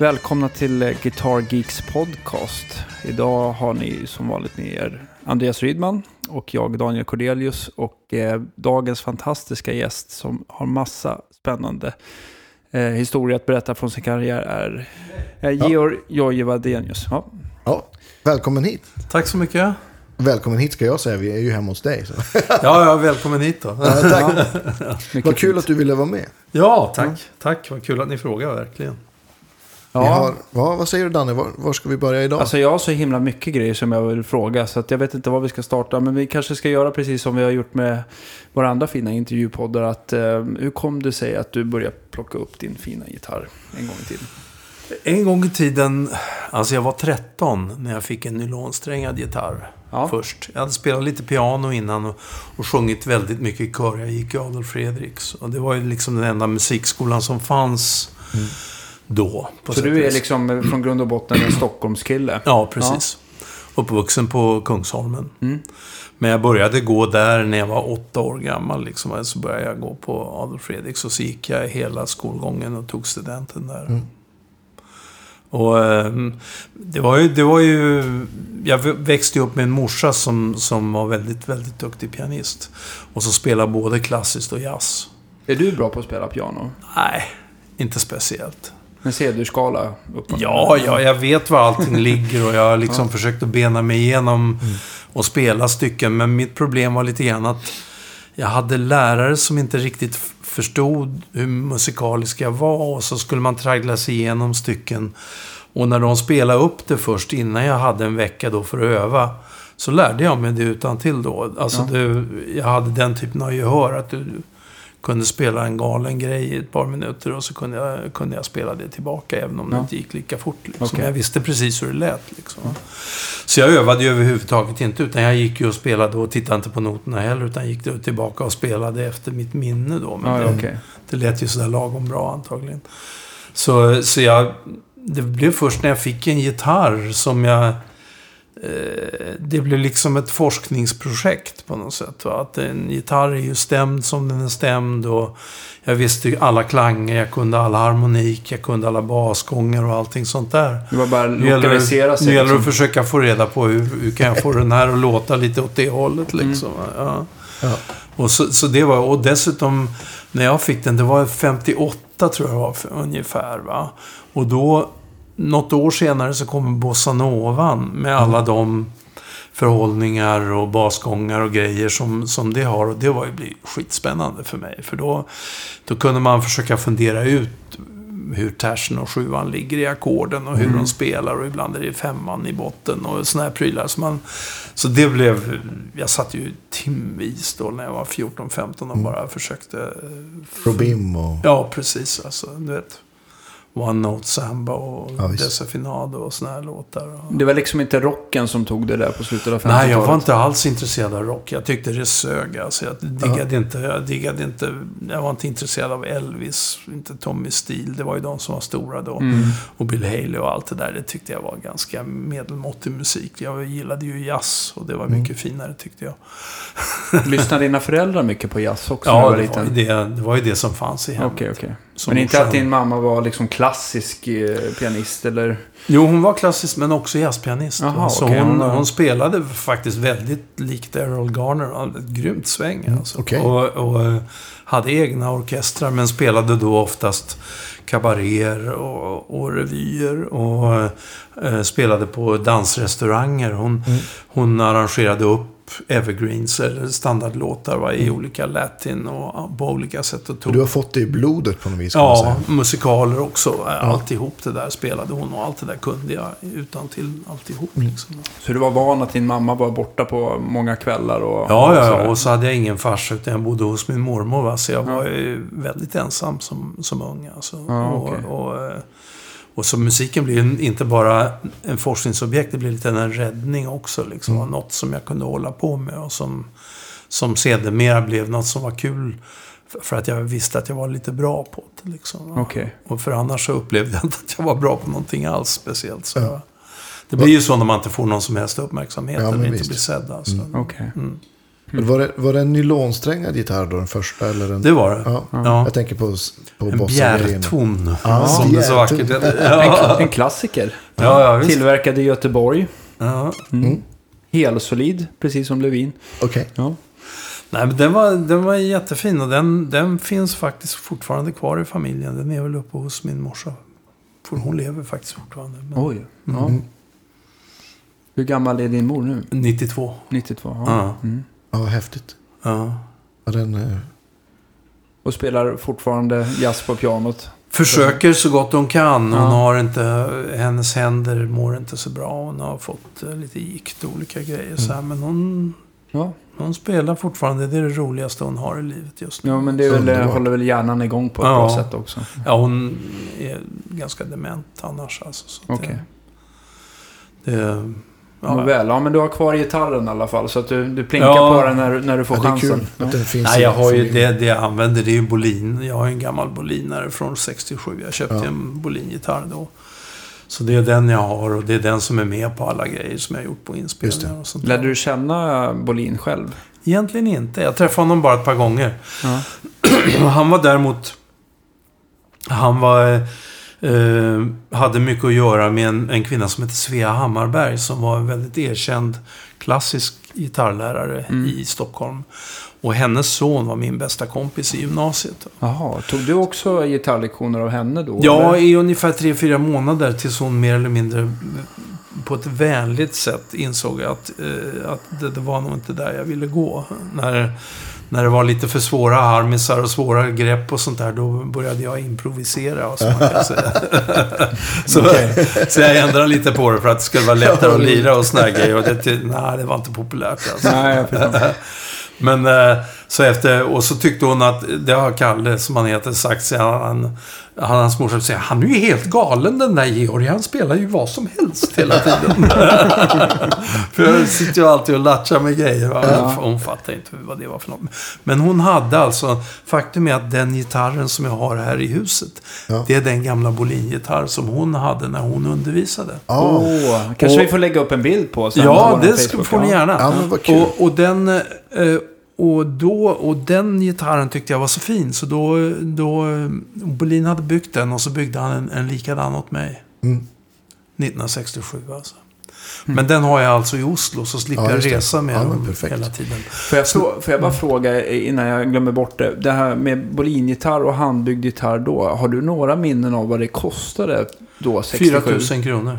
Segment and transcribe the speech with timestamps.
[0.00, 2.66] Välkomna till eh, Guitar Geeks podcast.
[3.04, 8.42] Idag har ni som vanligt med er Andreas Rydman och jag Daniel Cordelius och eh,
[8.54, 11.94] dagens fantastiska gäst som har massa spännande
[12.70, 14.88] eh, historia att berätta från sin karriär är
[15.40, 17.06] eh, Georg Jojje Wadenius.
[17.10, 17.26] Ja.
[17.64, 17.86] Ja,
[18.24, 18.82] välkommen hit.
[19.10, 19.74] Tack så mycket.
[20.16, 22.06] Välkommen hit ska jag säga, vi är ju hemma hos dig.
[22.06, 22.14] Så.
[22.48, 23.78] Ja, ja, välkommen hit då.
[23.80, 24.46] Ja, tack.
[25.24, 25.58] Vad kul fint.
[25.58, 26.26] att du ville vara med.
[26.52, 27.20] Ja, tack.
[27.38, 28.96] Tack, vad kul att ni frågar verkligen.
[29.92, 32.40] Ja, har, ja, vad säger du Danne, var, var ska vi börja idag?
[32.40, 35.14] Alltså jag har så himla mycket grejer som jag vill fråga så att jag vet
[35.14, 36.00] inte var vi ska starta.
[36.00, 38.02] Men vi kanske ska göra precis som vi har gjort med
[38.52, 39.82] våra andra fina intervjupoddar.
[39.82, 40.20] Att, eh,
[40.58, 43.48] hur kom det sig att du började plocka upp din fina gitarr
[43.78, 44.26] en gång i tiden?
[45.04, 46.10] En gång i tiden,
[46.50, 49.70] alltså jag var 13 när jag fick en nylonsträngad gitarr.
[49.90, 50.08] Ja.
[50.08, 50.50] Först.
[50.52, 52.20] Jag hade spelat lite piano innan och,
[52.56, 53.98] och sjungit väldigt mycket i kör.
[53.98, 55.34] Jag gick i Adolf Fredriks.
[55.34, 58.10] Och det var ju liksom den enda musikskolan som fanns
[59.08, 59.48] då.
[59.64, 62.40] På Så du är liksom eh, från grund och botten en Stockholmskille?
[62.44, 63.18] Ja, precis.
[63.74, 65.30] Uppvuxen på Kungsholmen.
[65.40, 65.58] Mm.
[66.18, 68.84] Men jag började gå där när jag var åtta år gammal.
[68.84, 69.24] Liksom.
[69.24, 73.06] Så började jag gå på Adolf Fredriks och så gick jag hela skolgången och tog
[73.06, 73.86] studenten där.
[73.86, 74.00] Mm.
[75.50, 76.40] Och ehm,
[76.72, 78.26] det var ju, det var ju...
[78.64, 82.70] Jag växte upp med en morsa som, som var väldigt, väldigt duktig pianist.
[83.14, 85.10] Och så spelade både klassiskt och jazz.
[85.46, 86.70] Är du bra på att spela piano?
[86.96, 87.22] Nej,
[87.76, 88.72] inte speciellt.
[89.02, 89.92] En C-dur-skala?
[90.38, 93.98] Ja, ja, jag vet var allting ligger och jag har liksom försökt att bena mig
[93.98, 94.58] igenom
[95.12, 96.16] och spela stycken.
[96.16, 97.72] Men mitt problem var lite grann att
[98.34, 102.94] jag hade lärare som inte riktigt förstod hur musikalisk jag var.
[102.96, 105.14] Och så skulle man traggla sig igenom stycken.
[105.72, 109.02] Och när de spelade upp det först, innan jag hade en vecka då för att
[109.02, 109.30] öva,
[109.76, 111.54] så lärde jag mig det utan till då.
[111.58, 111.98] Alltså, Ja.
[111.98, 113.94] det, jag hade den typen av gehör.
[113.98, 114.24] Att du
[115.02, 118.44] kunde spela en galen grej i ett par minuter och så kunde jag, kunde jag
[118.44, 119.80] spela det tillbaka även om det Ja.
[119.80, 120.56] inte gick lika fort.
[120.64, 120.86] Liksom.
[120.92, 121.04] Okej.
[121.04, 122.22] Jag visste precis hur det lät.
[122.36, 122.62] Liksom.
[123.46, 126.70] Så jag övade ju överhuvudtaget inte, utan jag gick ju och spelade och tittade inte
[126.70, 130.16] på noterna heller, utan gick tillbaka och spelade efter mitt minne då.
[130.16, 130.76] Men Ja, ja, det, okej.
[131.10, 132.80] det lät ju sådär lagom bra antagligen.
[133.52, 134.52] Så, så jag...
[134.94, 137.74] Det blev först när jag fick en gitarr som jag...
[138.62, 142.24] Eh, det blev liksom ett forskningsprojekt på något sätt.
[142.24, 142.40] Va?
[142.40, 145.36] Att en gitarr är ju stämd som den är stämd och
[145.84, 150.52] jag visste alla klanger, jag kunde alla harmonik, jag kunde alla basgångar och allting sånt
[150.52, 150.80] där.
[150.90, 152.26] Det var bara gäller, lokalisera sig.
[152.26, 152.72] nu gäller det att liksom.
[152.72, 155.76] försöka få reda på hur, hur kan jag få den här att låta lite åt
[155.76, 156.68] det hållet liksom.
[156.96, 157.26] Ja.
[157.62, 157.72] Ja.
[158.16, 159.90] Och, så, så det var, och dessutom,
[160.32, 163.58] när jag fick den, det var 58 tror jag var för, ungefär.
[163.58, 163.90] Va?
[164.32, 164.90] Och då,
[165.38, 168.86] något år senare så kommer bossanovan med alla de
[169.52, 172.86] förhållningar och basgångar och grejer som, som det har.
[172.86, 173.32] Och det var ju
[173.62, 174.82] skitspännande för mig.
[174.82, 175.28] För då,
[175.84, 177.78] då kunde man försöka fundera ut
[178.34, 180.76] hur tersen och sjuan ligger i ackorden och hur Mm.
[180.76, 181.34] de spelar.
[181.34, 183.86] Och ibland är det femman i botten och såna här prylar.
[183.86, 184.20] Så, man,
[184.74, 185.60] så det blev...
[185.96, 189.92] Jag satt ju timvis då när jag var 14-15 och bara försökte...
[190.64, 191.36] Probim och...
[191.44, 192.20] Ja, precis.
[192.24, 193.00] Alltså, du vet.
[193.74, 195.28] One Note Samba och Ja.
[195.28, 197.20] Desafinado och såna här låtar.
[197.30, 199.78] Det var liksom inte rocken som tog det där på slutet av 50-talet?
[199.78, 201.52] Nej, jag var inte alls intresserad av rock.
[201.52, 202.58] Jag tyckte det sög.
[202.58, 204.74] Alltså, jag, diggade inte, jag diggade inte...
[205.08, 207.94] Jag var inte intresserad av Elvis, inte Tommy Steele.
[207.96, 209.16] Det var ju de som var stora då.
[209.16, 209.42] Mm.
[209.76, 210.92] Och Bill Haley och allt det där.
[210.92, 213.32] Det tyckte jag var ganska medelmåttig musik.
[213.38, 216.14] Jag gillade ju jazz och det var mycket finare tyckte jag.
[217.26, 220.56] Lyssnade dina föräldrar mycket på jazz också Ja, det var, det, det var ju det
[220.56, 221.32] som fanns i hemmet.
[221.34, 221.74] Okej, okej.
[222.06, 225.56] Men inte att din mamma var liksom klassisk eh, pianist eller?
[225.86, 227.80] Jo, hon var klassisk men också jazzpianist.
[227.80, 231.98] Jaha, så okej, hon, hon- spelade faktiskt väldigt likt Errol Garner.
[231.98, 233.18] Ett grymt sväng alltså.
[233.20, 233.40] okej.
[233.40, 234.16] och, och eh,
[234.64, 237.38] hade egna orkestrar men spelade då oftast
[237.84, 240.24] kabaréer och, och revyer.
[240.34, 240.90] Och
[241.42, 243.52] eh, spelade på dansrestauranger.
[243.52, 243.98] Hon, Mm.
[244.28, 245.46] hon arrangerade upp
[245.88, 250.28] evergreens eller standardlåtar va, i olika latin och på olika sätt.
[250.28, 252.56] Och tog Du har fått det i blodet på något vis Ja, säga.
[252.56, 253.54] musikaler också.
[253.80, 257.76] Alltihop det där spelade hon och allt det där kunde jag utan till alltihop.
[257.76, 257.88] Mm.
[257.88, 258.14] Liksom.
[258.40, 261.46] Så du var van att din mamma var borta på många kvällar och...
[261.50, 262.04] Ja, och ja, sådär?
[262.04, 264.42] ja, och så hade jag ingen farsa utan jag bodde hos min mormor.
[264.42, 264.56] Va?
[264.56, 264.94] Så jag Ja.
[264.96, 267.30] var ju väldigt ensam som, som ung.
[267.36, 267.64] Alltså.
[267.68, 268.24] Ja, och, okej.
[268.24, 268.76] och, eh,
[269.58, 271.32] och så musiken blir inte bara
[271.62, 274.04] en forskningsobjekt, det blir lite en räddning också.
[274.04, 274.36] Liksom.
[274.36, 274.48] Mm.
[274.48, 276.46] Något som jag kunde hålla på med och som,
[277.08, 279.16] som sedermera blev något som var kul.
[279.82, 281.90] för- att jag visste att jag var lite bra på det.
[281.90, 282.38] Liksom.
[282.38, 282.76] Okej.
[282.86, 286.06] Och för annars så upplevde jag inte att jag var bra på någonting alls speciellt.
[286.06, 286.40] Så Ja.
[287.10, 289.50] Det blir ju så när man inte får någon som helst uppmärksamhet Ja, eller inte
[289.58, 289.68] visst.
[289.70, 290.10] blir sedd.
[290.10, 290.32] Alltså.
[290.34, 290.54] Mm.
[290.54, 290.92] Okej.
[290.96, 291.20] Mm.
[291.72, 294.28] Var, det, var det en nylonsträngad gitarr då, den första?
[294.28, 295.02] Eller en, Det var det.
[295.06, 295.24] ja.
[295.30, 295.64] Ja.
[295.64, 296.16] Jag tänker på,
[296.58, 297.96] på En bjärton.
[298.04, 299.10] Ja, som det så vackert.
[299.40, 300.74] Ja, En klassiker.
[300.96, 301.50] ja, ja visst.
[301.50, 302.66] Tillverkad i Göteborg.
[302.98, 303.32] Ja.
[303.52, 303.82] Mm.
[304.32, 305.92] Helsolid, precis som Levin.
[306.22, 306.48] Okej.
[306.54, 306.74] Ja.
[307.50, 311.64] Nej, men den var, den var jättefin och den, den finns faktiskt fortfarande kvar i
[311.64, 312.16] familjen.
[312.16, 313.52] Den är väl uppe hos min morsa.
[314.28, 315.58] För hon lever faktiskt fortfarande.
[315.62, 316.06] Men Oj.
[316.24, 316.46] Ja.
[316.48, 316.62] Mm.
[318.14, 319.22] Hur gammal är din mor nu?
[319.30, 319.94] 92.
[320.08, 320.56] 92?
[320.66, 320.72] Ja.
[320.72, 320.94] Ja.
[321.02, 321.24] Mm.
[321.50, 322.16] Ja, häftigt.
[322.42, 322.74] Ja.
[323.24, 323.76] Ja, den, eh,
[325.02, 327.30] Och spelar fortfarande jazz på pianot.
[327.50, 329.02] Försöker så gott hon kan.
[329.02, 329.18] Hon Ja.
[329.28, 332.24] har inte, hennes händer mår inte så bra.
[332.24, 334.56] Hon har fått eh, lite gikt och olika grejer.
[334.56, 334.82] Så här.
[334.82, 335.54] Men hon,
[335.90, 337.46] Ja, hon spelar fortfarande.
[337.46, 339.30] Det är det roligaste hon har i livet just nu.
[339.30, 340.12] ja men det är väl, Underbart.
[340.12, 341.34] håller väl hjärnan igång på ett Ja.
[341.34, 342.00] bra sätt också.
[342.26, 342.78] Ja, hon
[343.18, 345.02] är ganska dement annars.
[345.06, 345.78] Alltså, så Okej.
[347.24, 347.72] det, det,
[348.20, 350.28] ja, Nåväl, ja men du har kvar gitarren i alla fall.
[350.28, 351.40] Så att du, du plinkar Ja.
[351.40, 352.58] på den när, när du får ja, det är chansen.
[352.76, 355.02] kul att den finns Nej, jag har ju det, det jag använder det är ju
[355.02, 355.62] Bolin.
[355.62, 357.80] Jag har en gammal Bolinare från 67.
[357.84, 358.24] Jag köpte Ja.
[358.24, 359.48] en Bolin-gitarr då.
[360.26, 362.66] Så det är den jag har och det är den som är med på alla
[362.68, 366.34] grejer som jag har gjort på inspelningar och sånt Lärde du känna Bolin själv?
[366.64, 367.40] Egentligen inte.
[367.42, 368.74] Jag träffade honom bara ett par gånger.
[369.02, 369.20] Ja.
[370.08, 370.94] Han var däremot...
[372.28, 373.00] Han var...
[373.60, 374.26] Eh,
[374.58, 378.06] hade mycket att göra med en, en kvinna som heter Svea Hammarberg som var en
[378.06, 378.98] väldigt erkänd
[379.38, 381.26] klassisk gitarrlärare Mm.
[381.26, 382.02] i Stockholm.
[382.60, 385.26] Och hennes son var min bästa kompis i gymnasiet.
[385.40, 388.00] Jaha, tog du också gitarrlektioner av henne då?
[388.02, 388.46] Ja, eller?
[388.46, 391.12] i ungefär tre fyra månader tills hon mer eller mindre
[392.04, 396.04] på ett vänligt sätt insåg att, eh, att det, det var nog inte där jag
[396.04, 396.64] ville gå.
[396.94, 397.32] När,
[397.88, 401.62] när det var lite för svåra harmisar och svåra grepp och sånt där, då började
[401.62, 402.66] jag improvisera.
[403.00, 403.52] Man kan säga.
[404.66, 404.84] så,
[405.48, 408.06] så jag ändrade lite på det för att det skulle vara lättare att lira och
[408.06, 408.56] såna grejer.
[408.56, 410.50] Och det, nej, det var inte populärt alltså.
[410.52, 410.84] Nej.
[411.98, 412.58] Men eh,
[412.88, 416.36] så efter, och så tyckte hon att, det har Kalle som han heter sagt, så
[416.38, 416.96] han,
[417.40, 420.06] han, hans morsa säger han är ju helt galen den där Georg.
[420.06, 422.30] Han spelar ju vad som helst hela tiden.
[423.72, 425.68] För jag sitter ju alltid och latchar med grejer.
[425.68, 425.84] Va?
[425.90, 426.14] Ja.
[426.20, 427.60] Hon fattar inte vad det var för något.
[428.04, 432.12] Men hon hade alltså, faktum är att den gitarren som jag har här i huset.
[432.48, 432.64] Ja.
[432.66, 435.92] Det är den gamla Bolin-gitarr som hon hade när hon undervisade.
[436.06, 439.26] Ja, Åh, kanske Och- vi får lägga upp en bild på sen Ja, det Facebook,
[439.26, 439.76] får ni gärna.
[439.80, 440.42] Ja, men vad kul.
[440.42, 441.08] Och, och den...
[441.08, 441.22] eh,
[442.18, 444.92] Och, då, och den gitarren tyckte jag var så fin.
[444.92, 445.36] Så då...
[445.60, 446.04] då
[446.54, 449.62] Bolin hade byggt den och så byggde han en, en likadan åt mig.
[449.82, 449.96] Mm.
[450.76, 451.94] 1967 alltså.
[452.64, 455.72] Men den har jag alltså i Oslo så slipper Ja, jag resa med Ja, perfekt.
[455.72, 456.18] hela tiden.
[456.30, 459.14] Får jag, frå- får jag bara fråga innan jag glömmer bort det.
[459.20, 461.88] Det här med Bolin-gitarr och handbyggd gitarr då.
[461.88, 464.06] Har du några minnen av vad det kostade
[464.38, 465.00] då, 67?
[465.30, 465.78] 4 000 kronor.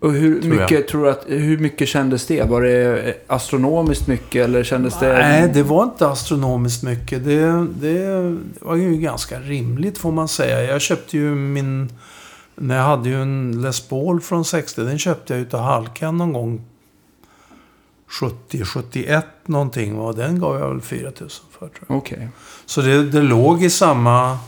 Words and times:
Och 0.00 0.12
hur 0.12 0.40
tror 0.40 0.54
jag. 0.54 0.60
mycket, 0.60 0.88
tror 0.88 1.08
att, 1.08 1.24
hur 1.26 1.58
mycket 1.58 1.88
kändes 1.88 2.26
det? 2.26 2.42
Var 2.42 2.62
det 2.62 3.14
astronomiskt 3.26 4.06
mycket 4.06 4.44
eller 4.44 4.64
kändes 4.64 4.98
det... 4.98 5.12
Nej, 5.12 5.50
det 5.54 5.62
var 5.62 5.84
inte 5.84 6.08
astronomiskt 6.08 6.82
mycket. 6.82 7.24
Det, 7.24 7.66
det 7.80 8.36
var 8.60 8.76
ju 8.76 8.96
ganska 8.96 9.40
rimligt 9.40 9.98
får 9.98 10.12
man 10.12 10.28
säga. 10.28 10.62
Jag 10.62 10.80
köpte 10.80 11.16
ju 11.16 11.34
min... 11.34 11.92
När 12.54 12.76
jag 12.76 12.84
hade 12.84 13.08
ju 13.08 13.22
en 13.22 13.62
Les 13.62 13.80
Paul 13.80 14.20
från 14.20 14.44
60. 14.44 14.80
Den 14.80 14.98
köpte 14.98 15.32
jag 15.34 15.40
utav 15.40 15.60
Halkan 15.60 16.18
någon 16.18 16.32
gång. 16.32 16.64
70, 18.20 18.64
71 18.64 19.26
någonting. 19.46 19.98
Och 19.98 20.14
den 20.14 20.40
gav 20.40 20.58
jag 20.60 20.68
väl 20.68 20.80
4 20.80 21.12
000 21.20 21.30
för 21.58 21.58
tror 21.58 21.70
jag. 21.88 21.96
Okej. 21.96 22.28
Så 22.66 22.80
det, 22.80 23.10
det 23.10 23.22
låg 23.22 23.62
i 23.62 23.70
samma... 23.70 24.38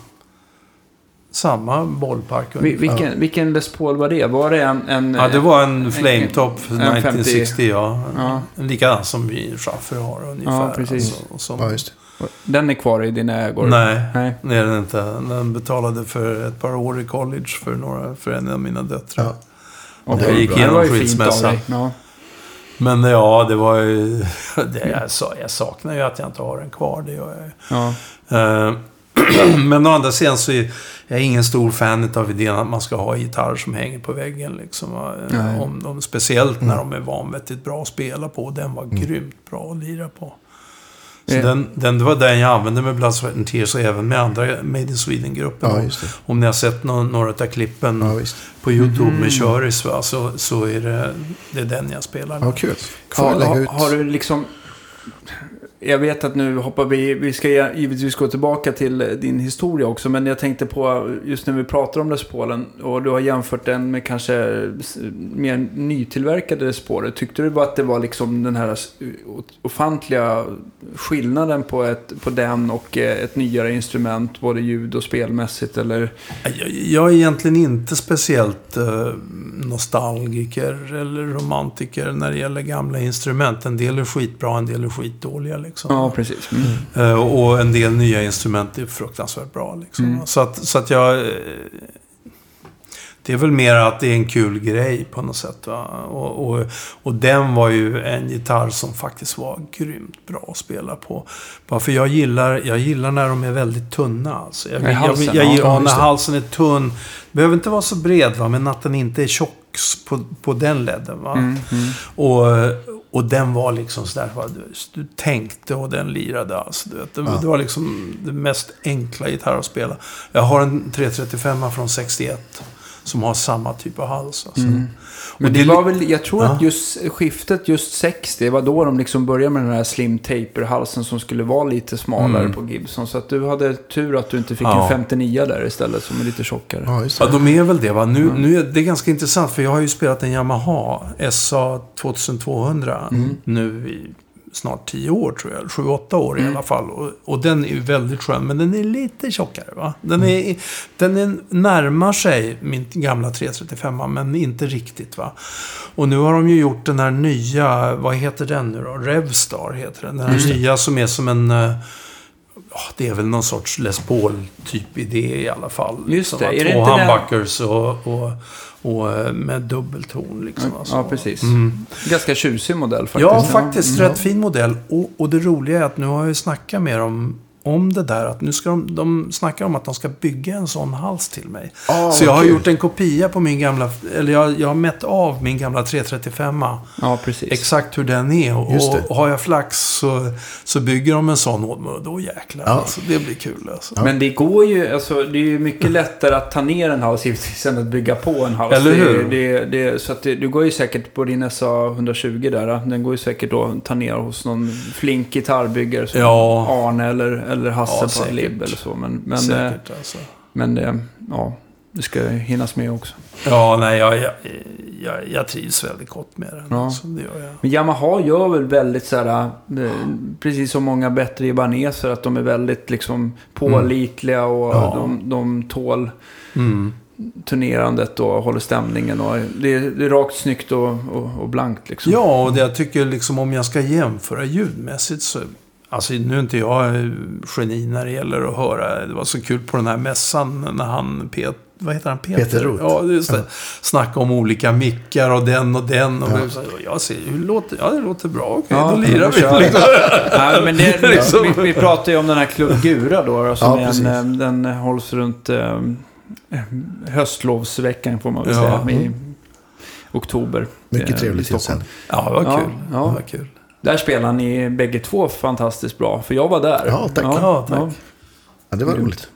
Samma 1.33 1.85
bollpark 1.85 2.47
Vi- 2.53 2.59
ungefär. 2.59 2.81
Vilken, 2.81 3.21
vilken 3.21 3.53
Les 3.53 3.73
Paul 3.73 3.97
var 3.97 4.09
det? 4.09 4.27
Var 4.27 4.51
det 4.51 4.63
en... 4.63 4.89
en 4.89 5.15
Ja, 5.15 5.29
det 5.29 5.39
var 5.39 5.63
en 5.63 5.93
Flametop 5.93 6.59
en 6.71 6.81
1960, 6.81 7.69
ja. 7.69 8.03
Ja. 8.17 8.43
Likadan 8.55 9.05
som 9.05 9.29
vi 9.29 9.55
Schaffer 9.59 9.97
har 9.97 10.31
ungefär. 10.31 10.53
Ja, 10.53 10.73
precis. 10.77 11.13
Alltså, 11.13 11.39
som, 11.39 11.61
ja, 11.61 11.71
just 11.71 11.87
det. 11.87 12.27
Den 12.45 12.71
är 12.71 12.75
kvar 12.75 13.05
i 13.05 13.11
dina 13.11 13.41
ägor? 13.41 13.67
Nej, 13.67 14.01
Nej. 14.15 14.35
det 14.43 14.57
är 14.57 14.65
den 14.65 14.79
inte. 14.79 15.03
Den 15.03 15.53
betalade 15.53 16.05
för 16.05 16.49
ett 16.49 16.61
par 16.61 16.75
år 16.75 17.01
i 17.01 17.05
college 17.05 17.49
för, 17.65 17.75
några, 17.75 18.15
för 18.15 18.31
en 18.31 18.49
av 18.53 18.61
mina 18.61 18.83
döttrar. 18.83 19.25
Ja. 19.25 19.35
Okej. 20.05 20.27
Jag 20.29 20.41
gick 20.41 20.57
igenom 20.57 20.85
skilsmässa. 20.89 21.53
Ja. 21.67 21.91
Men 22.79 23.03
ja, 23.03 23.47
det 23.49 23.55
var 23.55 23.77
ju... 23.77 24.19
Det, 24.57 24.89
jag, 25.01 25.11
sa, 25.11 25.33
jag 25.41 25.51
saknar 25.51 25.95
ju 25.95 26.01
att 26.01 26.19
jag 26.19 26.29
inte 26.29 26.43
har 26.43 26.59
den 26.59 26.71
kvar, 26.71 27.03
det 27.07 27.13
gör 27.13 27.35
jag 27.37 27.47
ju. 27.47 27.53
Ja. 27.71 28.69
Eh, 28.69 28.75
Men 29.59 29.87
å 29.87 29.91
andra 29.91 30.13
sidan 30.13 30.39
så 30.39 30.53
är 30.53 30.71
jag 31.11 31.21
ingen 31.21 31.45
stor 31.45 31.71
fan 31.71 32.11
av 32.15 32.31
idén 32.31 32.55
att 32.55 32.67
man 32.67 32.81
ska 32.81 32.97
ha 32.97 33.17
gitarrer 33.17 33.57
som 33.57 33.75
hänger 33.75 33.99
på 33.99 34.13
väggen. 34.13 34.53
Liksom. 34.53 34.89
Eh. 35.33 35.61
Om 35.63 35.83
de, 35.83 36.03
speciellt 36.03 36.61
när 36.61 36.77
de 36.77 36.93
är 36.93 37.01
vanvettigt 37.01 37.65
bra 37.65 37.83
att 37.83 37.89
spela 37.89 38.29
på. 38.29 38.51
Den 38.51 38.75
var 38.75 38.85
grymt 38.87 39.35
bra 39.51 39.73
att 39.73 39.79
lira 39.85 40.09
på. 40.09 40.33
Så 41.27 41.35
Eh. 41.37 41.43
den, 41.45 41.67
den, 41.75 41.99
det 41.99 42.05
var 42.05 42.17
den 42.17 42.39
jag 42.39 42.51
använde 42.51 42.83
med 42.83 42.97
Blood, 42.97 43.15
Sweat 43.15 43.35
and 43.37 43.47
Tears 43.47 43.75
och 43.75 43.81
även 43.81 44.09
med 44.09 44.21
andra 44.21 44.63
Made 44.63 44.81
in 44.81 44.97
Sweden-gruppen. 44.97 45.71
Ja. 45.91 46.09
Om 46.27 46.41
ni 46.41 46.47
har 46.47 46.53
sett 46.53 46.85
nå- 46.85 47.03
några 47.03 47.29
av 47.31 47.47
klippen 47.47 48.01
Ja, 48.03 48.21
på 48.63 48.73
YouTube 48.73 49.11
med 49.21 49.33
Köris 49.33 49.85
va, 49.85 50.03
så, 50.03 50.39
så 50.39 50.65
är 50.65 50.81
det, 50.81 51.15
det 51.51 51.61
är 51.61 51.65
den 51.65 51.91
jag 51.91 52.03
spelar 52.05 52.39
med. 52.39 52.49
Ja, 52.49 52.53
kul. 52.53 52.75
Får 53.15 53.25
Har, 53.25 53.67
har 53.79 53.91
du 53.91 54.05
liksom... 54.05 54.45
Jag 55.83 55.99
vet 55.99 56.25
att 56.25 56.35
nu 56.35 56.57
hoppar 56.57 56.85
vi... 56.85 57.15
Vi 57.15 57.33
ska 57.33 57.75
givetvis 57.75 58.15
gå 58.15 58.29
tillbaka 58.29 58.73
till 58.73 59.01
eh, 59.01 59.09
din 59.09 59.39
historia 59.39 59.87
också. 59.87 60.09
Men 60.09 60.27
jag 60.27 60.39
tänkte 60.39 60.67
på 60.67 61.17
just 61.25 61.47
när 61.47 61.55
vi 61.55 61.65
pratar 61.65 62.01
om 62.01 62.11
Les 62.11 62.25
Paulen. 62.25 62.67
Och 62.83 63.03
du 63.03 63.11
har 63.11 63.21
jämfört 63.21 63.65
den 63.65 63.91
med 63.91 64.05
kanske 64.05 64.67
mer 65.35 65.69
nytillverkade 65.75 66.65
Les 66.65 66.81
Pauler. 66.81 67.11
Tyckte 67.11 67.43
du 67.43 67.51
bara 67.51 67.65
att 67.65 67.77
det 67.77 67.83
var 67.83 67.99
liksom 67.99 68.43
den 68.43 68.57
här 68.57 68.79
ofantliga 69.63 70.45
skillnaden 70.95 71.63
på, 71.63 71.85
ett, 71.85 72.13
på 72.23 72.31
den 72.31 72.71
och 72.71 72.99
eh, 72.99 73.25
ett 73.25 73.37
nyare 73.37 73.73
instrument? 73.73 74.41
Både 74.41 74.61
ljud 74.61 74.95
och 74.95 75.03
spelmässigt 75.03 75.77
eller? 75.77 76.13
Jag, 76.45 76.71
jag 76.71 77.11
är 77.11 77.15
egentligen 77.15 77.57
inte 77.57 77.97
speciellt 77.97 78.77
eh, 78.77 79.09
nostalgiker 79.65 80.95
eller 80.95 81.23
romantiker 81.23 82.13
när 82.13 82.31
det 82.31 82.39
gäller 82.39 82.61
gamla 82.61 83.01
instrument. 83.01 83.65
En 83.65 83.77
del 83.77 83.99
är 83.99 84.05
skitbra, 84.05 84.59
en 84.59 84.67
del 84.67 84.85
är 84.85 84.89
skitdåliga. 84.89 85.70
Liksom. 85.71 85.95
Ja, 85.95 86.11
precis. 86.11 86.49
Mm. 86.53 87.11
Eh, 87.11 87.21
och 87.21 87.61
en 87.61 87.73
del 87.73 87.93
nya 87.93 88.23
instrument 88.23 88.79
är 88.79 88.87
fruktansvärt 88.87 89.53
bra. 89.53 89.75
Liksom. 89.75 90.05
Mm. 90.05 90.27
Så, 90.27 90.41
att, 90.41 90.65
så 90.65 90.79
att 90.79 90.91
jag... 90.91 91.27
Det 93.23 93.33
är 93.33 93.37
väl 93.37 93.51
mer 93.51 93.75
att 93.75 94.01
det 94.01 94.07
är 94.07 94.15
en 94.15 94.29
kul 94.29 94.59
grej 94.59 95.05
på 95.05 95.23
något 95.23 95.37
sätt. 95.37 95.67
Och, 95.67 96.51
och, 96.51 96.67
och 97.03 97.15
den 97.15 97.55
var 97.55 97.69
ju 97.69 98.03
en 98.05 98.31
gitarr 98.31 98.71
som 98.71 98.95
faktiskt 98.95 99.39
var 99.39 99.61
grymt 99.79 100.27
bra 100.27 100.45
att 100.49 100.57
spela 100.57 100.97
på. 100.97 101.27
Bara 101.69 101.81
för 101.81 101.93
jag 101.93 102.09
gillar, 102.09 102.63
jag 102.65 102.79
gillar 102.79 103.11
när 103.11 103.29
de 103.29 103.45
är 103.45 103.51
väldigt 103.51 103.91
tunna. 103.91 104.35
Alltså. 104.35 104.69
Jag, 104.69 104.83
I 104.83 104.85
jag, 104.85 104.93
halsen, 104.93 105.35
jag, 105.35 105.45
jag, 105.45 105.57
ja, 105.57 105.79
när 105.79 105.91
halsen 105.91 106.35
är 106.35 106.41
tunn. 106.41 106.93
Behöver 107.33 107.55
inte 107.55 107.71
vara 107.71 107.83
så 107.83 107.97
bred 107.97 108.37
va, 108.37 108.49
men 108.49 108.69
att 108.69 108.83
den 108.83 108.95
inte 108.95 109.23
är 109.23 109.27
tjock 109.27 109.57
på, 110.09 110.21
på 110.43 110.53
den 110.53 110.85
ledden. 110.85 111.23
Va? 111.23 111.33
Mm, 111.33 111.57
mm. 111.73 111.89
Och, 112.15 112.47
och 113.11 113.25
den 113.25 113.55
var 113.55 113.73
liksom 113.73 114.07
sådär, 114.07 114.29
du, 114.55 114.73
du 114.95 115.09
tänkte 115.17 115.75
och 115.75 115.91
den 115.91 116.13
lirade. 116.13 116.59
Alltså, 116.59 116.89
du 116.89 116.97
vet. 116.97 117.15
Det, 117.15 117.23
Ja. 117.23 117.39
det 117.41 117.47
var 117.47 117.59
liksom 117.59 118.15
det 118.25 118.33
mest 118.33 118.73
enkla 118.85 119.29
gitarr 119.29 119.59
att 119.59 119.65
spela. 119.65 119.97
Jag 120.33 120.43
har 120.43 120.61
en 120.61 120.91
335 120.91 121.71
från 121.71 121.89
61 121.89 122.63
som 123.05 123.23
har 123.23 123.35
samma 123.35 123.73
typ 123.73 123.99
av 123.99 124.09
hals. 124.09 124.47
Alltså. 124.47 124.61
Mm. 124.63 124.87
Men 125.39 125.53
det 125.53 125.59
det- 125.59 125.69
var 125.69 125.83
väl, 125.83 126.11
jag 126.11 126.25
tror 126.25 126.45
Ja. 126.45 126.51
att 126.51 126.63
just 126.63 127.09
skiftet, 127.09 127.69
just 127.69 127.93
60, 127.93 128.45
det 128.45 128.51
var 128.51 128.63
då 128.63 128.85
de 128.85 128.99
liksom 128.99 129.27
började 129.27 129.51
med 129.51 129.63
den 129.63 129.73
här 129.73 129.85
slim 129.85 130.19
taper-halsen 130.19 131.05
som 131.05 131.21
skulle 131.21 131.43
vara 131.43 131.65
lite 131.65 131.99
smalare 131.99 132.41
Mm. 132.45 132.53
på 132.53 132.67
Gibson. 132.73 133.07
Så 133.07 133.19
att 133.19 133.29
du 133.29 133.47
hade 133.49 133.75
tur 133.77 134.17
att 134.17 134.31
du 134.31 134.39
inte 134.39 134.57
fick 134.57 134.67
Ja. 134.67 134.83
en 134.83 134.89
59 134.89 135.45
där 135.47 135.67
istället 135.67 136.03
som 136.03 136.21
är 136.21 136.25
lite 136.25 136.45
tjockare. 136.45 136.83
Ja, 136.87 137.03
just 137.03 137.21
Ja, 137.21 137.27
de 137.27 137.49
är 137.49 137.63
väl 137.63 137.81
det 137.81 137.93
va. 137.93 138.05
Nu, 138.05 138.31
nu 138.37 138.57
är 138.59 138.65
det 138.65 138.83
ganska 138.83 139.11
intressant 139.11 139.51
för 139.51 139.63
jag 139.63 139.71
har 139.71 139.81
ju 139.81 139.89
spelat 139.89 140.23
en 140.23 140.31
Yamaha 140.33 141.01
SA 141.31 141.81
2200 142.01 143.09
Mm. 143.11 143.37
nu 143.45 143.89
i 143.89 144.15
snart 144.53 144.91
10 144.91 145.11
år 145.11 145.33
tror 145.33 145.53
jag. 145.53 145.67
7-8 145.67 146.15
år 146.15 146.39
i 146.39 146.43
Mm. 146.43 146.57
alla 146.57 146.63
fall. 146.63 146.91
Och, 146.91 147.11
och 147.25 147.43
den 147.43 147.65
är 147.65 147.69
ju 147.69 147.81
väldigt 147.81 148.23
skön. 148.23 148.43
Men 148.45 148.59
den 148.59 148.75
är 148.75 148.85
lite 148.85 149.31
tjockare 149.31 149.75
va. 149.77 149.95
Den, 150.01 150.23
är, 150.25 150.57
den 150.97 151.17
är, 151.17 151.37
närmar 151.49 152.13
sig 152.13 152.57
min 152.61 152.87
gamla 152.91 153.31
335 153.31 153.97
men 154.15 154.35
inte 154.35 154.67
riktigt 154.67 155.19
va. 155.19 155.33
Och 155.95 156.09
nu 156.09 156.17
har 156.19 156.33
de 156.33 156.49
ju 156.49 156.61
gjort 156.61 156.87
den 156.87 156.99
här 156.99 157.11
nya, 157.11 157.95
vad 157.95 158.15
heter 158.17 158.47
den 158.47 158.69
nu 158.69 158.83
då? 158.85 158.93
Revstar 158.95 159.73
heter 159.73 160.07
den. 160.07 160.17
Den 160.17 160.27
här 160.27 160.39
det. 160.39 160.55
nya 160.55 160.77
som 160.77 160.99
är 160.99 161.07
som 161.07 161.29
en... 161.29 161.51
eh, 161.51 161.73
det 162.97 163.09
är 163.09 163.15
väl 163.15 163.27
någon 163.27 163.43
sorts 163.43 163.79
Les 163.79 163.99
Paul-typ 163.99 164.99
idé 164.99 165.43
i 165.43 165.49
alla 165.49 165.69
fall. 165.69 165.97
Just 166.09 166.31
Som 166.31 166.39
det, 166.39 166.47
att 166.49 166.55
är 166.55 166.65
det 166.65 166.73
Två 166.73 166.85
humbuckers 166.85 167.61
och, 167.61 168.07
och, 168.07 168.31
och 168.83 169.13
eh, 169.13 169.33
med 169.33 169.63
dubbelton 169.63 170.43
liksom. 170.45 170.77
alltså. 170.79 170.97
Ja, 170.97 171.05
precis. 171.05 171.43
Mm. 171.43 171.87
Ganska 172.11 172.35
tjusig 172.35 172.77
modell 172.77 173.07
faktiskt. 173.07 173.21
Ja, 173.21 173.43
faktiskt. 173.43 173.99
Mm. 173.99 174.11
Rätt 174.11 174.19
fin 174.19 174.41
modell. 174.41 174.77
Och, 174.89 175.11
och 175.17 175.31
det 175.31 175.39
roliga 175.39 175.79
är 175.79 175.83
att 175.83 175.97
nu 175.97 176.07
har 176.07 176.19
jag 176.19 176.29
ju 176.29 176.35
snackat 176.35 176.83
med 176.83 176.99
dem 176.99 177.39
om 177.63 177.93
det 177.93 178.03
där. 178.03 178.25
Att 178.27 178.41
nu 178.41 178.53
ska 178.53 178.71
de, 178.71 178.95
de 178.95 179.33
snackar 179.33 179.65
om 179.65 179.75
att 179.77 179.85
de 179.85 179.95
ska 179.95 180.09
bygga 180.09 180.55
en 180.57 180.67
sån 180.67 180.95
hals 180.95 181.29
till 181.29 181.49
mig. 181.49 181.73
Ah, 181.89 182.11
Så 182.11 182.25
jag 182.25 182.33
har 182.33 182.39
okej. 182.39 182.51
gjort 182.51 182.67
en 182.67 182.77
kopia 182.77 183.29
på 183.29 183.41
min 183.41 183.59
gamla, 183.59 183.91
eller 184.19 184.33
jag, 184.33 184.61
jag 184.61 184.69
har 184.69 184.75
mätt 184.75 185.05
av 185.05 185.43
min 185.43 185.59
gamla 185.59 185.83
335 185.83 186.65
Ja, 187.03 187.19
precis. 187.25 187.53
Exakt 187.53 187.99
hur 187.99 188.05
den 188.05 188.33
är. 188.33 188.57
Och, 188.57 188.71
det. 188.73 189.05
och 189.09 189.17
har 189.17 189.29
jag 189.29 189.41
flax 189.41 189.79
så, 189.81 190.33
så 190.65 190.81
bygger 190.81 191.15
de 191.15 191.29
en 191.29 191.37
sån 191.37 191.65
åt 191.65 191.81
mig. 191.81 191.93
Och 191.93 192.03
då 192.03 192.21
jäklar. 192.21 192.65
Ja. 192.67 192.73
Alltså, 192.73 193.01
det 193.09 193.19
blir 193.25 193.35
kul 193.35 193.69
alltså. 193.73 193.95
Men 194.05 194.19
det 194.19 194.29
går 194.31 194.65
ju, 194.67 194.93
alltså 194.95 195.23
det 195.23 195.39
är 195.39 195.43
ju 195.45 195.59
mycket 195.59 195.91
lättare 195.91 196.35
att 196.35 196.51
ta 196.51 196.61
ner 196.61 196.91
en 196.91 197.03
hals 197.03 197.25
givetvis 197.27 197.67
än 197.67 197.79
att 197.79 197.87
bygga 197.87 198.15
på 198.15 198.45
en 198.45 198.55
hals. 198.55 198.75
Eller 198.77 198.91
Det 198.91 198.97
hur? 198.97 199.29
Det, 199.31 199.65
det, 199.65 200.03
så 200.03 200.13
att 200.13 200.23
det, 200.23 200.35
du 200.35 200.49
går 200.49 200.65
ju 200.65 200.71
säkert 200.71 201.15
på 201.15 201.25
din 201.25 201.51
SA 201.51 201.87
120 201.87 202.49
där. 202.53 202.67
Den 202.87 203.03
går 203.03 203.15
ju 203.15 203.19
säkert 203.19 203.51
då 203.51 203.65
att 203.65 203.85
ta 203.85 203.95
ner 203.95 204.15
hos 204.15 204.45
någon 204.45 204.71
flink 204.95 205.31
gitarrbyggare 205.31 206.07
som 206.07 206.21
Ja. 206.21 206.67
Arne 206.89 207.07
eller, 207.09 207.33
eller 207.51 207.71
Hasse 207.71 208.21
Ja, 208.21 208.25
på. 208.29 208.35
Lib 208.35 208.63
eller 208.63 208.77
så. 208.77 208.95
Men, 208.95 209.23
men, 209.25 209.33
eh, 209.39 209.39
Säkert 209.39 209.91
alltså. 209.99 210.19
men 210.53 210.75
det, 210.75 210.99
ja, 211.31 211.53
det 211.93 212.03
ska 212.03 212.29
hinnas 212.29 212.77
med 212.77 212.93
också. 212.93 213.15
Ja, 213.47 213.77
nej, 213.81 213.99
jag, 213.99 214.17
jag, 214.19 214.33
jag, 215.05 215.29
jag 215.33 215.49
trivs 215.49 215.85
väldigt 215.85 216.09
gott 216.09 216.39
med 216.39 216.49
den. 216.53 216.65
Ja. 216.71 216.85
Alltså, 216.85 217.07
det 217.07 217.23
gör 217.23 217.45
jag. 217.45 217.55
Men 217.61 217.71
Yamaha 217.71 218.21
gör 218.21 218.49
väl 218.49 218.65
väldigt 218.65 219.05
så 219.05 219.17
här, 219.17 219.45
eh, 219.45 219.91
precis 220.41 220.71
som 220.71 220.85
många 220.85 221.11
bättre 221.11 221.47
Ibaneser, 221.47 222.09
att 222.11 222.23
de 222.23 222.37
är 222.37 222.43
väldigt 222.43 222.91
liksom 222.91 223.33
pålitliga 223.55 224.45
och 224.45 224.75
Ja. 224.75 224.93
de, 224.97 225.29
de 225.29 225.63
tål 225.63 226.11
Mm. 226.57 226.93
turnerandet 227.45 228.21
och 228.21 228.43
håller 228.43 228.61
stämningen. 228.61 229.21
Och 229.21 229.37
det, 229.61 229.75
är, 229.75 229.81
det 229.81 230.05
är 230.05 230.09
rakt, 230.11 230.35
snyggt 230.35 230.73
och, 230.73 230.89
och, 230.89 231.31
och 231.41 231.49
blankt 231.49 231.89
liksom. 231.91 232.13
Ja, 232.13 232.43
och 232.45 232.53
det 232.53 232.61
jag 232.61 232.75
tycker 232.75 233.05
liksom 233.05 233.39
om 233.39 233.53
jag 233.53 233.65
ska 233.65 233.81
jämföra 233.81 234.45
ljudmässigt 234.45 235.23
så... 235.23 235.39
Alltså 235.93 236.13
nu 236.13 236.37
är 236.37 236.41
inte 236.41 236.59
jag 236.59 237.11
geni 237.57 237.87
när 237.87 238.05
det 238.05 238.11
gäller 238.11 238.49
att 238.49 238.57
höra. 238.57 239.07
Det 239.07 239.15
var 239.15 239.25
så 239.25 239.41
kul 239.43 239.59
på 239.67 239.77
den 239.77 239.87
här 239.87 239.97
mässan 239.97 240.69
när 240.75 240.85
han... 240.85 241.29
Pet, 241.35 241.57
vad 241.79 241.95
heter 241.95 242.09
han? 242.11 242.19
Peter? 242.19 242.45
Peter 242.45 242.61
Roth. 242.61 242.83
Ja, 242.83 243.03
just 243.05 243.31
det. 243.31 243.37
Ja. 243.37 243.43
Snacka 243.83 244.21
om 244.21 244.31
olika 244.31 244.73
mickar 244.73 245.31
och 245.31 245.45
den 245.45 245.77
och 245.77 245.83
den. 245.87 246.23
Och 246.23 246.29
Ja. 246.31 246.49
så, 246.51 246.63
jag 246.85 247.01
ser, 247.01 247.17
hur 247.27 247.39
låter, 247.45 247.77
ja, 247.81 247.91
det 247.91 248.01
låter 248.01 248.29
bra. 248.29 248.45
Okej, 248.45 248.65
Ja, 248.69 248.91
då 248.91 248.97
lirar 248.97 249.31
vi. 249.31 249.41
vi. 249.41 249.59
Liksom. 249.65 249.81
Nej, 250.39 250.63
men 250.65 250.77
det, 250.77 251.03
Liksom. 251.09 251.43
vi, 251.57 251.63
vi 251.63 251.73
pratar 251.75 252.13
ju 252.13 252.19
om 252.19 252.27
den 252.27 252.39
här 252.39 252.47
Club 252.47 252.83
Gura 252.83 253.23
då. 253.25 253.45
då 253.45 253.57
som 253.57 253.81
Ja, 253.81 253.89
en, 253.89 254.07
eh, 254.07 254.25
den 254.39 254.65
hålls 254.65 255.13
runt 255.13 255.49
eh, 255.49 255.81
höstlovsveckan 257.09 258.19
får 258.21 258.31
man 258.31 258.45
väl 258.45 258.55
Ja. 258.55 258.83
säga. 258.87 259.01
I 259.01 259.11
oktober. 260.13 260.67
Mycket 260.89 261.11
eh, 261.11 261.17
i 261.17 261.19
trevligt 261.19 261.47
Stockholm. 261.47 261.81
tillställning. 261.81 261.87
Ja, 262.09 262.41
det 262.41 262.45
var 262.45 262.53
Ja, 262.53 262.59
kul. 262.59 262.71
ja. 262.93 262.99
Det 262.99 263.15
var 263.15 263.23
kul. 263.29 263.47
Där 263.81 263.97
spelar 263.97 264.33
ni 264.33 264.71
bägge 264.71 264.99
två 264.99 265.29
fantastiskt 265.29 265.99
bra. 265.99 266.23
För 266.23 266.35
jag 266.35 266.49
var 266.49 266.61
där. 266.61 266.83
Ja, 266.87 267.09
tack. 267.15 267.25
Ja, 267.25 267.67
tack. 267.69 267.79
Ja, 268.71 268.77
det 268.77 268.85
var 268.85 268.95
roligt. 268.95 269.29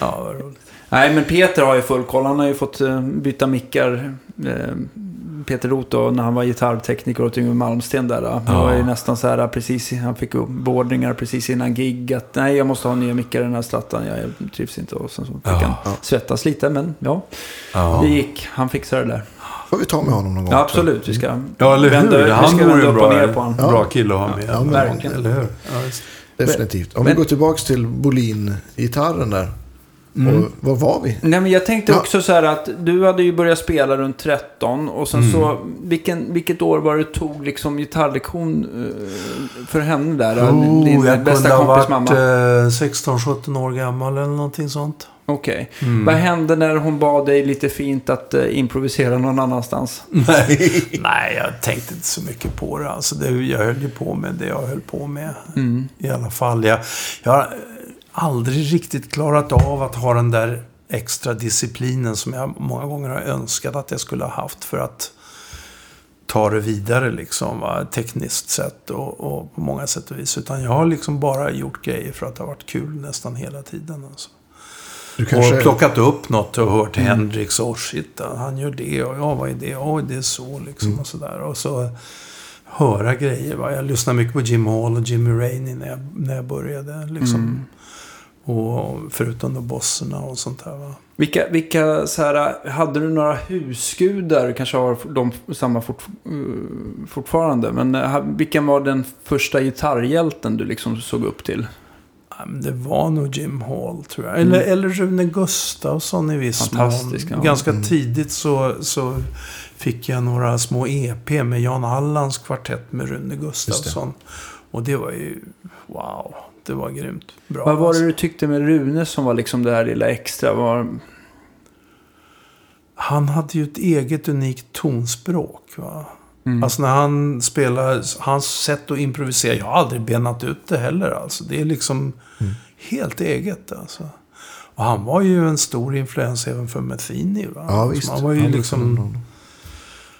Ja, 0.00 0.16
det 0.18 0.24
var 0.24 0.34
roligt. 0.46 0.58
Nej, 0.88 1.14
men 1.14 1.24
Peter 1.24 1.62
har 1.62 1.74
ju 1.74 1.82
full 1.82 2.02
koll. 2.04 2.24
Han 2.24 2.38
har 2.38 2.46
ju 2.46 2.54
fått 2.54 2.80
eh, 2.80 3.00
byta 3.00 3.46
mickar. 3.46 4.14
Eh, 4.46 4.52
Peter 5.46 5.68
Roth 5.68 5.88
då, 5.90 6.10
när 6.10 6.22
han 6.22 6.34
var 6.34 6.44
gitarrtekniker 6.44 7.24
åt 7.24 7.38
Yngwie 7.38 7.54
Malmsteen 7.54 8.08
där. 8.08 8.20
då. 8.22 8.28
Det 8.46 8.52
Ja. 8.52 8.62
var 8.64 8.74
ju 8.74 8.82
nästan 8.82 9.16
så 9.16 9.28
här 9.28 9.48
precis, 9.48 9.92
han 9.92 10.14
fick 10.14 10.34
upp 10.34 10.48
beordringar 10.48 11.14
precis 11.14 11.50
innan 11.50 11.74
gig. 11.74 12.12
Att 12.14 12.34
nej, 12.34 12.56
jag 12.56 12.66
måste 12.66 12.88
ha 12.88 12.94
nya 12.94 13.14
mickar 13.14 13.40
i 13.40 13.42
den 13.42 13.54
här 13.54 13.62
strattan. 13.62 14.02
Jag 14.06 14.50
trivs 14.56 14.78
inte. 14.78 14.94
Och 14.94 15.10
sen 15.10 15.26
så 15.26 15.32
fick 15.32 15.40
Ja. 15.44 15.52
han 15.52 15.74
Ja. 15.84 15.92
svettas 16.00 16.44
lite, 16.44 16.68
men 16.70 16.94
ja, 16.98 17.22
Ja. 17.74 18.00
det 18.02 18.08
gick. 18.08 18.48
Han 18.50 18.68
fixade 18.68 19.02
det 19.04 19.08
där. 19.08 19.22
Får 19.70 19.76
vi 19.78 19.84
ta 19.84 20.02
med 20.02 20.12
honom 20.14 20.34
någon 20.34 20.44
gång. 20.44 20.52
Ja, 20.54 20.60
absolut. 20.60 21.08
Vi 21.08 21.14
ska 21.14 21.26
Ja, 21.58 21.74
eller 21.74 21.84
hur? 21.90 21.96
vända, 21.96 22.24
vi 22.24 22.30
Han 22.30 22.48
ska 22.48 22.56
vore 22.56 22.66
vända 22.66 22.82
ju 22.82 22.88
upp 22.90 23.02
och 23.02 23.08
bra, 23.08 23.12
ner 23.12 23.28
på 23.28 23.40
honom. 23.40 23.54
Ja. 23.58 23.68
bra 23.68 23.84
kille 23.84 24.14
att 24.14 24.20
ha 24.20 24.36
med. 24.36 24.44
Ja, 24.48 24.60
Verkligen. 24.62 25.16
Eller 25.16 25.30
hur? 25.30 25.46
Definitivt. 26.36 26.94
Om 26.94 27.04
Men- 27.04 27.12
vi 27.12 27.16
går 27.16 27.24
tillbaka 27.24 27.58
till 27.58 27.86
Bolin-gitarren 27.86 29.30
där. 29.30 29.48
Mm. 30.16 30.36
Och 30.44 30.50
var 30.60 30.74
var 30.76 31.00
vi? 31.04 31.18
Nej, 31.22 31.40
men 31.40 31.50
jag 31.50 31.66
tänkte 31.66 31.92
Ja. 31.92 31.98
också 31.98 32.22
så 32.22 32.32
här 32.32 32.42
att 32.42 32.68
du 32.80 33.06
hade 33.06 33.22
ju 33.22 33.32
börjat 33.32 33.58
spela 33.58 33.96
runt 33.96 34.18
13 34.18 34.88
och 34.88 35.08
sen 35.08 35.20
Mm. 35.20 35.32
så, 35.32 35.58
vilken, 35.82 36.32
vilket 36.32 36.62
år 36.62 36.78
var 36.78 36.96
det 36.96 37.04
du 37.04 37.12
tog 37.12 37.44
liksom 37.44 37.76
gitarrlektion 37.76 38.66
eh, 38.74 39.66
för 39.66 39.80
henne 39.80 40.14
där? 40.16 40.36
Oh, 40.50 40.84
din 40.84 41.04
jag 41.04 41.20
bästa 41.24 41.48
kunde 41.48 41.64
ha 41.64 41.76
kompis 41.76 41.90
varit 41.90 42.08
mamma? 42.08 42.62
eh, 42.64 42.70
16-17 42.70 43.56
år 43.56 43.70
gammal 43.72 44.12
eller 44.12 44.26
någonting 44.26 44.68
sånt. 44.68 45.08
Okej. 45.30 45.70
Mm. 45.82 46.04
Vad 46.04 46.14
hände 46.14 46.56
när 46.56 46.76
hon 46.76 46.98
bad 46.98 47.26
dig 47.26 47.46
lite 47.46 47.68
fint 47.68 48.10
att 48.10 48.34
eh, 48.34 48.58
improvisera 48.58 49.18
någon 49.18 49.38
annanstans? 49.38 50.02
Nej. 50.10 50.98
Nej, 51.00 51.34
jag 51.34 51.62
tänkte 51.62 51.94
inte 51.94 52.06
så 52.06 52.22
mycket 52.22 52.56
på 52.56 52.78
det. 52.78 52.90
Alltså, 52.90 53.14
det 53.14 53.30
jag 53.30 53.58
höll 53.58 53.82
ju 53.82 53.90
på 53.90 54.14
med 54.14 54.34
det 54.34 54.46
jag 54.46 54.62
höll 54.62 54.80
på 54.80 55.06
med. 55.06 55.34
Mm. 55.56 55.88
I 55.98 56.08
alla 56.08 56.30
fall. 56.30 56.64
Jag, 56.64 56.80
jag 57.22 57.32
har 57.32 57.54
aldrig 58.12 58.72
riktigt 58.72 59.12
klarat 59.12 59.52
av 59.52 59.82
att 59.82 59.94
ha 59.94 60.14
den 60.14 60.30
där 60.30 60.62
extra 60.88 61.34
disciplinen 61.34 62.16
som 62.16 62.32
jag 62.32 62.54
många 62.60 62.86
gånger 62.86 63.08
har 63.08 63.20
önskat 63.20 63.76
att 63.76 63.90
jag 63.90 64.00
skulle 64.00 64.24
ha 64.24 64.42
haft 64.42 64.64
för 64.64 64.78
att 64.78 65.10
ta 66.26 66.50
det 66.50 66.60
vidare 66.60 67.10
liksom, 67.10 67.60
va? 67.60 67.86
tekniskt 67.90 68.50
sett 68.50 68.90
och, 68.90 69.20
och 69.20 69.54
på 69.54 69.60
många 69.60 69.86
sätt 69.86 70.10
och 70.10 70.18
vis. 70.18 70.38
Utan 70.38 70.62
jag 70.62 70.70
har 70.70 70.86
liksom 70.86 71.20
bara 71.20 71.50
gjort 71.50 71.84
grejer 71.84 72.12
för 72.12 72.26
att 72.26 72.36
det 72.36 72.42
har 72.42 72.48
varit 72.48 72.66
kul 72.66 73.00
nästan 73.00 73.36
hela 73.36 73.62
tiden. 73.62 74.04
Alltså. 74.10 74.30
Du 75.18 75.24
kanske... 75.24 75.56
Och 75.56 75.62
plockat 75.62 75.98
upp 75.98 76.28
något 76.28 76.58
och 76.58 76.72
hört 76.72 76.96
Hendrix 76.96 77.60
och 77.60 77.78
shit, 77.78 78.20
han 78.36 78.58
gör 78.58 78.70
det 78.70 79.02
och 79.02 79.16
ja, 79.16 79.34
vad 79.34 79.50
är 79.50 79.54
det? 79.54 79.76
Oj, 79.76 80.04
det 80.08 80.14
är 80.14 80.20
så 80.20 80.60
liksom 80.66 80.98
och 80.98 81.06
sådär. 81.06 81.40
Och 81.40 81.56
så 81.56 81.90
höra 82.64 83.14
grejer. 83.14 83.56
Va? 83.56 83.72
Jag 83.72 83.84
lyssnade 83.84 84.16
mycket 84.16 84.32
på 84.32 84.40
Jim 84.40 84.66
Hall 84.66 84.96
och 84.96 85.02
Jimmy 85.02 85.30
Rainey 85.30 85.74
när 85.74 85.86
jag, 85.86 85.98
när 86.16 86.34
jag 86.36 86.44
började. 86.44 87.06
Liksom. 87.06 87.66
Och 88.44 88.98
förutom 89.10 89.54
då 89.54 89.60
bosserna 89.60 90.20
och 90.20 90.38
sånt 90.38 90.64
där. 90.64 90.76
Va? 90.76 90.94
Vilka, 91.16 91.48
vilka 91.50 92.06
så 92.06 92.22
här, 92.22 92.68
hade 92.70 93.00
du 93.00 93.08
några 93.08 93.34
husgudar? 93.34 94.52
Kanske 94.52 94.76
har 94.76 94.96
de 95.14 95.32
samma 95.54 95.80
fort, 95.80 96.02
fortfarande. 97.08 97.72
Men 97.72 97.94
eh, 97.94 98.20
vilken 98.20 98.66
var 98.66 98.80
den 98.80 99.04
första 99.24 99.60
gitarrhjälten 99.60 100.56
du 100.56 100.64
liksom 100.64 100.96
såg 101.00 101.24
upp 101.24 101.44
till? 101.44 101.66
Det 102.46 102.70
var 102.72 103.10
nog 103.10 103.36
Jim 103.36 103.60
Hall 103.60 104.04
tror 104.04 104.26
jag. 104.26 104.40
Eller, 104.40 104.60
eller 104.60 104.88
Rune 104.88 105.24
Gustafsson 105.24 106.30
i 106.30 106.36
viss 106.36 106.72
mån. 106.72 106.90
Ganska 107.42 107.70
Mm. 107.70 107.82
tidigt 107.82 108.30
så, 108.30 108.74
så 108.80 109.22
fick 109.76 110.08
jag 110.08 110.22
några 110.22 110.58
små 110.58 110.86
EP 110.86 111.30
med 111.44 111.60
Jan 111.60 111.84
Allans 111.84 112.38
kvartett 112.38 112.92
med 112.92 113.08
Rune 113.08 113.36
Gustafsson. 113.36 114.12
Och 114.70 114.82
det 114.82 114.96
var 114.96 115.10
ju, 115.10 115.40
wow, 115.86 116.34
det 116.66 116.72
var 116.74 116.90
grymt 116.90 117.32
bra. 117.48 117.64
Vad 117.64 117.76
var 117.76 117.82
det 117.82 117.88
alltså. 117.88 118.02
du 118.02 118.12
tyckte 118.12 118.46
med 118.46 118.60
Rune 118.60 119.06
som 119.06 119.24
var 119.24 119.34
liksom 119.34 119.62
det 119.62 119.70
här 119.72 119.84
lilla 119.84 120.06
extra? 120.06 120.54
Var, 120.54 120.86
han 122.94 123.28
hade 123.28 123.58
ju 123.58 123.64
ett 123.64 123.78
eget 123.78 124.28
unikt 124.28 124.72
tonspråk. 124.72 125.62
Va? 125.76 126.06
Mm. 126.48 126.64
Alltså 126.64 126.82
när 126.82 126.88
han 126.88 127.42
spelar, 127.42 128.02
hans 128.20 128.44
sätt 128.46 128.90
att 128.90 128.98
improvisera. 128.98 129.54
Jag 129.54 129.64
har 129.64 129.72
aldrig 129.72 130.00
benat 130.02 130.44
ut 130.44 130.66
det 130.68 130.78
heller. 130.78 131.10
Alltså. 131.10 131.44
Det 131.44 131.60
är 131.60 131.64
liksom 131.64 132.12
Mm. 132.40 132.52
helt 132.90 133.20
eget. 133.20 133.72
Alltså. 133.72 134.08
Och 134.74 134.84
han 134.84 135.04
var 135.04 135.20
ju 135.20 135.48
en 135.48 135.58
stor 135.58 135.96
influens 135.96 136.46
även 136.46 136.68
för 136.68 136.80
Metheny. 136.80 137.46
Va? 137.46 137.66
Ja, 137.68 137.86
visst. 137.86 138.10
Han 138.10 138.22
var 138.22 138.32
ju 138.32 138.40
Han 138.42 138.50
liksom... 138.50 139.18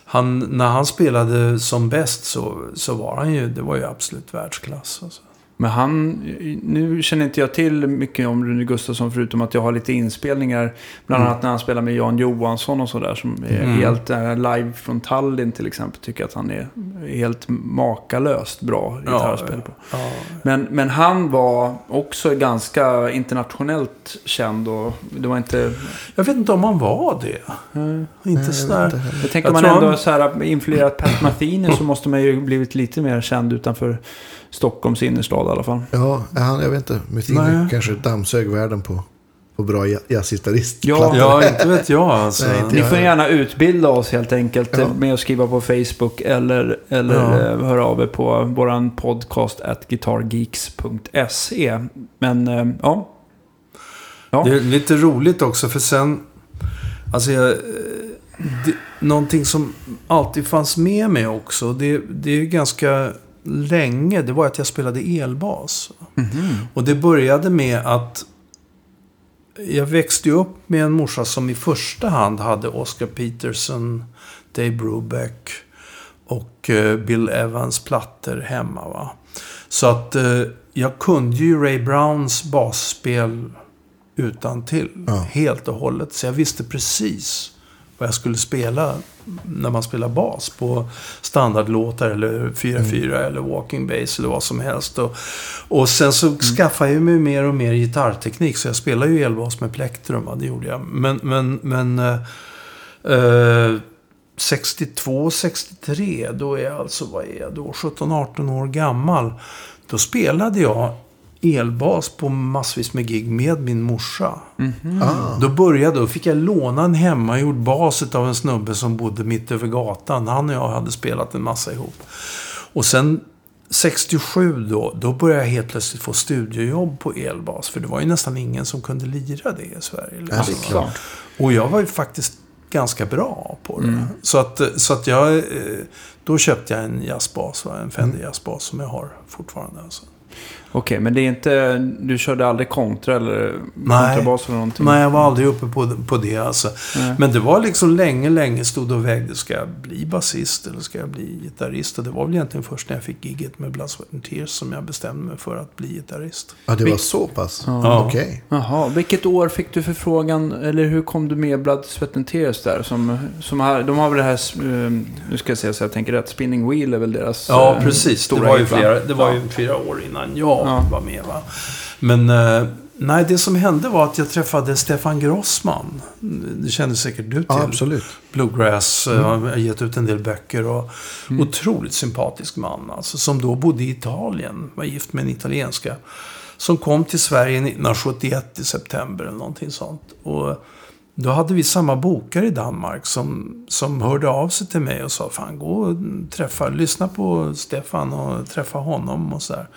Han, 0.05 0.39
när 0.39 0.67
han 0.69 0.87
spelade 0.87 1.59
som 1.61 1.89
bäst 1.89 2.25
så, 2.25 2.59
så 2.75 2.95
var 2.95 3.17
han 3.17 3.33
ju, 3.35 3.49
det 3.51 3.63
var 3.63 3.77
ju 3.77 3.85
absolut 3.85 4.35
världsklass. 4.35 5.01
Alltså. 5.03 5.23
Men 5.61 5.71
han, 5.71 6.11
nu 6.63 7.03
känner 7.03 7.25
inte 7.25 7.41
jag 7.41 7.55
till 7.55 7.87
mycket 7.87 8.27
om 8.29 8.45
Rune 8.45 8.65
Gustafsson 8.65 9.13
förutom 9.13 9.43
att 9.43 9.55
jag 9.55 9.61
har 9.61 9.73
lite 9.73 9.93
inspelningar. 9.93 10.75
Bland 11.07 11.21
Mm. 11.23 11.33
annat 11.33 11.43
när 11.43 11.51
han 11.51 11.59
spelar 11.59 11.83
med 11.83 11.95
Jan 11.95 12.19
Johansson 12.19 12.81
och 12.81 12.89
sådär. 12.89 13.15
Som 13.15 13.45
är 13.49 13.63
Mm. 13.63 13.77
helt 13.77 14.11
eh, 14.11 14.37
live 14.37 14.73
från 14.73 15.01
Tallinn 15.01 15.53
till 15.53 15.67
exempel. 15.67 16.01
Tycker 16.01 16.25
att 16.25 16.35
han 16.35 16.51
är 16.51 16.69
helt 17.09 17.47
makalöst 17.49 18.61
bra 18.61 18.99
gitarrspel 19.01 19.61
på. 19.61 19.73
ja. 19.93 19.99
Men, 20.43 20.67
men 20.71 20.91
han 20.91 21.31
var 21.31 21.75
också 21.89 22.35
ganska 22.35 23.11
internationellt 23.11 24.17
känd 24.25 24.69
och 24.69 24.93
det 25.11 25.29
var 25.29 25.37
inte... 25.37 25.73
Jag 26.15 26.25
vet 26.25 26.37
inte 26.37 26.53
om 26.53 26.65
han 26.65 26.79
var 26.79 27.21
det. 27.23 27.53
eh, 27.81 28.31
Inte 28.33 28.43
Nej, 28.43 28.53
sådär. 28.53 29.01
Jag 29.23 29.31
tänker 29.31 29.49
om 29.49 29.53
man 29.55 29.65
ändå 29.65 29.81
han- 29.81 29.89
har 29.89 29.97
så 29.97 30.11
här 30.11 30.43
influerat 30.43 30.97
Pat 30.97 31.23
Metheny 31.23 31.73
så 31.73 31.85
måste 31.85 32.09
man 32.09 32.23
ju 32.23 32.41
blivit 32.41 32.75
lite 32.75 33.03
mer 33.03 33.21
känd 33.21 33.53
utanför 33.53 33.99
Stockholms 34.51 35.03
innerstad 35.03 35.47
i 35.47 35.51
alla 35.51 35.63
fall. 35.63 35.81
Ja, 35.91 36.25
han, 36.37 36.61
jag 36.61 36.71
vet 36.71 36.91
inte. 36.91 37.01
Nej. 37.33 37.67
kanske 37.71 37.93
dammsög 37.95 38.49
världen 38.51 38.83
på, 38.83 39.03
på 39.57 39.63
bra 39.63 39.87
ja- 39.87 39.99
jazzgitarrist. 40.09 40.85
Ja. 40.85 41.13
Ja, 41.17 41.49
inte 41.53 41.69
vet 41.69 41.89
jag 41.89 42.03
alltså. 42.11 42.47
Nej, 42.47 42.59
inte 42.63 42.75
Ni 42.75 42.81
jag 42.81 42.89
får 42.89 42.99
gärna 42.99 43.29
utbilda 43.29 43.89
oss 43.89 44.13
helt 44.13 44.33
enkelt 44.33 44.79
Ja. 44.79 44.89
med 44.99 45.15
att 45.15 45.21
skriva 45.21 45.47
på 45.47 45.61
Facebook 45.61 46.21
eller, 46.21 46.79
eller 46.89 47.15
Ja. 47.15 47.41
eh, 47.53 47.59
höra 47.67 47.85
av 47.85 48.01
er 48.01 48.07
på 48.07 48.45
våran 48.45 48.91
podcast 48.91 49.61
at 49.61 49.89
guitargeeks.se. 49.89 51.79
Men 52.19 52.49
eh, 52.49 52.67
ja. 52.83 53.09
Ja. 54.31 54.45
Det 54.45 54.51
är 54.57 54.61
lite 54.61 54.97
roligt 54.97 55.43
också 55.43 55.69
för 55.69 55.79
sen... 55.79 56.21
Alltså 57.15 57.33
jag... 57.33 57.51
eh, 57.51 57.57
Det, 58.67 58.73
någonting 59.01 59.45
som 59.45 59.75
alltid 60.09 60.47
fanns 60.47 60.77
med 60.77 61.11
mig 61.11 61.27
också. 61.27 61.73
Det, 61.73 61.99
det 62.11 62.31
är 62.31 62.35
ju 62.37 62.47
ganska 62.47 63.13
länge. 63.43 64.23
Det 64.23 64.33
var 64.33 64.47
att 64.47 64.59
jag 64.59 64.67
spelade 64.67 65.01
elbas. 65.01 65.91
Mhm. 66.15 66.57
Och 66.75 66.85
det 66.85 66.95
började 66.95 67.51
med 67.51 67.87
att... 67.87 68.25
Jag 69.69 69.87
växte 69.87 70.31
upp 70.31 70.57
med 70.67 70.85
en 70.85 70.93
morsa 70.93 71.25
som 71.25 71.51
i 71.51 71.55
första 71.55 72.09
hand 72.09 72.41
hade 72.41 72.69
Oscar 72.69 73.07
Peterson, 73.07 74.05
Dave 74.53 74.71
Brubeck 74.71 75.51
och 76.27 76.71
eh, 76.71 76.97
Bill 76.97 77.29
Evans 77.29 77.79
plattor 77.79 78.37
hemma. 78.37 78.89
Va? 78.89 79.11
Så 79.69 79.87
att 79.87 80.15
eh, 80.15 80.43
jag 80.73 80.99
kunde 80.99 81.37
ju 81.37 81.63
Ray 81.63 81.79
Browns 81.79 82.45
basspel 82.45 83.51
utan 84.17 84.65
till 84.65 84.89
Ja. 85.07 85.15
Helt 85.15 85.69
och 85.69 85.75
hållet. 85.75 86.13
Så 86.13 86.27
jag 86.27 86.33
visste 86.33 86.65
precis 86.65 87.53
vad 87.99 88.07
jag 88.07 88.15
skulle 88.15 88.37
spela 88.37 88.95
när 89.45 89.71
man 89.71 89.83
spelar 89.83 90.09
bas 90.09 90.51
på 90.51 90.89
standardlåtar 91.21 92.11
eller 92.11 92.49
4-4 92.49 93.27
eller 93.27 93.41
walking 93.41 93.87
bass 93.87 94.19
eller 94.19 94.29
vad 94.29 94.43
som 94.43 94.61
helst. 94.61 94.99
Och, 94.99 95.17
och 95.69 95.89
sen 95.89 96.13
så 96.13 96.37
skaffade 96.37 96.93
jag 96.93 97.03
mig 97.03 97.19
mer 97.19 97.45
och 97.45 97.55
mer 97.55 97.73
gitarrteknik. 97.73 98.57
Så 98.57 98.69
jag 98.69 98.77
spelar 98.77 99.07
ju 99.07 99.23
elbas 99.23 99.61
med 99.61 99.73
plektrum, 99.73 100.25
va, 100.25 100.35
det 100.35 100.47
gjorde 100.47 100.67
jag. 100.67 100.81
Men, 100.81 101.21
men, 101.23 101.59
men 101.63 101.99
eh, 101.99 102.19
eh, 103.13 103.81
62, 104.37 105.31
63, 105.31 106.31
då 106.33 106.55
är 106.55 106.63
jag 106.65 106.77
alltså, 106.77 107.05
vad 107.05 107.25
är 107.25 107.41
jag 107.41 107.55
då, 107.55 107.73
17-18 107.73 108.53
år 108.53 108.67
gammal. 108.67 109.33
Då 109.91 109.99
spelade 109.99 110.61
jag 110.61 110.95
elbas 111.43 112.09
på 112.09 112.29
massvis 112.29 112.93
med 112.93 113.07
gig 113.09 113.31
med 113.31 113.61
min 113.61 113.83
morsa. 113.83 114.41
Mhm. 114.57 115.03
Ah, 115.03 115.39
Då 115.41 115.49
började, 115.49 116.01
då 116.01 116.07
fick 116.07 116.27
jag 116.27 116.37
låna 116.37 116.83
en 116.85 116.95
hemmagjord 116.95 117.55
bas 117.55 118.03
av 118.15 118.29
en 118.29 118.35
snubbe 118.35 118.75
som 118.75 118.97
bodde 118.97 119.25
mitt 119.25 119.51
över 119.51 119.67
gatan. 119.67 120.29
Han 120.29 120.49
och 120.49 120.55
jag 120.55 120.69
hade 120.69 120.93
spelat 120.93 121.35
en 121.35 121.43
massa 121.43 121.73
ihop. 121.73 121.95
Och 122.73 122.85
sen 122.85 123.21
67 123.71 124.53
då, 124.65 124.95
då 125.01 125.13
började 125.13 125.43
jag 125.45 125.51
helt 125.51 125.69
plötsligt 125.69 126.03
få 126.03 126.13
studiojobb 126.13 126.99
på 127.01 127.13
elbas. 127.13 127.69
För 127.69 127.81
det 127.81 127.87
var 127.87 128.01
ju 128.01 128.07
nästan 128.07 128.37
ingen 128.37 128.67
som 128.67 128.81
kunde 128.81 129.07
lira 129.07 129.53
det 129.53 129.63
i 129.65 129.77
Sverige. 129.81 130.15
Ja, 130.21 130.25
det 130.27 130.33
är 130.35 130.39
Liksom. 130.39 130.55
klart. 130.71 130.99
Och 131.39 131.53
jag 131.53 131.69
var 131.69 131.81
ju 131.81 131.87
faktiskt 131.87 132.33
ganska 132.71 133.07
bra 133.07 133.59
på 133.63 133.81
det. 133.81 133.89
Mm. 133.89 134.05
Så, 134.23 134.39
att, 134.39 134.61
så 134.77 134.93
att 134.93 135.07
jag... 135.07 135.37
eh, 135.39 135.43
Då 136.25 136.39
köpte 136.39 136.75
jag 136.75 136.85
en 136.85 137.03
jazzbas, 137.03 137.67
en 137.83 137.91
Fender 137.91 138.19
jazzbas 138.19 138.63
som 138.65 138.81
jag 138.81 138.87
har 138.89 139.09
fortfarande. 139.29 139.81
Alltså. 139.83 140.03
Okej, 140.73 141.01
men 141.01 141.15
det 141.15 141.21
är 141.21 141.29
inte... 141.29 141.79
Du 142.01 142.19
körde 142.19 142.47
aldrig 142.47 142.69
kontra 142.69 143.17
eller 143.17 143.55
Nej. 143.75 144.17
kontrabas 144.17 144.47
eller 144.47 144.55
någonting? 144.55 144.87
Nej, 144.87 145.01
jag 145.03 145.11
var 145.11 145.21
aldrig 145.21 145.47
uppe 145.47 145.67
på, 145.67 145.91
på 146.09 146.17
det 146.17 146.37
alltså. 146.37 146.69
Nej. 146.97 147.15
Men 147.19 147.33
det 147.33 147.41
var 147.41 147.61
liksom 147.61 147.97
länge, 147.97 148.31
länge 148.31 148.65
stod 148.65 148.93
och 148.93 149.07
vägde. 149.07 149.35
Ska 149.35 149.55
jag 149.55 149.69
bli 149.69 150.07
basist 150.07 150.67
eller 150.67 150.81
ska 150.81 150.99
jag 150.99 151.09
bli 151.09 151.39
gitarrist? 151.43 151.99
Och 151.99 152.05
det 152.05 152.11
var 152.11 152.25
väl 152.27 152.35
egentligen 152.35 152.65
först 152.65 152.89
när 152.89 152.97
jag 152.97 153.05
fick 153.05 153.25
gigget 153.25 153.59
med 153.59 153.71
Blood, 153.71 153.91
Sweat 153.91 154.15
and 154.15 154.25
Tears 154.25 154.51
som 154.51 154.73
jag 154.73 154.85
bestämde 154.85 155.23
mig 155.27 155.37
för 155.39 155.57
att 155.57 155.77
bli 155.77 155.89
gitarrist. 155.89 156.57
ja, 156.67 156.75
det 156.75 156.91
var 156.91 156.97
så 156.97 157.27
pass? 157.27 157.65
Ja. 157.67 158.05
Okej. 158.07 158.43
Jaha, 158.49 158.89
vilket 158.89 159.27
år 159.27 159.49
fick 159.49 159.73
du 159.73 159.83
förfrågan, 159.83 160.53
eller 160.53 160.85
hur 160.85 161.03
kom 161.03 161.29
du 161.29 161.37
med 161.37 161.63
Blood, 161.63 161.85
Sweat 161.85 162.17
and 162.17 162.27
Tears 162.27 162.63
där? 162.63 162.83
Som, 162.83 163.19
som 163.41 163.61
har, 163.61 163.83
de 163.83 163.99
har 163.99 164.09
väl 164.09 164.19
det 164.19 164.25
här, 164.25 164.33
eh, 164.33 164.91
nu 165.31 165.37
ska 165.37 165.51
jag 165.51 165.59
säga 165.59 165.73
så 165.73 165.85
jag 165.85 165.93
tänker 165.93 166.13
rätt, 166.13 166.29
Spinning 166.29 166.71
Wheel 166.71 166.95
är 166.95 166.99
väl 166.99 167.13
deras 167.13 167.49
Ja, 167.49 167.77
eh, 167.77 167.83
precis. 167.83 168.05
Det 168.05 168.17
stora 168.17 168.49
var 168.49 168.59
ju 168.59 168.67
flera, 168.67 169.01
det 169.01 169.15
var 169.15 169.33
ju 169.33 169.49
flera 169.49 169.77
år 169.77 170.03
innan 170.11 170.37
jag 170.37 170.58
Ja. 170.67 170.85
var 170.91 171.01
med. 171.01 171.25
Va? 171.25 171.43
Men 172.01 172.31
eh, 172.31 172.69
nej, 172.97 173.25
det 173.29 173.39
som 173.39 173.55
hände 173.57 173.89
var 173.89 174.05
att 174.05 174.19
jag 174.19 174.31
träffade 174.31 174.77
Stefan 174.77 175.21
Grossman. 175.21 176.03
Det 176.57 176.69
känner 176.71 176.95
säkert 176.95 177.31
du 177.31 177.37
till. 177.37 177.45
Ja, 177.49 177.63
absolut. 177.63 178.05
Bluegrass, 178.33 179.07
eh, 179.07 179.23
har 179.23 179.57
gett 179.57 179.83
ut 179.83 179.97
en 179.97 180.07
del 180.07 180.19
böcker 180.19 180.67
och 180.67 180.91
Mm. 181.31 181.49
otroligt 181.49 181.93
sympatisk 181.95 182.57
man. 182.57 182.91
Alltså, 182.91 183.19
som 183.19 183.41
då 183.41 183.55
bodde 183.55 183.83
i 183.85 183.91
Italien, 183.91 184.71
var 184.75 184.85
gift 184.85 185.13
med 185.13 185.23
en 185.25 185.31
italienska. 185.31 185.95
Som 186.57 186.77
kom 186.77 187.05
till 187.05 187.19
Sverige 187.21 187.61
1971 187.61 188.59
i 188.59 188.65
september 188.65 189.25
eller 189.25 189.39
någonting 189.39 189.71
sånt. 189.71 190.03
Och 190.23 190.65
då 191.15 191.31
hade 191.31 191.55
vi 191.55 191.63
samma 191.63 191.97
bokare 191.97 192.47
i 192.47 192.51
Danmark 192.51 193.07
som, 193.07 193.55
som 193.69 194.03
hörde 194.03 194.29
av 194.29 194.49
sig 194.49 194.67
till 194.67 194.81
mig 194.81 195.05
och 195.05 195.13
sa 195.13 195.29
Fan, 195.31 195.59
gå 195.59 195.73
och 195.81 195.97
träffa, 196.31 196.69
lyssna 196.69 197.09
på 197.09 197.55
Stefan 197.55 198.13
och 198.13 198.47
träffa 198.49 198.79
honom 198.79 199.33
och 199.33 199.43
sådär. 199.43 199.69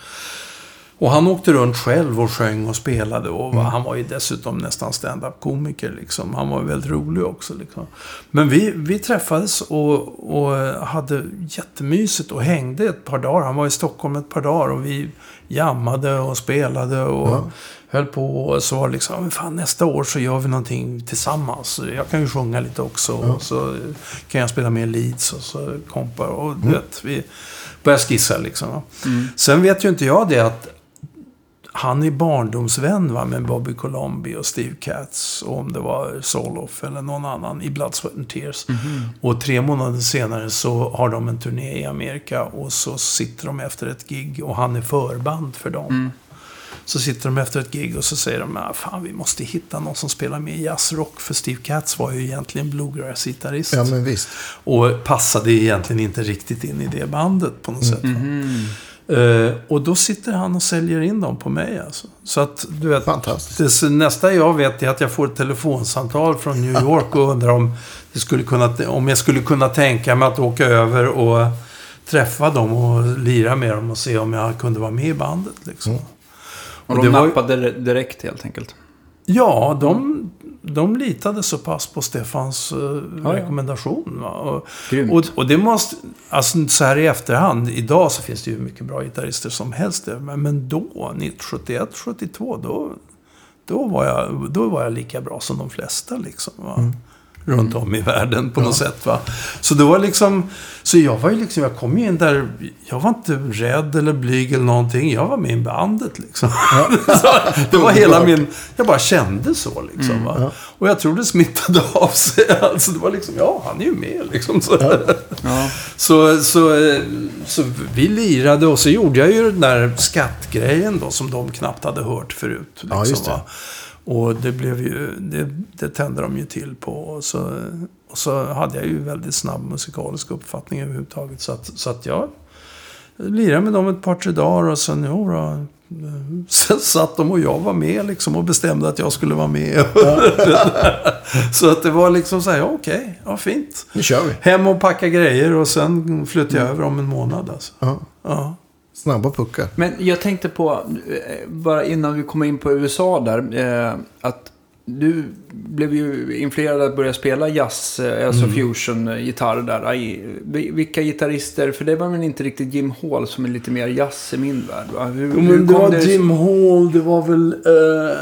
Och 1.01 1.11
han 1.11 1.27
åkte 1.27 1.53
runt 1.53 1.77
själv 1.77 2.21
och 2.21 2.31
sjöng 2.31 2.67
och 2.67 2.75
spelade. 2.75 3.29
Och 3.29 3.55
var, 3.55 3.63
Han 3.63 3.83
var 3.83 3.95
ju 3.95 4.03
dessutom 4.03 4.57
nästan 4.57 4.93
stand-up-komiker. 4.93 5.93
Liksom. 5.99 6.33
Han 6.35 6.49
var 6.49 6.61
väldigt 6.61 6.89
rolig 6.91 7.23
också. 7.23 7.53
Liksom. 7.53 7.87
Men 8.31 8.49
vi, 8.49 8.73
vi 8.75 8.99
träffades 8.99 9.61
och, 9.61 10.33
och 10.41 10.51
hade 10.87 11.23
jättemysigt 11.49 12.31
och 12.31 12.43
hängde 12.43 12.85
ett 12.85 13.05
par 13.05 13.17
dagar. 13.19 13.45
Han 13.45 13.55
var 13.55 13.67
i 13.67 13.71
Stockholm 13.71 14.15
ett 14.15 14.29
par 14.29 14.41
dagar 14.41 14.71
och 14.73 14.85
vi 14.85 15.09
jammade 15.47 16.19
och 16.19 16.37
spelade 16.37 17.03
och 17.03 17.29
Ja. 17.29 17.43
höll 17.89 18.05
på. 18.05 18.45
Och 18.45 18.63
så 18.63 18.75
var 18.75 18.87
det 18.87 18.93
liksom, 18.93 19.21
"Men 19.21 19.31
fan 19.31 19.55
nästa 19.55 19.85
år 19.85 20.03
så 20.03 20.19
gör 20.19 20.39
vi 20.39 20.47
någonting 20.47 21.05
tillsammans. 21.05 21.79
Jag 21.95 22.09
kan 22.09 22.19
ju 22.21 22.27
sjunga 22.27 22.59
lite 22.59 22.81
också. 22.81 23.19
Ja. 23.21 23.33
Och 23.33 23.41
så 23.41 23.75
kan 24.27 24.41
jag 24.41 24.49
spela 24.49 24.69
med 24.69 24.89
Leeds 24.89 25.33
och 25.33 25.41
så 25.41 25.77
kompar. 25.89 26.27
Och 26.27 26.55
du 26.55 26.69
vet, 26.71 27.01
vi 27.03 27.23
började 27.83 28.03
skissa 28.03 28.37
liksom. 28.37 28.67
Mm. 29.05 29.27
Sen 29.35 29.61
vet 29.61 29.85
ju 29.85 29.89
inte 29.89 30.05
jag 30.05 30.29
det 30.29 30.39
att 30.39 30.67
han 31.73 32.03
är 32.03 32.11
barndomsvän 32.11 33.13
va, 33.13 33.25
med 33.25 33.45
Bobby 33.45 33.73
Colombi 33.73 34.35
och 34.35 34.45
Steve 34.45 34.75
Katz. 34.79 35.41
Och 35.41 35.59
om 35.59 35.73
det 35.73 35.79
var 35.79 36.19
Soloff 36.21 36.83
eller 36.83 37.01
någon 37.01 37.25
annan 37.25 37.61
i 37.61 37.69
Blood, 37.69 37.95
Sweat 37.95 38.15
and 38.15 38.29
Tears. 38.29 38.67
Mhm. 38.67 39.09
Och 39.21 39.41
tre 39.41 39.61
månader 39.61 39.99
senare 39.99 40.49
så 40.49 40.89
har 40.89 41.09
de 41.09 41.27
en 41.27 41.39
turné 41.39 41.79
i 41.79 41.85
Amerika. 41.85 42.43
Och 42.43 42.73
så 42.73 42.97
sitter 42.97 43.45
de 43.45 43.59
efter 43.59 43.87
ett 43.87 44.07
gig 44.07 44.43
och 44.43 44.55
han 44.55 44.75
är 44.75 44.81
förband 44.81 45.55
för 45.55 45.69
dem. 45.69 45.85
Mm. 45.89 46.11
Så 46.85 46.99
sitter 46.99 47.23
de 47.29 47.37
efter 47.37 47.59
ett 47.59 47.71
gig 47.71 47.97
och 47.97 48.05
så 48.05 48.15
säger 48.15 48.39
de 48.39 48.57
att 48.57 48.77
fan 48.77 49.03
vi 49.03 49.13
måste 49.13 49.43
hitta 49.43 49.79
någon 49.79 49.95
som 49.95 50.09
spelar 50.09 50.39
med 50.39 50.57
i 50.57 50.63
jazzrock. 50.63 51.21
För 51.21 51.33
Steve 51.33 51.61
Katz 51.63 51.99
var 51.99 52.11
ju 52.11 52.23
egentligen 52.23 52.69
bluegrass-gitarrist. 52.69 53.73
Ja, 53.73 53.83
men 53.83 54.03
visst. 54.03 54.29
Och 54.63 55.03
passade 55.03 55.51
egentligen 55.51 55.99
inte 55.99 56.23
riktigt 56.23 56.63
in 56.63 56.81
i 56.81 56.87
det 56.87 57.07
bandet 57.07 57.61
på 57.61 57.71
något 57.71 57.85
sätt. 57.85 58.03
va. 58.03 58.09
Eh, 59.11 59.53
och 59.67 59.81
då 59.81 59.95
sitter 59.95 60.31
han 60.31 60.55
och 60.55 60.63
säljer 60.63 61.01
in 61.01 61.21
dem 61.21 61.37
på 61.37 61.49
mig 61.49 61.79
alltså. 61.85 62.07
Så 62.23 62.41
att 62.41 62.65
du 62.69 62.87
vet. 62.87 63.05
Fantastiskt. 63.05 63.81
Det 63.81 63.89
nästa 63.89 64.33
jag 64.33 64.53
vet 64.53 64.83
är 64.83 64.89
att 64.89 65.01
jag 65.01 65.11
får 65.11 65.25
ett 65.27 65.35
telefonsamtal 65.35 66.37
från 66.37 66.61
New 66.61 66.81
York 66.83 67.15
och 67.15 67.29
undrar 67.31 67.49
om, 67.49 67.71
det 68.13 68.19
skulle 68.19 68.43
kunna, 68.43 68.73
om 68.87 69.07
jag 69.07 69.17
skulle 69.17 69.41
kunna 69.41 69.69
tänka 69.69 70.15
mig 70.15 70.27
att 70.27 70.39
åka 70.39 70.65
över 70.65 71.07
och 71.07 71.45
träffa 72.05 72.49
dem 72.49 72.73
och 72.73 73.17
lira 73.19 73.55
med 73.55 73.69
dem 73.71 73.91
och 73.91 73.97
se 73.97 74.17
om 74.17 74.33
jag 74.33 74.57
kunde 74.57 74.79
vara 74.79 74.91
med 74.91 75.05
i 75.05 75.13
bandet. 75.13 75.53
Liksom. 75.63 75.91
Mm. 75.91 76.03
Och 76.85 76.97
Och 76.97 77.03
de 77.05 77.11
var 77.11 77.21
ju- 77.21 77.27
nappade 77.27 77.71
direkt 77.71 78.23
helt 78.23 78.45
enkelt. 78.45 78.75
Ja, 79.25 79.77
de 79.81 80.31
de 80.61 80.95
litade 80.95 81.43
så 81.43 81.57
pass 81.57 81.87
på 81.87 82.01
Stefans 82.01 82.71
eh, 82.71 83.03
ja. 83.23 83.33
rekommendation. 83.33 84.23
Och, 84.23 84.67
och, 85.11 85.25
och 85.35 85.47
det 85.47 85.57
måste, 85.57 85.95
alltså 86.29 86.67
så 86.67 86.83
här 86.83 86.97
i 86.97 87.07
efterhand, 87.07 87.69
idag 87.69 88.11
så 88.11 88.21
finns 88.21 88.43
det 88.43 88.51
ju 88.51 88.57
mycket 88.57 88.85
bra 88.85 89.03
gitarrister 89.03 89.49
som 89.49 89.73
helst. 89.73 90.07
Men, 90.21 90.41
men 90.41 90.69
då, 90.69 91.13
71, 91.39 91.89
72, 91.93 92.57
då, 92.57 92.91
då, 93.65 93.87
var 93.87 94.05
jag, 94.05 94.51
då 94.51 94.69
var 94.69 94.83
jag 94.83 94.93
lika 94.93 95.21
bra 95.21 95.39
som 95.39 95.57
de 95.57 95.69
flesta 95.69 96.17
liksom. 96.17 96.53
Runt 97.45 97.75
om 97.75 97.95
i 97.95 98.01
världen 98.01 98.49
på 98.49 98.61
något 98.61 98.75
sätt. 98.75 99.05
Va? 99.05 99.19
Så 99.61 99.73
det 99.73 99.83
var 99.83 99.99
liksom, 99.99 100.49
så 100.83 100.97
jag 100.97 101.17
var 101.17 101.29
ju 101.29 101.35
liksom, 101.35 101.63
jag 101.63 101.75
kom 101.75 101.97
ju 101.97 102.05
in 102.05 102.17
där, 102.17 102.47
jag 102.89 102.99
var 102.99 103.09
inte 103.09 103.33
rädd 103.33 103.95
eller 103.95 104.13
blyg 104.13 104.53
eller 104.53 104.63
någonting. 104.63 105.11
Jag 105.13 105.25
var 105.25 105.37
med 105.37 105.51
i 105.51 105.61
bandet 105.61 106.19
liksom. 106.19 106.49
så 107.05 107.27
det 107.71 107.77
var 107.77 107.91
hela 107.91 108.23
min, 108.23 108.47
jag 108.75 108.87
bara 108.87 108.99
kände 108.99 109.55
så 109.55 109.83
liksom. 109.95 110.25
Va? 110.25 110.35
ja. 110.39 110.51
Och 110.77 110.89
jag 110.89 110.99
tror 110.99 111.15
det 111.15 111.25
smittade 111.25 111.81
av 111.93 112.07
sig. 112.07 112.45
Alltså 112.61 112.91
det 112.91 112.99
var 112.99 113.11
liksom, 113.11 113.33
ja 113.37 113.63
han 113.65 113.81
är 113.81 113.85
ju 113.85 113.95
med 113.95 114.21
liksom. 114.31 114.61
Så, 114.61 114.77
Ja. 115.43 115.69
så, 115.95 116.43
så, 116.43 116.69
så 117.45 117.63
vi 117.93 118.07
lirade 118.07 118.67
och 118.67 118.79
så 118.79 118.89
gjorde 118.89 119.19
jag 119.19 119.31
ju 119.31 119.51
den 119.51 119.61
där 119.61 119.93
skattgrejen 119.97 120.99
då 120.99 121.11
som 121.11 121.31
de 121.31 121.51
knappt 121.51 121.83
hade 121.83 122.03
hört 122.03 122.33
förut. 122.33 122.83
Liksom, 123.07 123.39
Och 124.05 124.35
det 124.35 124.51
blev 124.51 124.81
ju, 124.81 125.15
det, 125.19 125.49
det 125.73 125.89
tände 125.89 126.21
de 126.21 126.37
ju 126.37 126.45
till 126.45 126.75
på. 126.79 126.91
Och 126.91 127.23
så, 127.23 127.59
och 128.09 128.17
så 128.17 128.45
hade 128.45 128.77
jag 128.77 128.87
ju 128.87 128.99
väldigt 128.99 129.35
snabb 129.35 129.63
musikalisk 129.63 130.31
uppfattning 130.31 130.81
överhuvudtaget. 130.81 131.41
Så 131.41 131.51
att, 131.51 131.65
så 131.65 131.89
att 131.89 132.05
jag 132.05 132.29
lirade 133.15 133.61
med 133.61 133.73
dem 133.73 133.87
ett 133.87 134.01
par, 134.01 134.15
tre 134.15 134.31
dagar 134.31 134.69
och 134.69 134.79
sen, 134.79 135.05
jo 135.09 135.29
då, 135.29 135.65
Sen 136.47 136.79
satt 136.79 137.17
de 137.17 137.31
och 137.31 137.39
jag 137.39 137.59
var 137.59 137.73
med 137.73 138.05
liksom 138.05 138.35
och 138.35 138.43
bestämde 138.43 138.89
att 138.89 138.99
jag 138.99 139.13
skulle 139.13 139.35
vara 139.35 139.47
med. 139.47 139.85
så 141.53 141.69
att 141.69 141.83
det 141.83 141.91
var 141.91 142.09
liksom 142.09 142.41
så 142.41 142.51
här, 142.51 142.57
ja, 142.57 142.63
okej, 142.63 143.21
ja 143.25 143.37
fint. 143.37 143.85
Nu 143.93 144.03
kör 144.03 144.23
vi. 144.23 144.33
Hem 144.41 144.67
och 144.67 144.79
packa 144.79 145.07
grejer 145.07 145.53
och 145.53 145.67
sen 145.67 146.25
flyttade 146.25 146.57
jag 146.57 146.69
över 146.69 146.83
om 146.83 146.99
en 146.99 147.05
månad 147.05 147.49
alltså. 147.49 147.73
Ja. 147.79 147.99
Ja. 148.23 148.55
Snabba 149.03 149.29
puckar. 149.31 149.67
Men 149.75 149.91
jag 149.99 150.21
tänkte 150.21 150.49
på, 150.49 150.71
eh, 150.71 151.49
bara 151.49 151.85
innan 151.85 152.13
vi 152.17 152.23
kommer 152.23 152.45
in 152.45 152.57
på 152.57 152.71
USA 152.71 153.19
där, 153.19 153.59
eh, 153.87 153.93
att 154.21 154.51
du 154.85 155.23
blev 155.51 155.93
ju 155.93 156.37
influerad 156.37 156.81
att 156.81 156.95
börja 156.95 157.13
spela 157.13 157.49
jazz, 157.49 157.99
eh, 157.99 158.27
alltså 158.27 158.43
Mm. 158.43 158.55
fusion-gitarr 158.55 159.61
där. 159.61 160.71
Vilka 160.71 161.01
gitarrister, 161.01 161.71
för 161.71 161.85
det 161.85 161.95
var 161.95 162.09
väl 162.09 162.23
inte 162.23 162.43
riktigt 162.43 162.73
Jim 162.73 162.93
Hall 163.01 163.27
som 163.27 163.45
är 163.45 163.49
lite 163.49 163.71
mer 163.71 163.87
jazz 163.87 164.33
i 164.33 164.37
min 164.37 164.67
värld? 164.67 164.87
Va? 164.95 165.05
Hur, 165.05 165.31
Jo, 165.35 165.41
men 165.41 165.67
det 165.67 165.73
var 165.73 165.95
Jim 165.95 166.29
Hall, 166.29 166.91
det 166.91 166.99
var 166.99 167.21
väl 167.27 167.53
eh, 167.53 168.17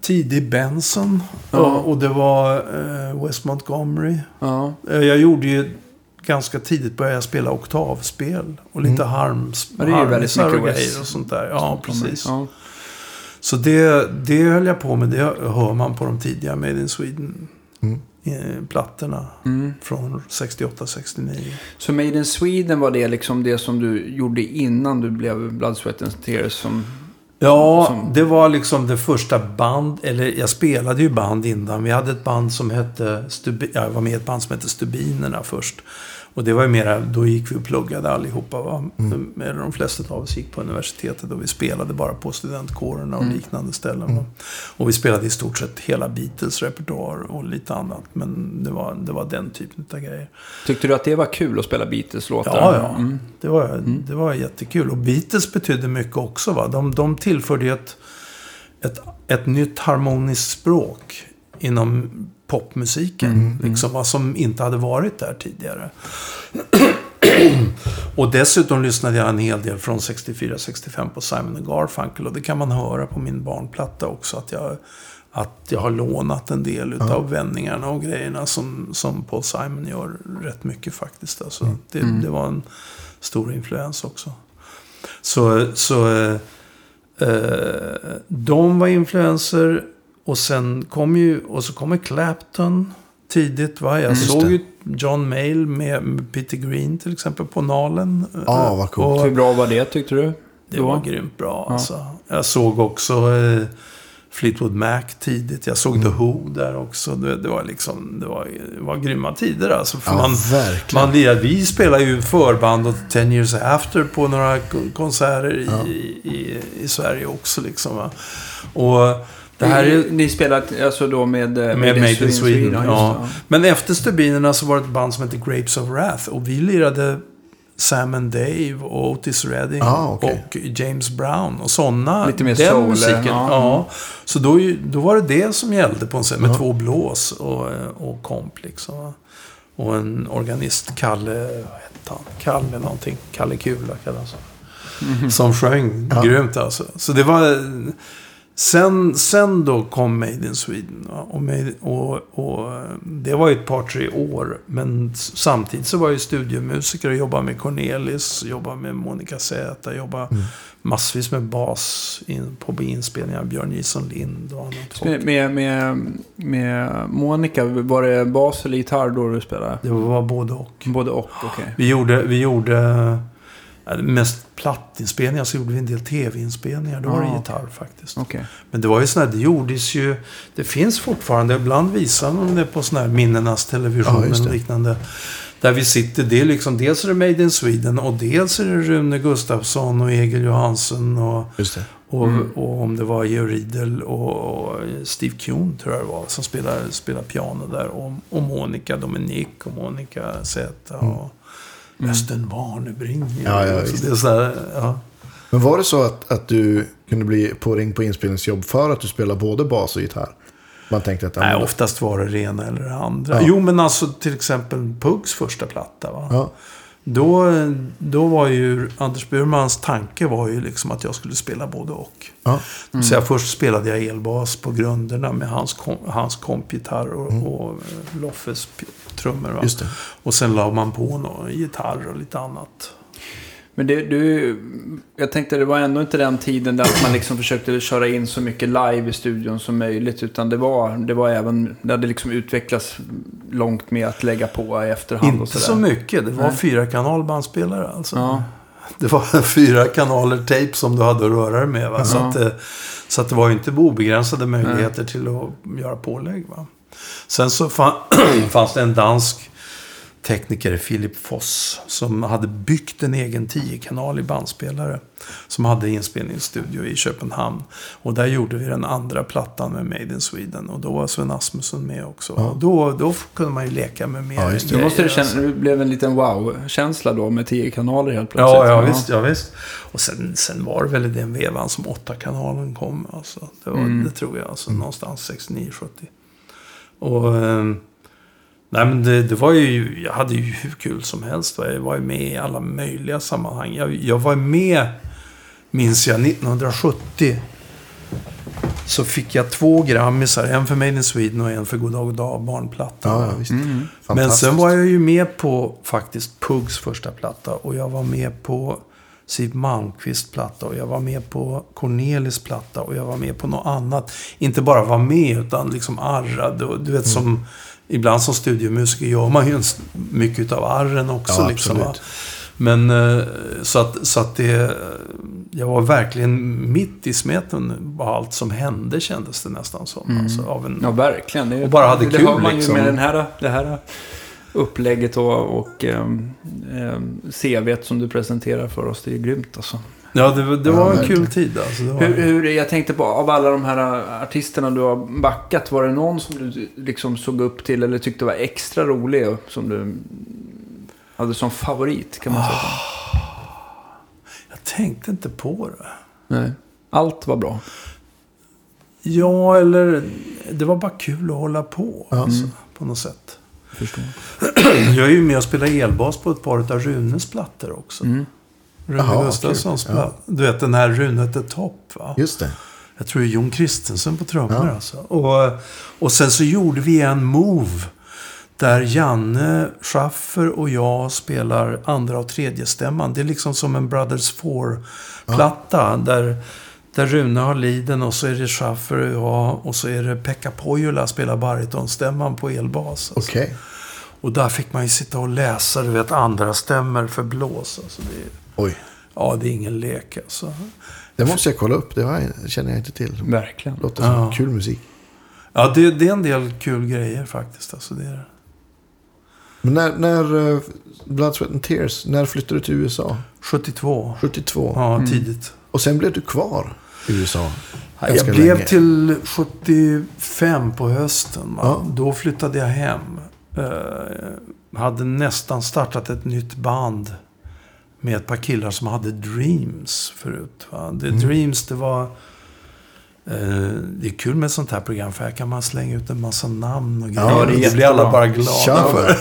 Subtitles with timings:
[0.00, 1.22] tidig Benson.
[1.50, 1.58] Ja.
[1.58, 4.14] Och, och det var eh, Wes Montgomery.
[4.38, 5.70] Ja, jag gjorde ju
[6.28, 8.56] ganska tidigt började jag spela oktavspel.
[8.72, 11.48] Och lite harms, Ja, det är väldigt mycket och grejer och sånt där.
[11.50, 12.24] Ja, precis.
[12.26, 12.46] Ja.
[13.40, 15.08] Så det, det höll jag på med.
[15.08, 17.48] Det hör man på de tidiga Made in Sweden
[17.82, 18.00] Mm.
[18.24, 19.26] eh, plattorna.
[19.44, 19.74] Mm.
[19.82, 21.30] Från 68-69.
[21.78, 25.76] Så Made in Sweden var det liksom det som du gjorde innan du blev Blood,
[25.76, 26.84] Sweat and Tears som...
[27.40, 31.84] Ja, Som- det var liksom det första band, eller jag spelade ju band innan.
[31.84, 34.68] Vi hade ett band som hette, Stubi, jag var med i ett band som hette
[34.68, 35.80] Stubinerna först.
[36.38, 38.62] Och det var ju mera, då gick vi och pluggade allihopa.
[38.62, 38.84] Va?
[39.36, 43.26] Eller de flesta av oss gick på universitetet och vi spelade bara på studentkårerna och
[43.26, 44.16] liknande ställen.
[44.16, 44.24] Va?
[44.76, 48.02] Och vi spelade i stort sett hela Beatles repertoar och lite annat.
[48.12, 50.30] Men det var, det var den typen av grejer.
[50.66, 52.56] Tyckte du att det var kul att spela Beatles-låtar?
[52.56, 52.96] Ja, ja.
[52.98, 53.18] Mm.
[53.40, 54.90] Det, var, det var jättekul.
[54.90, 56.52] Och Beatles betydde mycket också.
[56.52, 56.68] Va?
[56.68, 57.96] De, de tillförde ju ett,
[58.80, 61.26] ett, ett nytt harmoniskt språk
[61.58, 62.10] inom
[62.48, 63.58] popmusiken.
[63.62, 65.90] Liksom, vad som inte hade varit där tidigare.
[68.16, 72.26] och dessutom lyssnade jag en hel del från 64-65 på Simon Garfunkel.
[72.26, 74.36] Och det kan man höra på min barnplatta också.
[74.36, 74.76] Att jag,
[75.32, 80.16] att jag har lånat en del utav vändningarna och grejerna som, som Paul Simon gör
[80.42, 81.42] rätt mycket faktiskt.
[81.42, 82.62] Alltså, det, det var en
[83.20, 84.32] stor influens också.
[85.20, 86.36] Så, så eh,
[87.18, 89.84] eh, de var influenser.
[90.28, 92.94] Och sen kom ju, och så kommer Clapton
[93.28, 93.80] tidigt.
[93.80, 94.00] Va?
[94.00, 98.26] Jag Just såg ju John Mayall med, Peter Green till exempel på Nalen.
[98.46, 99.20] Ja, vad coolt.
[99.20, 100.22] Och Hur bra var det tyckte du?
[100.70, 100.86] det då?
[100.86, 102.06] var grymt bra alltså.
[102.28, 103.62] Jag såg också eh,
[104.30, 105.66] Fleetwood Mac tidigt.
[105.66, 107.14] Jag såg The Who där också.
[107.14, 109.98] Det, det var liksom, det var, det var grymma tider alltså.
[109.98, 111.04] För Ja, man, verkligen.
[111.06, 114.58] man lirade, vi spelade ju förband och 10 years after på några
[114.94, 115.90] konserter i,
[116.24, 117.96] i, i Sverige också liksom.
[117.96, 118.10] Va?
[118.74, 119.26] Och
[119.58, 119.96] det här är...
[119.96, 121.58] Ni, ni spelade alltså då med...
[121.58, 123.28] eh, Med Made in Sweden, just ja.
[123.48, 126.28] Men efter Stubinerna så var det ett band som hette Grapes of Wrath.
[126.28, 127.20] Och vi lirade
[127.76, 130.44] Sam and Dave och Otis Redding Ah, okej.
[130.48, 132.26] och James Brown och sådana.
[132.26, 133.24] Lite mer den soul, musiken.
[133.26, 133.48] ja.
[133.50, 133.88] Ja.
[134.24, 137.66] Så då, då var det det som gällde på en scen med två blås och,
[137.96, 139.12] och komp liksom.
[139.76, 142.18] Och en organist, Kalle, vad hette han?
[142.38, 143.16] Kalle någonting.
[143.32, 145.30] Kalle Kula kallades han.
[145.30, 146.22] Som sjöng Ja.
[146.22, 146.84] grymt alltså.
[146.96, 147.42] Så det var...
[148.58, 151.06] Sen, sen då kom Made in Sweden.
[151.06, 154.58] Och, Made, och, och det var ju ett par, tre år.
[154.66, 159.94] Men samtidigt så var jag ju studiomusiker och jobbade med Cornelis, jobbade med Monica Z,
[159.94, 160.28] jobbade
[160.82, 163.44] massvis med bas in, på inspelningar.
[163.44, 164.74] Björn Gison Lind och annat.
[164.98, 165.10] folk.
[165.10, 169.78] Med, med, med, med Monica, var det bas eller gitarr då du spelade?
[169.82, 170.84] Det var både och.
[170.86, 171.74] Både och, okej.
[171.76, 173.18] Vi gjorde, vi gjorde
[173.96, 177.00] mest plattinspelningar, så gjorde vi en del tv-inspelningar.
[177.00, 178.18] Då var det Ah, gitarr faktiskt.
[178.18, 178.44] Okej.
[178.70, 180.16] Men det var ju sådär, det gjordes ju,
[180.54, 184.96] det finns fortfarande, ibland visar de det på sådana här minnenas television Ja, och liknande.
[185.60, 188.64] Där vi sitter, det är liksom, dels är det Made in Sweden och dels är
[188.64, 191.84] det Rune Gustafsson och Egil Johansen och, Just det.
[192.08, 192.50] och, Mm.
[192.54, 196.44] och om det var Georg Riedel och, och Steve Kuhn tror jag det var, som
[196.44, 197.86] spelar, spelar piano där.
[197.86, 201.30] Och, och Monica Dominic och Monica Z och
[202.02, 203.24] Östen Warnerbring.
[203.44, 204.04] Ja, ja, Så visst.
[204.04, 205.00] det är så här, ja.
[205.50, 209.08] Men var det så att, att du kunde bli påringd på inspelningsjobb för att du
[209.08, 210.34] spelar både bas och gitarr?
[210.90, 211.36] Man tänkte att...
[211.36, 213.34] Nej, oftast var det det ena eller det andra.
[213.34, 213.40] Ja.
[213.48, 216.12] Jo, men alltså till exempel Pugs första platta.
[216.12, 216.28] Va?
[216.32, 216.50] Ja,
[217.04, 217.52] Då,
[217.98, 222.26] då var ju Anders Burmans tanke var ju liksom att jag skulle spela både och.
[222.44, 222.60] ja.
[223.02, 227.26] Så jag först spelade jag elbas på grunderna med hans, kom, hans kompgitarr och,
[227.62, 228.68] och eh, Loffes
[229.18, 229.50] trummor.
[229.50, 229.60] Va?
[229.62, 229.86] Just det.
[230.22, 232.92] Och sen la man på någon gitarr och lite annat.
[233.74, 234.56] Men det, du,
[235.16, 238.40] jag tänkte det var ändå inte den tiden där man liksom försökte köra in så
[238.40, 240.22] mycket live i studion som möjligt.
[240.22, 242.96] Utan det var, det var även, det hade liksom utvecklats
[243.50, 245.64] långt med att lägga på i efterhand och Inte sådär.
[245.66, 246.24] så mycket.
[246.24, 246.56] Det var Nej.
[246.56, 248.16] fyra kanalbandspelare alltså.
[248.16, 248.42] Ja.
[248.98, 251.90] Det var fyra kanaler tape som du hade att röra dig med.
[251.90, 252.04] Va?
[252.04, 252.28] Så, Ja.
[252.28, 252.48] att, eh,
[253.08, 256.46] så att det var ju inte obegränsade möjligheter till att göra pålägg.
[256.48, 256.66] Va?
[257.26, 257.92] Sen så fann,
[258.50, 259.50] fanns det en dansk
[260.22, 265.00] tekniker, Philip Foss, som hade byggt en egen 10-kanalig bandspelare.
[265.48, 267.62] Som hade inspelningsstudio i Köpenhamn.
[268.02, 270.68] Och där gjorde vi den andra plattan med Made in Sweden.
[270.68, 272.34] Och då var Sven Asmussen med också.
[272.36, 272.44] Ja.
[272.44, 274.76] Och då, då kunde man ju leka med mer Ja, just det.
[274.76, 278.54] Då måste det, känna, det blev en liten wow-känsla då med tio kanaler helt plötsligt.
[278.54, 279.52] Ja, ja, visst, ja visst.
[279.92, 283.06] Och sen, sen var det väl i den vevan som åtta kanalen kom.
[283.12, 283.48] Alltså.
[283.64, 284.04] Det, var, Mm.
[284.04, 284.48] det tror jag.
[284.48, 285.70] Alltså, Någonstans 69-70.
[286.98, 287.36] Och...
[287.36, 287.64] Eh,
[288.70, 290.02] nej men det, det var ju...
[290.04, 291.58] Jag hade ju hur kul som helst.
[291.58, 293.74] Jag var ju med i alla möjliga sammanhang.
[293.74, 294.86] Jag, jag var med,
[295.70, 297.36] minns jag, 1970.
[298.86, 300.44] Så fick jag två grammisar.
[300.44, 303.20] En för Made in Sweden och en för Goddag Goddag barnplattan.
[303.20, 303.50] Ja, ja, visst.
[303.50, 303.88] Mm.
[304.08, 307.54] Men sen var jag ju med på faktiskt Pugs första platta.
[307.54, 308.78] Och jag var med på
[309.28, 310.66] Siw Malmkvists platta.
[310.66, 312.80] Och jag var med på Cornelis platta.
[312.80, 314.12] Och jag var med på något annat.
[314.38, 316.64] Inte bara var med utan liksom arrade.
[316.64, 317.14] Och du vet Mm.
[317.14, 317.46] som...
[317.90, 319.60] Ibland som studiomusiker gör man ju
[320.12, 321.42] mycket av arren också.
[321.42, 321.94] Ja, liksom, va?
[322.56, 323.24] Men eh,
[323.62, 324.76] så att, så att det...
[325.50, 330.10] Jag var verkligen mitt i smeten på allt som hände kändes det nästan som.
[330.10, 330.22] Mm.
[330.22, 331.50] Alltså, av en, Ja, verkligen.
[331.50, 332.76] Det, Och bara hade det kul, hör man liksom.
[332.76, 333.78] ju med den här, det här
[334.52, 336.30] upplägget och, och ähm,
[336.74, 339.02] ähm, CVt som du presenterar för oss.
[339.04, 339.78] Det är grymt alltså.
[340.12, 341.22] Ja, det, var- det Ja, var en verkligen.
[341.26, 341.82] kul tid alltså.
[341.82, 342.00] Det var...
[342.00, 343.78] Hur, hur, jag tänkte på, av alla de här
[344.22, 348.24] artisterna du har backat, var det någon som du liksom såg upp till eller tyckte
[348.24, 349.94] var extra rolig som du
[351.16, 352.18] hade som favorit?
[352.18, 352.58] Kan man säga.
[354.50, 355.86] Jag tänkte inte på det.
[356.34, 356.52] Nej.
[356.90, 357.60] Allt var bra.
[359.02, 360.02] Ja, eller
[360.52, 362.06] det var bara kul att hålla på.
[362.10, 362.22] Ja.
[362.22, 362.50] Alltså, Mm.
[362.78, 363.37] På något sätt.
[363.78, 364.04] Förstår.
[364.96, 368.04] Jag är ju med och spelar elbas på ett par av Runes plattor också.
[368.04, 368.26] Mm.
[368.86, 369.86] Rune Jaha, Gustafssons.
[369.88, 369.92] Ja.
[369.94, 370.12] platta.
[370.26, 372.14] Du vet den här Rune the Top va?
[372.18, 372.50] Just det.
[372.98, 374.70] Jag tror det är Jon Kristensen på trummor Ja.
[374.74, 374.96] alltså.
[374.96, 375.58] Och,
[375.98, 377.70] och sen så gjorde vi en move.
[378.56, 383.12] Där Janne Schaffer och jag spelar andra och tredje stämman.
[383.12, 385.96] Det är liksom som en Brothers Four-platta.
[385.96, 386.36] Där,
[386.98, 389.66] där Rune har liden och så är det Schaffer och jag.
[389.66, 393.12] Och så är det Pekka Pohjola spelar baritonstämman på elbas.
[393.16, 393.30] Alltså.
[393.30, 393.54] Okej.
[394.20, 397.80] Och där fick man ju sitta och läsa, du vet, andra stämmer för blås.
[397.84, 398.76] Alltså det, är- Oj.
[399.14, 400.52] ja, det är ingen lek alltså.
[401.16, 401.94] Det måste jag kolla upp.
[401.94, 403.22] Det jag, känner jag inte till.
[403.24, 403.78] Verkligen.
[403.82, 404.32] Låter som Ja.
[404.34, 404.80] kul musik.
[405.52, 407.74] Ja, det, det är en del kul grejer faktiskt.
[407.74, 408.28] Alltså, det är.
[409.62, 410.58] Men när, när eh,
[411.04, 413.16] Blood, Sweat and Tears, när flyttade du till USA?
[413.40, 414.14] 72.
[414.20, 414.72] 72.
[414.76, 415.10] Ja, Mm.
[415.10, 415.52] tidigt.
[415.70, 416.76] Och sen blev du kvar
[417.10, 417.50] USA.
[418.00, 418.64] Jag blev länge.
[418.68, 421.54] till 75 på hösten.
[421.56, 421.86] Ja.
[421.88, 423.00] Då flyttade jag hem.
[423.58, 423.64] Uh,
[424.80, 427.14] hade nästan startat ett nytt band.
[428.00, 430.66] Med ett par killar som hade Dreams förut.
[430.70, 430.90] Va?
[430.92, 431.20] Det, Mm.
[431.20, 432.02] Dreams, det var...
[433.26, 436.10] eh, det är kul med ett sånt här program för här kan man slänga ut
[436.10, 437.30] en massa namn och grejer.
[437.30, 439.16] Ja, det det blir alla bara glada för.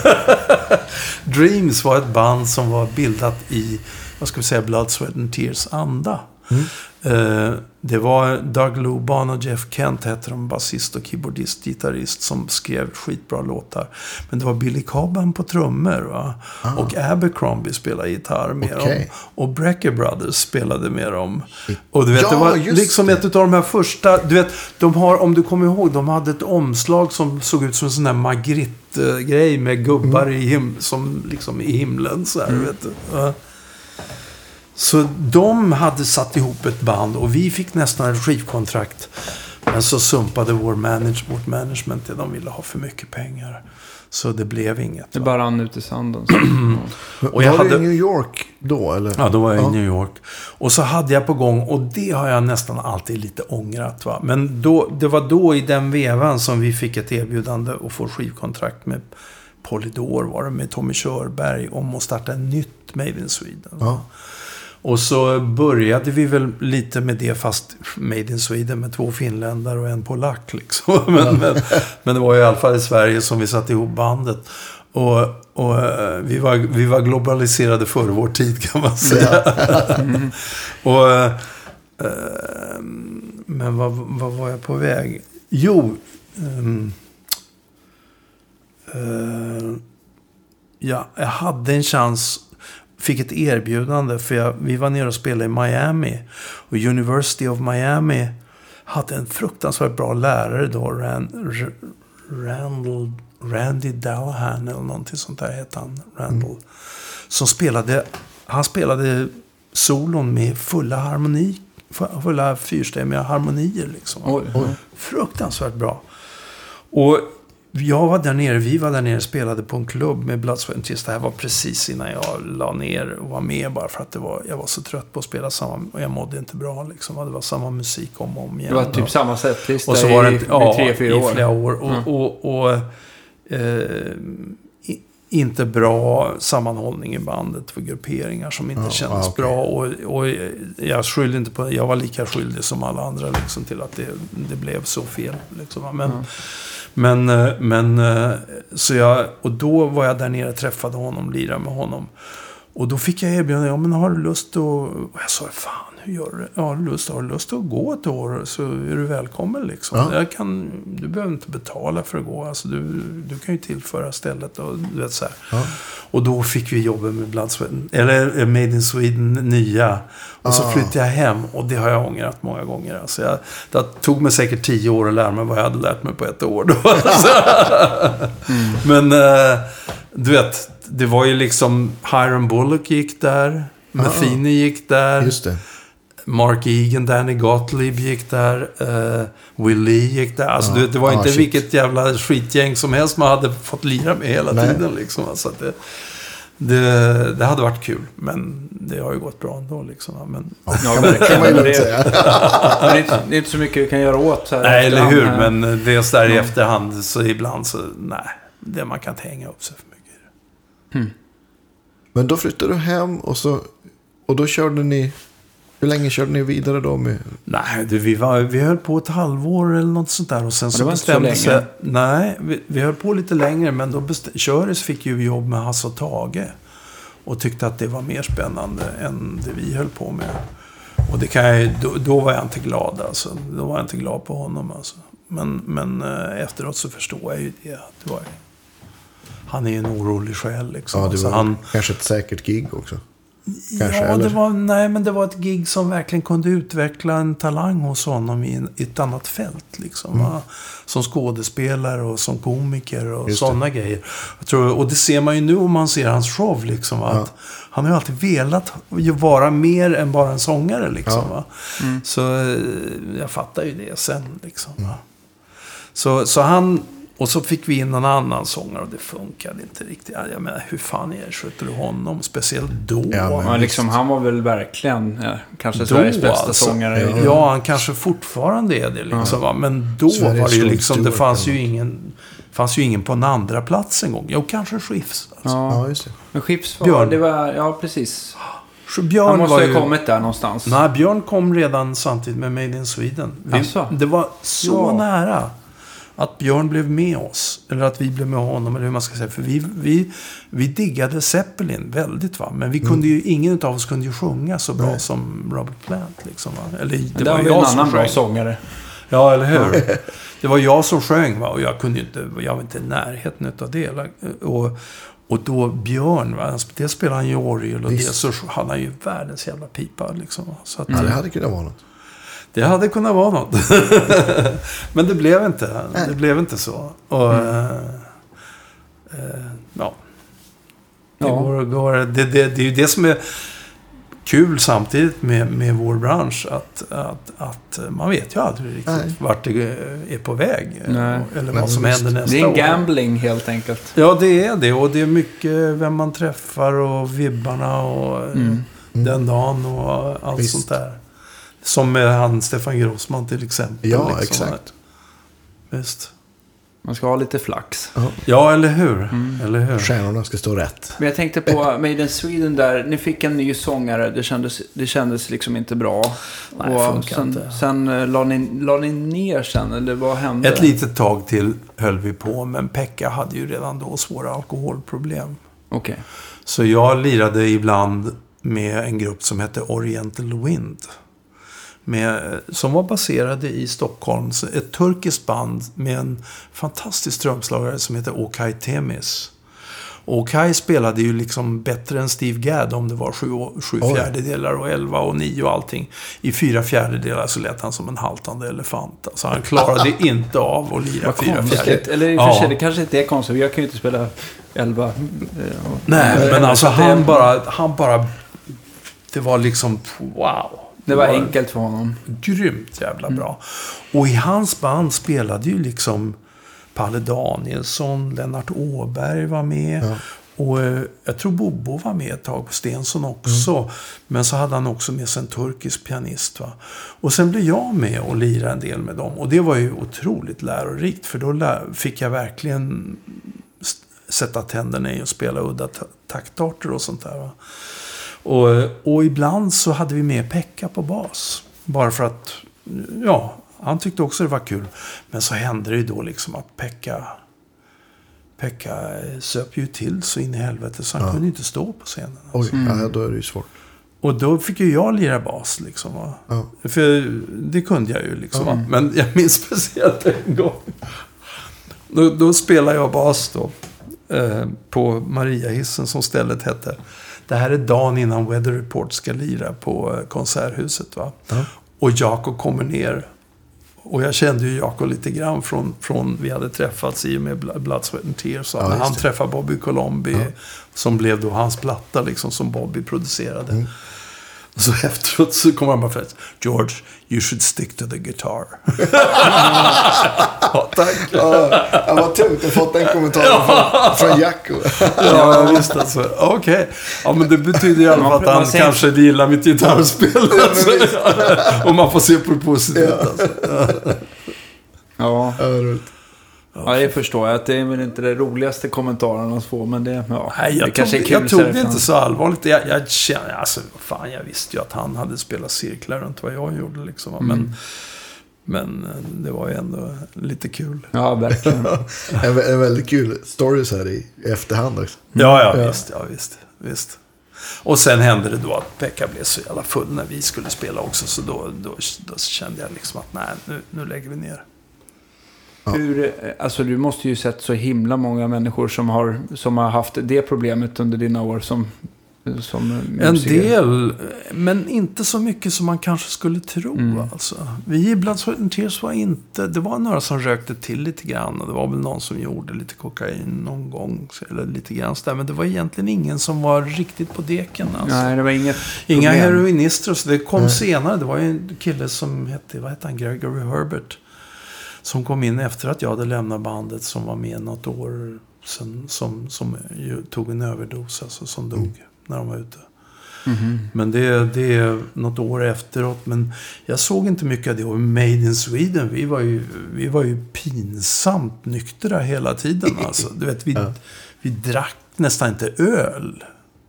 [1.23, 3.79] Dreams var ett band som var bildat i,
[4.19, 6.19] vad ska vi säga, Blood, Sweat and Tears anda.
[6.51, 6.63] Mm.
[7.07, 12.47] Eh, det var Doug Luban och Jeff Kent hette de, basist och keyboardist, gitarrist som
[12.49, 13.87] skrev skitbra låtar.
[14.29, 16.33] Men det var Billy Cobham på trummor va?
[16.61, 16.73] Ah.
[16.73, 18.99] och Abercrombie spelade gitarr med Okej.
[18.99, 19.17] dem.
[19.35, 21.43] Och Brecker Brothers spelade med dem.
[21.91, 23.13] Och du vet, Ja, det var liksom det.
[23.13, 24.47] ett av de här första, du vet,
[24.79, 27.91] de har, om du kommer ihåg, de hade ett omslag som såg ut som en
[27.91, 30.33] sån där Magritte-grej med gubbar Mm.
[30.33, 32.25] i, him som, liksom, i himlen.
[32.25, 33.33] Så här, vet du.
[34.79, 39.09] Så de hade satt ihop ett band och vi fick nästan ett skivkontrakt.
[39.65, 42.13] Men så sumpade vår manage, vårt management det.
[42.13, 43.63] De ville ha för mycket pengar.
[44.09, 45.11] Så det blev inget.
[45.11, 46.25] Det bara rann ut i sanden.
[47.31, 48.93] Och jag var hade- du i New York då?
[48.93, 49.13] Eller?
[49.17, 49.67] Ja, då var jag Ja.
[49.69, 50.11] i New York.
[50.57, 54.05] Och så hade jag på gång, och det har jag nästan alltid lite ångrat.
[54.05, 54.19] Va?
[54.23, 58.07] Men då, det var då i den vevan som vi fick ett erbjudande att få
[58.07, 59.01] skivkontrakt med
[59.63, 63.71] Polydor var det, med Tommy Körberg, om att starta ett nytt Made in Sweden.
[63.79, 64.01] Ja.
[64.81, 69.79] Och så började vi väl lite med det, fast Made in Sweden med två finländare
[69.79, 70.53] och en polack.
[70.53, 71.03] Liksom.
[71.13, 71.55] Men, men,
[72.03, 74.49] men det var i alla fall i Sverige som vi satte ihop bandet.
[74.91, 75.19] Och,
[75.53, 79.43] och eh, vi, var, vi var globaliserade före vår tid kan man säga.
[80.83, 81.31] och, eh,
[83.45, 85.21] men vad, vad var jag på väg?
[85.49, 85.97] Jo.
[90.79, 92.39] ja, jag hade en chans.
[92.99, 94.19] Fick ett erbjudande.
[94.19, 96.19] För jag, vi var nere och spelade i Miami.
[96.69, 98.27] Och University of Miami
[98.83, 100.91] hade en fruktansvärt bra lärare då.
[100.91, 101.73] Ran, R-
[102.31, 106.01] Randall, Randy Dallahan eller någonting sånt där hette han.
[106.17, 106.57] Randall.
[107.27, 108.05] Som spelade,
[108.45, 109.27] han spelade
[109.73, 111.61] solon med fulla harmoni,
[112.23, 114.21] fulla fyrstämmiga harmonier liksom.
[114.25, 114.43] Oj.
[114.95, 116.01] Fruktansvärt bra.
[116.91, 117.19] Och
[117.71, 120.59] jag var där nere, vi var där nere och spelade på en klubb med Blood,
[120.59, 121.03] Sweat Tears.
[121.03, 122.25] Det här var precis innan jag
[122.57, 125.19] la ner och var med bara för att det var, jag var så trött på
[125.19, 127.15] att spela samma, och jag mådde inte bra liksom.
[127.15, 128.73] Det var samma musik om och om igen.
[128.73, 131.15] Det var typ samma setlista Och så var det i, inte- ja, i tre, fyra
[131.15, 131.31] i år.
[131.31, 131.73] flera år.
[131.83, 132.07] Och, Mm.
[132.07, 132.71] och, och
[133.49, 134.11] eh,
[134.83, 134.99] i,
[135.29, 139.45] inte bra sammanhållning i bandet för grupperingar som inte Ja, kändes ja, okej.
[139.45, 139.63] bra.
[139.63, 139.85] Och,
[140.17, 140.27] och
[140.77, 144.07] jag skyllde inte på Jag var lika skyldig som alla andra liksom, till att det,
[144.49, 145.35] det blev så fel.
[145.59, 145.97] Liksom.
[145.97, 146.23] Men, Ja
[146.97, 148.31] men, eh, men eh,
[148.75, 152.07] så jag, och då var jag där nere och träffade honom, lirade med honom.
[152.73, 154.63] Och då fick jag erbjudande, ja men har du lust att...
[154.63, 156.49] Och jag sa, fan gör?
[156.53, 159.97] Ja, lust, har du lust att gå ett år så är du välkommen liksom.
[159.97, 160.13] Ja.
[160.13, 162.81] Jag kan, du behöver inte betala för att gå, alltså du,
[163.29, 165.25] du kan ju tillföra stället och du vet så.
[165.51, 165.63] Ja.
[166.11, 169.99] Och då fick vi jobba med Blood Sweat, eller eh, Made in Sweden nya.
[170.41, 170.71] Och så Ah.
[170.71, 172.99] flyttade jag hem och det har jag ångrat många gånger.
[172.99, 173.37] Alltså jag,
[173.71, 176.25] det tog mig säkert tio år att lära mig vad jag hade lärt mig på
[176.25, 176.63] ett år.
[176.63, 176.75] Då.
[178.85, 179.59] Men eh,
[180.13, 183.65] du vet, det var ju liksom Hiram Bullock gick där.
[183.91, 185.21] Matheny gick där.
[185.21, 185.57] Just det.
[186.29, 188.69] Mark Egan, Danny Gottlieb gick där.
[188.81, 190.47] Uh, Will Lee gick där.
[190.47, 190.77] Alltså Ja.
[190.77, 191.39] det, det var Ja, inte shit.
[191.39, 194.67] vilket jävla skitgäng som helst man hade fått lira med hela Nej.
[194.67, 194.91] tiden.
[194.95, 195.29] Liksom.
[195.29, 195.73] Alltså att det,
[196.57, 198.01] det, det hade varit kul.
[198.15, 199.83] Men det har ju gått bra ändå.
[199.83, 200.15] Liksom.
[200.31, 201.41] Men, Ja, verkligen.
[201.55, 204.87] det, det, är inte, det är inte så mycket vi kan göra åt här nej,
[204.87, 205.25] eller hur.
[205.25, 206.41] Men det är så där i Ja.
[206.41, 208.19] efterhand så ibland så, nej.
[208.59, 211.11] Det, man kan inte hänga upp sig för mycket i det.
[212.13, 213.59] Men då flyttade du hem och så...
[214.25, 215.11] Och då körde ni...
[215.79, 217.17] Hur länge körde ni vidare då med...
[217.43, 220.45] Nej, du, vi, var, vi höll på ett halvår eller något sånt där.
[220.45, 221.41] Och sen det så var inte så bestämde länge.
[221.41, 221.65] sig...
[221.79, 223.71] Nej, vi, vi höll på lite längre.
[223.71, 224.39] Men då bestämde...
[224.39, 226.43] Köris fick ju jobb med Hasse och Tage.
[227.23, 230.29] Och tyckte att det var mer spännande än det vi höll på med.
[231.11, 233.37] Och det kan jag, då, då var jag inte glad alltså.
[233.51, 234.95] Då var jag inte glad på honom alltså.
[235.27, 237.73] Men, men eh, efteråt så förstår jag ju det.
[237.73, 238.19] att Det var,
[239.47, 241.01] han är ju en orolig själ liksom.
[241.01, 242.97] Ja, det Så var han, kanske ett säkert gig också.
[243.79, 244.23] Kanske, ja, eller?
[244.23, 248.05] det var, nej, men det var ett gig som verkligen kunde utveckla en talang hos
[248.05, 249.65] honom i, en, i ett annat fält.
[249.79, 250.41] Liksom, va?
[250.85, 253.35] Som skådespelare och som komiker och Mm.
[253.35, 253.99] Sådana grejer.
[254.39, 256.65] Jag tror, och det ser man ju nu om man ser hans show.
[256.65, 257.11] Liksom, va?
[257.13, 257.21] Ja.
[257.21, 257.33] att
[257.71, 258.73] han har ju alltid velat
[259.19, 260.91] vara mer än bara en sångare.
[260.91, 261.35] Liksom, Ja.
[261.35, 261.43] va?
[261.81, 262.01] Mm.
[262.03, 262.57] Så eh,
[263.19, 264.23] jag fattar ju det sen.
[264.43, 264.93] Liksom, va?
[265.93, 266.81] Så, så han...
[267.17, 270.15] Och så fick vi in en annan sångare och det funkade inte riktigt.
[270.33, 272.21] Jag menar, hur fan är, sköter du honom?
[272.21, 273.03] Speciellt då.
[273.11, 276.65] Ja, men- Ja, liksom, han var väl verkligen ja, kanske Sveriges bästa alltså.
[276.65, 276.99] sångare.
[277.01, 277.17] Ja.
[277.25, 279.03] Ja, han kanske fortfarande är det.
[279.03, 279.53] Liksom, va?
[279.53, 282.13] Men då Sveriges var det ju liksom, det fanns ju ingen...
[282.51, 284.25] fanns ju ingen på en andra plats en gång.
[284.29, 285.29] Jo, kanske Schiffs.
[285.31, 285.49] Alltså.
[285.57, 285.73] Ja.
[285.73, 286.11] Ja, just det.
[286.31, 287.09] Men Chips var, Björn.
[287.09, 288.35] det var, ja precis.
[289.03, 289.73] Björn Han måste var ha ju...
[289.73, 290.67] kommit där någonstans.
[290.67, 293.31] Nej, Björn kom redan samtidigt med Made in Sweden.
[293.43, 293.85] Vi, Asså?
[293.91, 294.97] det var så Ja.
[294.97, 295.49] nära
[296.19, 297.59] att Björn blev med oss.
[297.69, 299.29] Eller att vi blev med honom, eller hur man ska säga.
[299.29, 300.11] För vi, vi,
[300.49, 302.51] vi diggade Zeppelin väldigt, va.
[302.55, 304.91] Men vi kunde ju, ingen av oss kunde ju sjunga så bra Mm.
[304.91, 304.99] Nej.
[304.99, 306.51] som Robert Plant, liksom.
[306.55, 306.77] Va?
[306.79, 308.57] Eller, det där var har vi en annan bra sångare.
[309.09, 309.81] Ja, eller hur?
[310.41, 311.49] Det var jag som sjöng va?
[311.49, 313.89] och jag kunde ju inte, jag var inte i närheten av det.
[314.41, 314.69] Och,
[315.27, 316.57] och då Björn, va?
[316.75, 318.05] dels spelade han ju orgel och Visst.
[318.05, 320.11] dels så hade han ju världens jävla pipa.
[320.11, 320.45] Liksom.
[320.63, 321.85] Så att, Ja, det hade kunnat vara något.
[322.57, 323.55] Det hade kunnat vara något.
[324.93, 325.81] Men det blev inte.
[326.07, 326.91] Det blev inte så.
[327.07, 327.65] Och, eh,
[329.11, 329.41] eh,
[329.73, 329.93] ja.
[331.17, 332.23] Det, går, går, det, det,
[332.55, 333.17] det är ju det som är
[334.25, 336.47] kul samtidigt med, med vår bransch.
[336.51, 339.13] Att, att, att man vet ju aldrig riktigt Nej.
[339.19, 339.77] vart det
[340.09, 340.81] är på väg.
[340.87, 341.19] Nej.
[341.35, 342.55] Eller vad som händer nästa Det är en år.
[342.55, 343.91] gambling helt enkelt.
[343.95, 344.73] Ja, det är det.
[344.73, 348.63] Och det är mycket vem man träffar och vibbarna och eh, Mm.
[349.05, 350.51] den dagen och allt Visst.
[350.51, 350.91] sånt där.
[351.67, 353.89] Som med han Stefan Grossman till exempel.
[353.89, 354.47] Ja, liksom.
[354.47, 354.73] exakt.
[355.69, 356.11] Visst.
[356.81, 357.91] Man ska ha lite flax.
[358.25, 359.09] Ja, eller hur?
[359.43, 359.79] Eller hur?
[359.79, 360.93] Stjärnorna ska stå rätt.
[360.97, 362.83] Men jag tänkte på Made in Sweden där.
[362.83, 364.09] Ni fick en ny sångare.
[364.09, 366.15] Det kändes, det kändes liksom inte bra.
[366.57, 367.51] Nej, och funkar sen, inte.
[367.51, 370.49] sen eh, la, ni, la ni ner sen, eller vad hände?
[370.49, 375.35] Ett litet tag till höll vi på, men Pekka hade ju redan då svåra alkoholproblem.
[375.69, 375.99] Okej.
[376.45, 380.77] Så jag lirade ibland med en grupp som hette Oriental Wind.
[381.89, 384.31] Med, som var baserade i Stockholm.
[384.55, 386.23] Ett turkiskt band med en
[386.53, 389.31] fantastisk trumslagare som heter Okai Temis.
[390.05, 393.27] Okai spelade ju liksom bättre än Steve Gadd om det var sju,
[393.61, 395.89] sju fjärdedelar och elva och nio och allting.
[396.21, 399.07] I fyra fjärdedelar så lät han som en haltande elefant.
[399.07, 401.61] Alltså han klarade inte av att lira Vad fyra konstigt.
[401.61, 401.93] fjärdedelar.
[401.93, 402.39] Eller i och för Ja.
[402.39, 403.37] sig, det kanske inte är konstigt.
[403.37, 404.07] Jag kan ju inte spela
[404.53, 404.85] 11.
[404.85, 408.05] eh, och- Nej, men alltså han bara, han bara...
[409.13, 410.59] Det var liksom, wow.
[410.87, 411.95] Det var enkelt för honom.
[412.21, 413.39] Grymt jävla bra.
[413.93, 416.13] Och i hans band spelade ju liksom
[416.73, 419.83] Palle Danielsson, Lennart Åberg var med.
[419.83, 419.95] Ja.
[420.35, 423.71] Och eh, jag tror Bobo var med ett tag på Stensson också.
[424.07, 426.39] Men så hade han också med sig en turkisk pianist.
[426.39, 426.51] Va?
[427.01, 429.11] Och sen blev jag med och lirade en del med dem.
[429.13, 431.05] Och det var ju otroligt lärorikt.
[431.05, 432.97] För då fick jag verkligen
[434.09, 437.17] sätta tänderna i och spela udda ta- taktarter och sånt där.
[437.17, 437.31] Va?
[438.27, 438.47] Och,
[438.93, 441.43] och ibland så hade vi med Pekka på bas.
[441.65, 442.31] Bara för att,
[443.05, 444.65] ja, han tyckte också det var kul.
[445.11, 447.03] Men så hände det ju då liksom att Pekka,
[448.39, 448.75] Pekka
[449.19, 451.13] söp ju till så in i helvete så han Ja.
[451.13, 452.17] kunde inte stå på scenen.
[452.33, 452.79] Oj, Mm.
[452.79, 453.47] ja, då är det ju svårt.
[454.01, 455.93] Och då fick ju jag lira bas liksom.
[455.95, 456.13] Va?
[456.27, 456.45] Ja.
[456.69, 458.47] För det kunde jag ju liksom.
[458.47, 458.65] Mm.
[458.69, 460.61] Men jag minns speciellt en gång.
[461.87, 463.49] Då, då spelade jag bas då.
[464.15, 466.77] Eh, på Mariahissen som stället hette.
[467.27, 470.95] Det här är dagen innan Weather Report ska lira på eh, Konserthuset.
[470.95, 471.11] Va?
[471.29, 471.45] Ja.
[471.79, 473.07] Och Jakob kommer ner.
[473.83, 477.37] Och jag kände ju Jakob lite grann från, från vi hade träffats i och med
[477.43, 478.53] Bl- Blood, Sweat and Tears.
[478.53, 480.17] Ja, när han träffade Bobby Colombi.
[480.73, 483.65] Som blev då hans platta liksom som Bobby producerade.
[484.57, 486.03] Och så efteråt så kommer han bara fram
[486.41, 486.75] George,
[487.09, 488.45] you should stick to the guitar.
[490.53, 490.95] ja, tack.
[491.11, 491.49] Ja,
[491.87, 494.53] ja, vad tungt att fått den kommentaren från, från Jacko.
[494.97, 496.09] Ja, visst alltså.
[496.19, 496.69] Okej.
[497.03, 500.31] Ja, men det betyder i alla fall att Man- han säger- kanske gillar mitt gitarrspel.
[500.49, 500.69] Alltså.
[501.69, 502.93] Om man får se på det positivt.
[503.01, 503.27] Alltså.
[504.97, 505.77] Ja, Ja.
[506.65, 507.35] Ja, det förstår jag.
[507.35, 510.59] Att det är väl inte det roligaste kommentaren att få, men det, ja, Nej, det
[510.59, 512.45] jag, kanske tog, är kul jag tog det inte så allvarligt.
[512.45, 516.33] Jag, jag kände, alltså, fan, jag visste ju att han hade spelat cirklar runt vad
[516.33, 516.85] jag gjorde.
[516.85, 517.13] Liksom.
[517.13, 517.27] Mm.
[517.27, 517.53] Men,
[518.45, 520.87] men eh, det var ju ändå lite kul.
[520.91, 521.65] Ja, verkligen.
[522.23, 524.97] En, en väldigt kul story så här i efterhand också.
[525.13, 525.67] Ja, ja, Ja.
[525.67, 525.89] visst.
[525.91, 526.99] Ja, visst, visst.
[527.63, 530.81] Och sen hände det då att Pekka blev så jävla full när vi skulle spela
[530.81, 531.07] också.
[531.07, 534.43] Så då, då, då kände jag liksom att nej, nu, nu lägger vi ner.
[535.67, 535.77] Ja.
[535.77, 539.69] Hur, eh, alltså du måste ju sett så himla många människor som har, som har
[539.69, 541.67] haft det problemet under dina år som,
[542.39, 543.41] som En musiker.
[543.41, 543.93] del,
[544.31, 546.73] men inte så mycket som man kanske skulle tro.
[546.77, 546.99] Mm.
[547.11, 547.47] Alltså.
[547.65, 549.47] Vi i Blood, Sweat and Tears var inte...
[549.47, 551.41] Det var några som rökte till lite grann.
[551.41, 554.09] Och det var väl någon som gjorde lite kokain någon gång.
[554.29, 555.15] Eller lite grann sådär.
[555.15, 557.67] Men det var egentligen ingen som var riktigt på deken.
[557.79, 557.95] Alltså.
[557.95, 558.55] Nej, det var inget
[558.87, 559.23] Inga problem.
[559.23, 559.93] heroinister.
[559.93, 560.49] Så det kom Nej.
[560.49, 560.97] senare.
[560.97, 562.97] Det var ju en kille som hette, vad hette han?
[562.97, 563.97] Gregory Herbert.
[564.87, 566.83] Som kom in efter att jag hade lämnat bandet.
[566.83, 568.83] Som var med något år sen.
[568.87, 569.57] Som, som
[570.09, 571.01] tog en överdos.
[571.01, 572.57] Alltså som dog när de var ute.
[573.25, 573.59] Mhm.
[573.73, 576.05] Men det, det är något år efteråt.
[576.05, 576.33] Men
[576.65, 577.63] jag såg inte mycket av det.
[577.63, 582.71] Och Made in Sweden, vi var ju, vi var ju pinsamt nyktra hela tiden.
[582.85, 583.09] Alltså.
[583.09, 583.73] Du vet, vi, Ja.
[584.21, 586.23] vi drack nästan inte öl.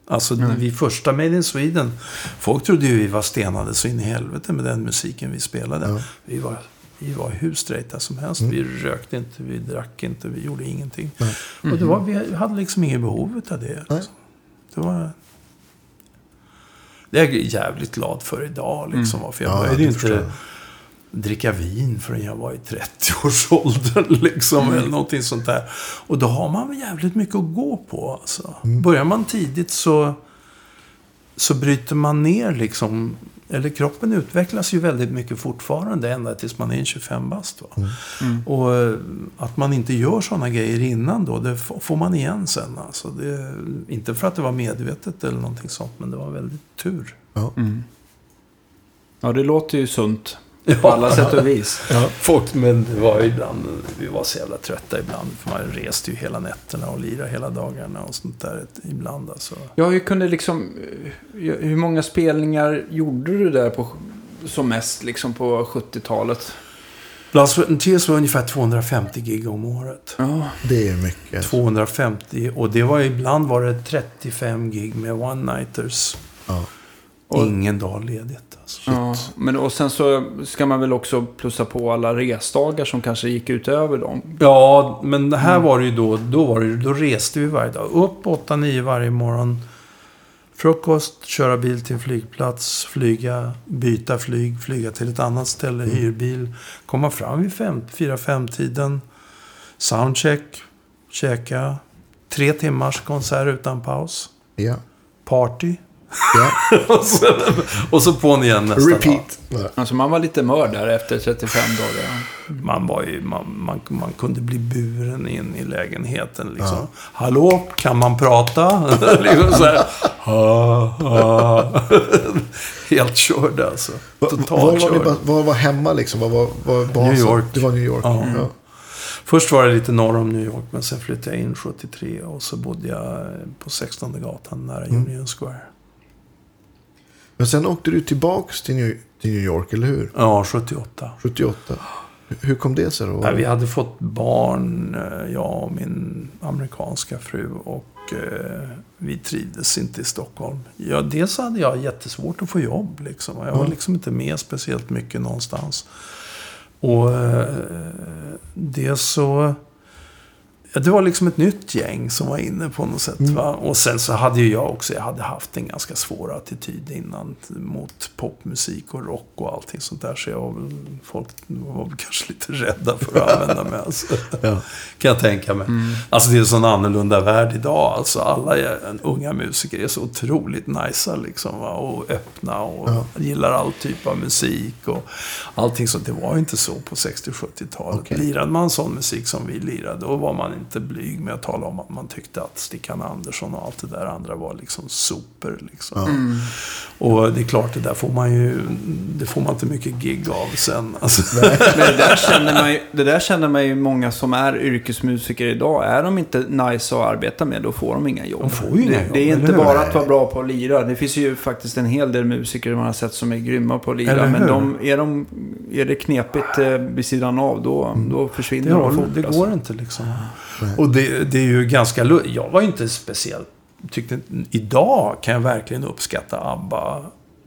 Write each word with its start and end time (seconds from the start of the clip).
Alltså 0.07 0.35
Nej. 0.35 0.51
vi 0.59 0.71
första 0.73 1.13
Made 1.13 1.27
in 1.37 1.43
Sweden. 1.43 1.93
Folk 2.39 2.65
trodde 2.65 2.87
ju 2.87 2.99
vi 2.99 3.07
var 3.07 3.23
stenade 3.23 3.75
så 3.75 3.89
in 3.89 4.01
i 4.01 4.03
helvete 4.03 4.53
med 4.53 4.65
den 4.65 4.83
musiken 4.83 5.33
vi 5.33 5.41
spelade. 5.41 5.89
Ja. 5.89 6.01
Vi 6.25 6.39
var, 6.39 6.59
vi 6.99 7.13
var 7.13 7.31
hur 7.31 7.55
straighta 7.55 8.01
som 8.01 8.19
helst. 8.19 8.41
Mm. 8.41 8.53
Vi 8.53 8.63
rökte 8.65 9.17
inte, 9.17 9.43
vi 9.43 9.59
drack 9.59 10.03
inte, 10.03 10.29
vi 10.29 10.45
gjorde 10.45 10.65
ingenting. 10.65 11.11
Nej. 11.19 11.35
Och 11.73 11.79
det 11.79 11.85
var, 11.85 12.01
vi 12.01 12.35
hade 12.35 12.57
liksom 12.57 12.85
inget 12.85 13.01
behov 13.01 13.41
av 13.51 13.61
det. 13.61 13.85
Liksom. 13.91 14.15
Det 14.75 14.81
var... 14.81 15.11
Det 17.11 17.21
är 17.21 17.25
jag 17.25 17.35
jävligt 17.35 17.95
glad 17.95 18.23
för 18.23 18.45
idag. 18.45 18.95
Liksom, 18.95 19.33
För 19.33 19.45
jag 19.45 19.53
Ja, 19.53 19.59
började 19.61 19.93
förstår 19.93 20.11
inte 20.11 20.25
jag. 21.13 21.23
dricka 21.23 21.53
vin 21.53 22.01
förrän 22.01 22.23
jag 22.25 22.37
var 22.37 22.53
i 22.53 22.57
30-årsåldern. 22.57 24.05
Liksom, 24.23 24.59
Mm. 24.67 24.79
Eller 24.79 24.89
någonting 24.89 25.23
sånt 25.23 25.47
där. 25.47 25.63
Och 26.07 26.19
då 26.19 26.27
har 26.27 26.49
man 26.49 26.69
väl 26.69 26.79
jävligt 26.79 27.15
mycket 27.15 27.35
att 27.35 27.55
gå 27.55 27.77
på. 27.77 28.19
Alltså. 28.21 28.55
Mm. 28.65 28.83
Börjar 28.83 29.05
man 29.05 29.25
tidigt 29.25 29.71
så, 29.71 30.15
så 31.37 31.55
bryter 31.55 31.95
man 31.95 32.23
ner 32.23 32.53
liksom. 32.55 33.17
Eller 33.51 33.69
kroppen 33.69 34.13
utvecklas 34.13 34.75
ju 34.75 34.79
väldigt 34.79 35.11
mycket 35.11 35.39
fortfarande. 35.39 36.13
Ända 36.13 36.35
tills 36.35 36.59
man 36.59 36.71
är 36.71 36.77
en 36.79 36.85
25 36.85 37.31
bast. 37.31 37.63
Mm. 37.77 37.89
Mm. 38.21 38.47
Och 38.47 38.75
eh, 38.75 38.95
att 39.37 39.57
man 39.57 39.73
inte 39.73 39.95
gör 39.95 40.21
sådana 40.21 40.49
grejer 40.49 40.81
innan 40.81 41.25
då, 41.25 41.39
det 41.39 41.57
får 41.57 41.97
man 41.97 42.15
igen 42.15 42.47
sen. 42.47 42.79
Alltså 42.87 43.09
det, 43.09 43.55
inte 43.89 44.15
för 44.15 44.29
att 44.29 44.35
det 44.35 44.43
var 44.43 44.53
medvetet 44.53 45.25
eller 45.25 45.41
någonting 45.41 45.69
sånt, 45.69 45.93
men 45.99 46.11
det 46.11 46.17
var 46.17 46.31
väldigt 46.31 46.77
tur. 46.77 47.15
Ja. 47.35 47.53
Mm. 47.57 47.85
Ja, 49.21 49.33
det 49.33 49.43
låter 49.43 49.79
ju 49.79 49.87
sunt. 49.87 50.39
På 50.75 50.89
alla 50.89 51.11
sätt 51.17 51.33
och 51.35 51.47
vis. 51.47 51.83
Ja, 51.91 52.09
folk, 52.21 52.55
men 52.55 52.87
det 52.95 53.01
var 53.01 53.21
ju 53.21 53.27
ibland, 53.27 53.67
vi 53.99 54.07
var 54.07 54.25
så 54.25 54.39
jävla 54.39 54.57
trötta 54.57 54.99
ibland. 55.01 55.29
För 55.41 55.51
man 55.51 55.61
reste 55.73 56.11
ju 56.11 56.17
hela 56.17 56.39
nätterna 56.39 56.89
och 56.89 57.01
lirade 57.01 57.31
hela 57.31 57.51
dagarna 57.51 58.01
och 58.03 58.15
sånt 58.15 58.41
där 58.41 58.67
ibland. 58.91 59.31
Alltså. 59.31 59.55
Ja, 59.75 59.89
hur 59.89 59.99
kunde 60.01 60.29
liksom... 60.29 60.75
eh, 61.35 61.55
Hur 61.61 61.77
många 61.77 62.03
spelningar 62.03 62.85
gjorde 62.91 63.39
du 63.39 63.51
där 63.51 63.71
på, 63.71 63.89
som 64.47 64.69
mest 64.69 65.03
liksom 65.05 65.35
på 65.35 65.65
70-talet? 65.65 66.53
Blast 67.33 67.55
Frontiers 67.55 68.09
var 68.09 68.17
ungefär 68.17 68.47
250 68.47 69.21
gig 69.21 69.49
om 69.49 69.65
året. 69.65 70.15
Ja. 70.19 70.43
Det 70.69 70.89
är 70.89 70.97
mycket. 70.97 71.45
250 71.45 72.51
och 72.57 72.71
det 72.71 72.83
var 72.83 73.01
ibland 73.01 73.49
var 73.49 73.63
det 73.63 73.83
35 73.83 74.71
gig 74.71 74.95
med 74.97 75.13
one-nighters. 75.13 76.17
Ja. 76.47 76.65
Och- 77.29 77.47
Ingen 77.47 77.79
dag 77.79 78.05
ledigt 78.05 78.59
alltså. 78.61 78.91
Ja, 78.91 79.15
men 79.37 79.57
och 79.57 79.73
sen 79.73 79.91
så 79.91 80.25
ska 80.45 80.67
man 80.67 80.81
väl 80.81 80.93
också 80.93 81.27
plussa 81.37 81.65
på 81.65 81.93
alla 81.93 82.15
resdagar 82.17 82.85
som 82.85 83.01
kanske 83.01 83.29
gick 83.29 83.51
utöver 83.51 83.99
dem. 83.99 84.23
Ja, 84.41 85.01
men 85.05 85.31
det 85.31 85.37
här 85.37 85.59
var 85.61 85.79
det 85.79 85.85
ju 85.85 85.97
då, 85.97 86.17
då, 86.17 86.45
var 86.45 86.61
det, 86.61 86.77
då 86.77 86.93
reste 86.93 87.41
vi 87.41 87.47
varje 87.47 87.73
dag. 87.73 87.91
Upp 87.91 88.25
8-9 88.27 88.81
varje 88.83 89.11
morgon. 89.11 89.59
Frukost, 90.55 91.25
köra 91.25 91.57
bil 91.57 91.85
till 91.85 91.99
flygplats, 91.99 92.85
flyga, 92.85 93.53
byta 93.65 94.19
flyg, 94.19 94.61
flyga 94.63 94.91
till 94.91 95.09
ett 95.09 95.19
annat 95.21 95.47
ställe, 95.49 95.85
hyrbil. 95.85 96.55
Komma 96.87 97.11
fram 97.11 97.43
vid 97.43 97.51
4-5-tiden. 97.53 99.01
Soundcheck, 99.79 100.43
käka. 101.11 101.77
Tre 102.29 102.53
timmars 102.53 103.01
konsert 103.01 103.47
utan 103.47 103.81
paus. 103.83 104.31
Ja. 104.57 104.75
Party. 105.25 105.77
Ja. 106.35 106.51
och, 106.99 107.05
så, 107.05 107.27
och 107.91 108.03
så 108.03 108.13
på 108.13 108.45
igen 108.45 108.65
nästa 108.67 108.81
dag. 108.81 108.93
Repeat. 108.93 109.39
Ja. 109.49 109.59
Alltså 109.75 109.95
man 109.95 110.11
var 110.11 110.19
lite 110.19 110.43
mör 110.43 110.69
där 110.69 110.89
efter 110.89 111.19
35 111.19 111.63
dagar. 111.77 112.23
Man, 112.65 112.87
var 112.87 113.03
ju, 113.03 113.23
man, 113.23 113.45
man, 113.59 113.81
man 113.89 114.13
kunde 114.19 114.41
bli 114.41 114.59
buren 114.59 115.29
in 115.29 115.55
i 115.57 115.65
lägenheten. 115.65 116.49
Liksom. 116.49 116.87
Hallå, 116.95 117.63
kan 117.77 117.97
man 117.97 118.19
prata? 118.19 118.87
liksom 119.21 119.53
så 119.53 119.65
här. 119.65 119.85
Ha, 120.19 120.85
ha. 120.87 121.73
Helt 122.91 123.17
körd 123.17 123.61
alltså. 123.61 123.93
Totalt 124.19 124.51
Var 124.51 124.59
var, 124.73 124.79
körd. 124.81 125.05
ba- 125.05 125.17
var 125.23 125.43
var 125.43 125.55
hemma 125.55 125.93
liksom? 125.93 126.21
Var 126.21 126.29
var, 126.29 126.49
var 126.65 126.85
basen? 126.87 127.05
New 127.09 127.19
York. 127.19 127.45
Det 127.55 127.61
var 127.61 127.71
New 127.71 127.85
York. 127.85 128.05
Ja. 128.05 128.25
Ja. 128.37 128.49
Först 129.25 129.53
var 129.53 129.67
det 129.67 129.75
lite 129.75 129.93
norr 129.93 130.17
om 130.17 130.29
New 130.29 130.45
York, 130.45 130.65
men 130.71 130.83
sen 130.83 131.01
flyttade 131.01 131.37
jag 131.37 131.45
in 131.45 131.55
73 131.55 132.23
och 132.23 132.43
så 132.43 132.57
bodde 132.57 132.89
jag 132.89 133.27
på 133.65 133.71
16 133.71 134.23
gatan 134.23 134.67
nära 134.67 134.85
Mm. 134.85 135.07
Union 135.07 135.27
Square. 135.27 135.57
Men 137.39 137.47
sen 137.47 137.67
åkte 137.67 137.91
du 137.91 138.01
tillbaks 138.01 138.63
till 138.63 138.75
New, 138.75 138.97
till 139.21 139.31
New 139.33 139.43
York, 139.43 139.73
eller 139.73 139.87
hur? 139.87 140.11
Ja, 140.17 140.45
78. 140.45 141.11
78. 141.23 141.75
Hur 142.41 142.55
kom 142.55 142.75
det 142.75 142.91
sig 142.91 143.07
då? 143.07 143.13
Nej, 143.13 143.35
vi 143.37 143.45
hade 143.45 143.67
fått 143.67 143.99
barn, 143.99 144.95
eh, 144.95 145.33
jag 145.33 145.63
och 145.63 145.73
min 145.73 146.29
amerikanska 146.41 147.19
fru. 147.19 147.51
Och 147.65 148.13
eh, 148.13 148.69
vi 148.99 149.19
trivdes 149.19 149.79
inte 149.79 150.01
i 150.01 150.05
Stockholm. 150.05 150.59
Ja, 150.77 151.01
dels 151.03 151.39
hade 151.39 151.61
jag 151.61 151.77
jättesvårt 151.83 152.43
att 152.43 152.51
få 152.51 152.61
jobb. 152.61 153.01
Liksom. 153.01 153.35
Jag 153.39 153.53
var 153.53 153.59
Mm. 153.59 153.71
liksom 153.71 153.95
inte 153.95 154.11
med 154.11 154.39
speciellt 154.39 154.91
mycket 154.91 155.21
någonstans. 155.21 155.87
Och 156.81 157.13
eh, 157.15 157.55
dels 158.55 159.03
så... 159.03 159.55
Ja, 160.73 160.81
det 160.81 160.91
var 160.91 161.03
liksom 161.03 161.29
ett 161.29 161.37
nytt 161.37 161.75
gäng 161.75 162.11
som 162.11 162.27
var 162.29 162.39
inne 162.39 162.69
på 162.69 162.87
något 162.87 163.01
sätt. 163.01 163.21
Va? 163.21 163.55
Och 163.55 163.77
sen 163.77 163.99
så 163.99 164.13
hade 164.13 164.41
ju 164.41 164.53
jag 164.53 164.71
också, 164.71 164.95
jag 164.95 165.01
hade 165.03 165.23
haft 165.23 165.57
en 165.57 165.69
ganska 165.69 165.97
svår 165.97 166.37
attityd 166.37 166.91
innan 166.91 167.37
mot 167.49 168.11
popmusik 168.17 168.95
och 168.95 169.07
rock 169.07 169.31
och 169.35 169.53
allting 169.55 169.81
sånt 169.81 170.03
där. 170.03 170.15
Så 170.15 170.31
jag 170.31 170.41
var 170.41 170.53
väl, 170.53 170.71
folk 171.05 171.29
var 171.47 171.85
väl 171.85 171.97
kanske 171.97 172.25
lite 172.29 172.53
rädda 172.53 172.99
för 172.99 173.21
att 173.21 173.41
använda 173.41 173.65
mig. 173.65 173.81
Alltså. 173.87 174.07
Ja. 174.43 174.57
Kan 174.99 175.09
jag 175.09 175.19
tänka 175.21 175.55
mig. 175.55 175.67
Alltså 176.11 176.31
det 176.31 176.37
är 176.37 176.41
en 176.41 176.47
sån 176.47 176.65
annorlunda 176.65 177.21
värld 177.21 177.53
idag. 177.55 177.93
Alltså 177.99 178.21
alla 178.21 178.57
unga 179.03 179.33
musiker 179.33 179.79
är 179.79 179.89
så 179.89 180.01
otroligt 180.03 180.67
nice 180.67 181.17
liksom. 181.17 181.59
Va? 181.61 181.71
Och 181.71 182.11
öppna 182.11 182.59
och 182.61 182.89
Ja. 182.91 183.05
gillar 183.19 183.51
all 183.53 183.73
typ 183.73 184.07
av 184.07 184.19
musik. 184.19 184.75
Och 184.89 185.07
allting 185.55 185.89
sånt. 185.89 186.07
Det 186.07 186.13
var 186.13 186.33
ju 186.33 186.39
inte 186.39 186.57
så 186.57 186.75
på 186.75 186.95
60-70-talet. 186.95 188.01
Okej. 188.01 188.19
Lirade 188.19 188.51
man 188.53 188.71
sån 188.71 188.93
musik 188.95 189.27
som 189.29 189.47
vi 189.47 189.59
lirade, 189.61 190.01
då 190.01 190.17
var 190.17 190.33
man 190.33 190.53
inte 190.61 190.81
blyg 190.81 191.21
med 191.21 191.35
att 191.35 191.43
tala 191.43 191.67
om 191.67 191.81
att 191.81 191.91
man 191.91 192.09
tyckte 192.09 192.43
att 192.43 192.59
Stickan 192.59 193.03
Andersson 193.03 193.55
och 193.55 193.65
allt 193.67 193.79
det 193.81 193.87
där 193.87 194.07
andra 194.07 194.35
var 194.35 194.55
liksom 194.55 194.85
super. 194.89 195.59
Liksom. 195.71 195.99
Ja. 196.99 197.07
Och 197.07 197.33
det 197.33 197.41
är 197.41 197.45
klart, 197.45 197.75
det 197.75 197.81
där 197.81 197.95
får 197.95 198.09
man 198.13 198.33
ju, 198.33 198.61
det 199.19 199.27
får 199.27 199.41
man 199.41 199.53
inte 199.53 199.67
mycket 199.67 199.95
gig 199.95 200.31
av 200.31 200.57
sen. 200.57 200.97
Alltså. 201.01 201.37
Men 201.77 201.87
det 201.87 201.97
där, 201.97 202.17
känner 202.17 202.53
man 202.55 202.73
ju, 202.73 202.81
det 202.93 203.05
där 203.05 203.21
känner 203.21 203.49
man 203.49 203.67
ju 203.67 203.75
många 203.75 204.11
som 204.13 204.33
är 204.33 204.57
yrkesmusiker 204.57 205.47
idag. 205.47 205.85
Är 205.85 206.03
de 206.03 206.19
inte 206.19 206.39
nice 206.39 206.95
att 206.97 207.01
arbeta 207.07 207.45
med, 207.45 207.63
då 207.63 207.73
får 207.73 207.95
de 207.95 208.09
inga 208.09 208.27
jobb. 208.27 208.41
De 208.41 208.51
får 208.51 208.77
ju 208.77 208.83
inga 208.83 208.91
det, 208.91 209.05
jobb, 209.05 209.13
det 209.13 209.21
är 209.21 209.33
eller 209.33 209.41
inte 209.41 209.53
bara 209.53 209.81
att 209.81 209.95
vara 209.95 210.07
bra 210.07 210.27
på 210.27 210.41
att 210.41 210.47
lira. 210.49 210.83
Det 210.83 210.97
finns 210.97 211.17
ju 211.17 211.37
faktiskt 211.37 211.77
en 211.77 211.87
hel 211.87 212.13
del 212.13 212.25
musiker 212.25 212.75
man 212.75 212.87
har 212.87 212.93
sett 212.93 213.15
som 213.15 213.33
är 213.33 213.37
grymma 213.37 213.79
på 213.79 213.91
att 213.91 213.97
lira. 213.97 214.27
Men 214.27 214.47
de, 214.47 214.79
är, 214.83 214.97
de, 214.97 215.27
är 215.73 215.85
det 215.85 215.95
knepigt 215.95 216.59
eh, 216.59 216.69
vid 216.69 217.07
sidan 217.07 217.39
av, 217.39 217.63
då, 217.63 217.99
då 218.11 218.29
försvinner 218.29 218.69
Det, 218.71 218.75
de 218.77 218.95
fort. 218.97 219.05
det 219.15 219.27
alltså. 219.27 219.41
går 219.41 219.53
inte 219.53 219.73
liksom. 219.73 220.07
Nej. 220.63 220.71
Och 220.79 220.89
det, 220.89 221.25
det 221.25 221.39
är 221.39 221.43
ju 221.47 221.65
ganska... 221.67 222.05
Jag 222.25 222.49
var 222.51 222.61
ju 222.61 222.67
inte 222.67 222.89
speciellt... 222.89 223.49
Tyckte, 223.91 224.19
idag 224.51 225.17
kan 225.23 225.35
jag 225.35 225.41
verkligen 225.41 225.85
uppskatta 225.85 226.41
ABBA 226.53 227.03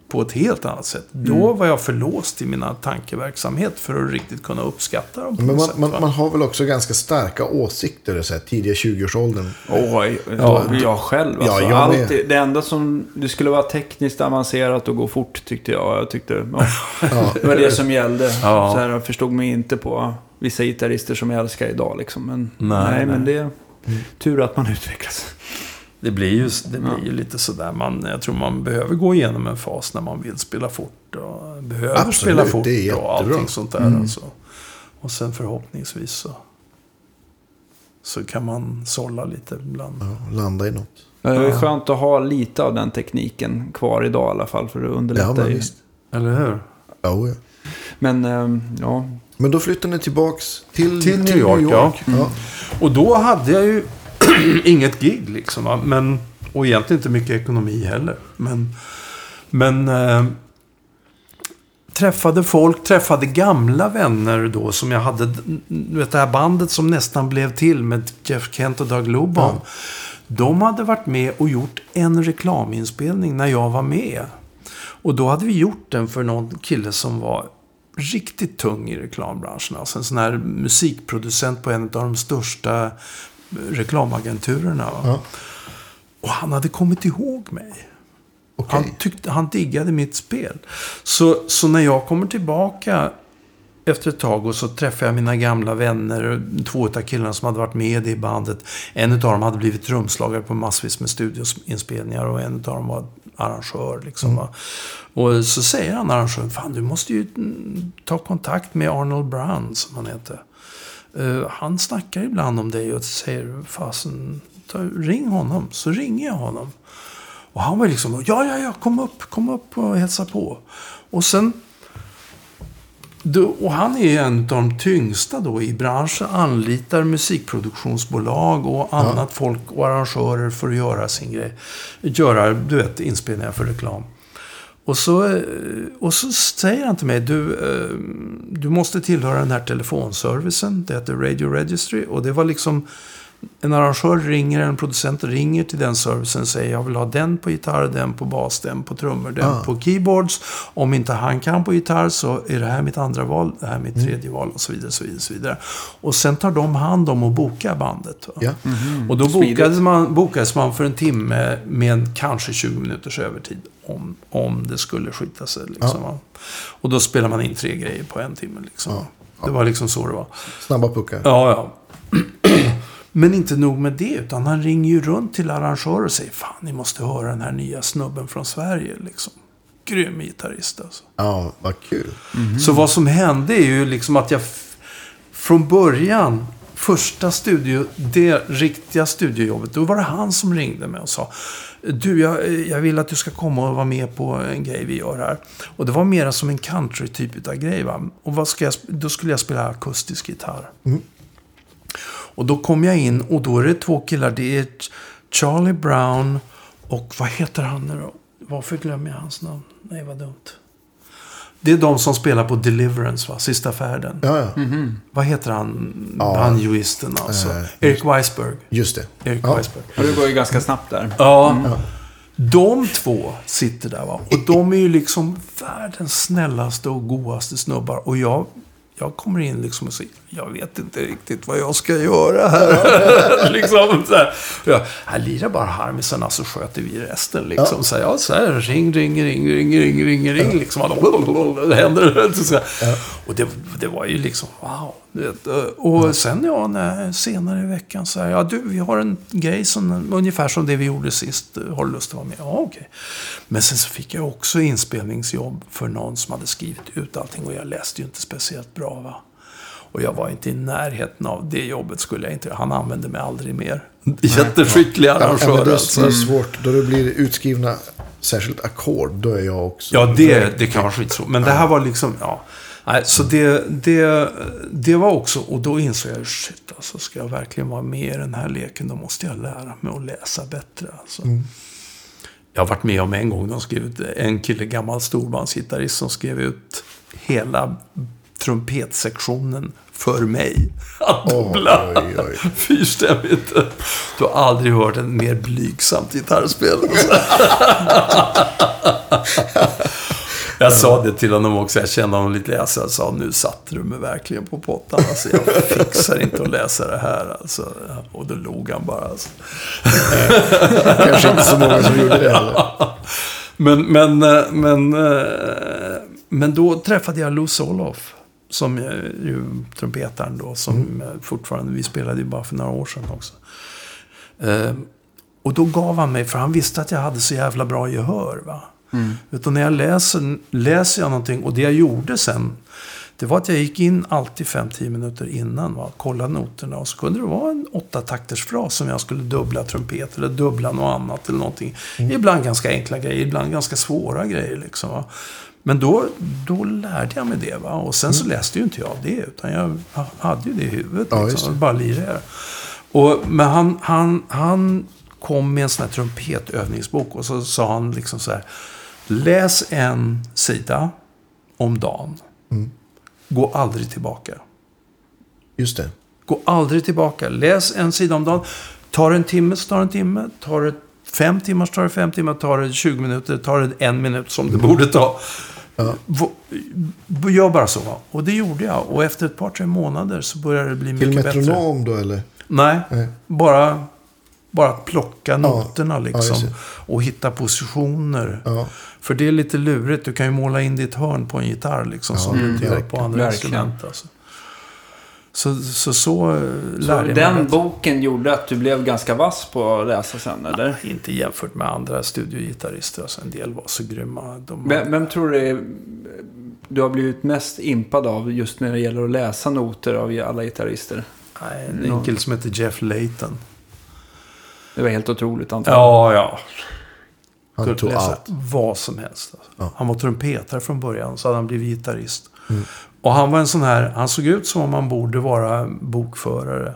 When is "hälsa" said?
119.97-120.25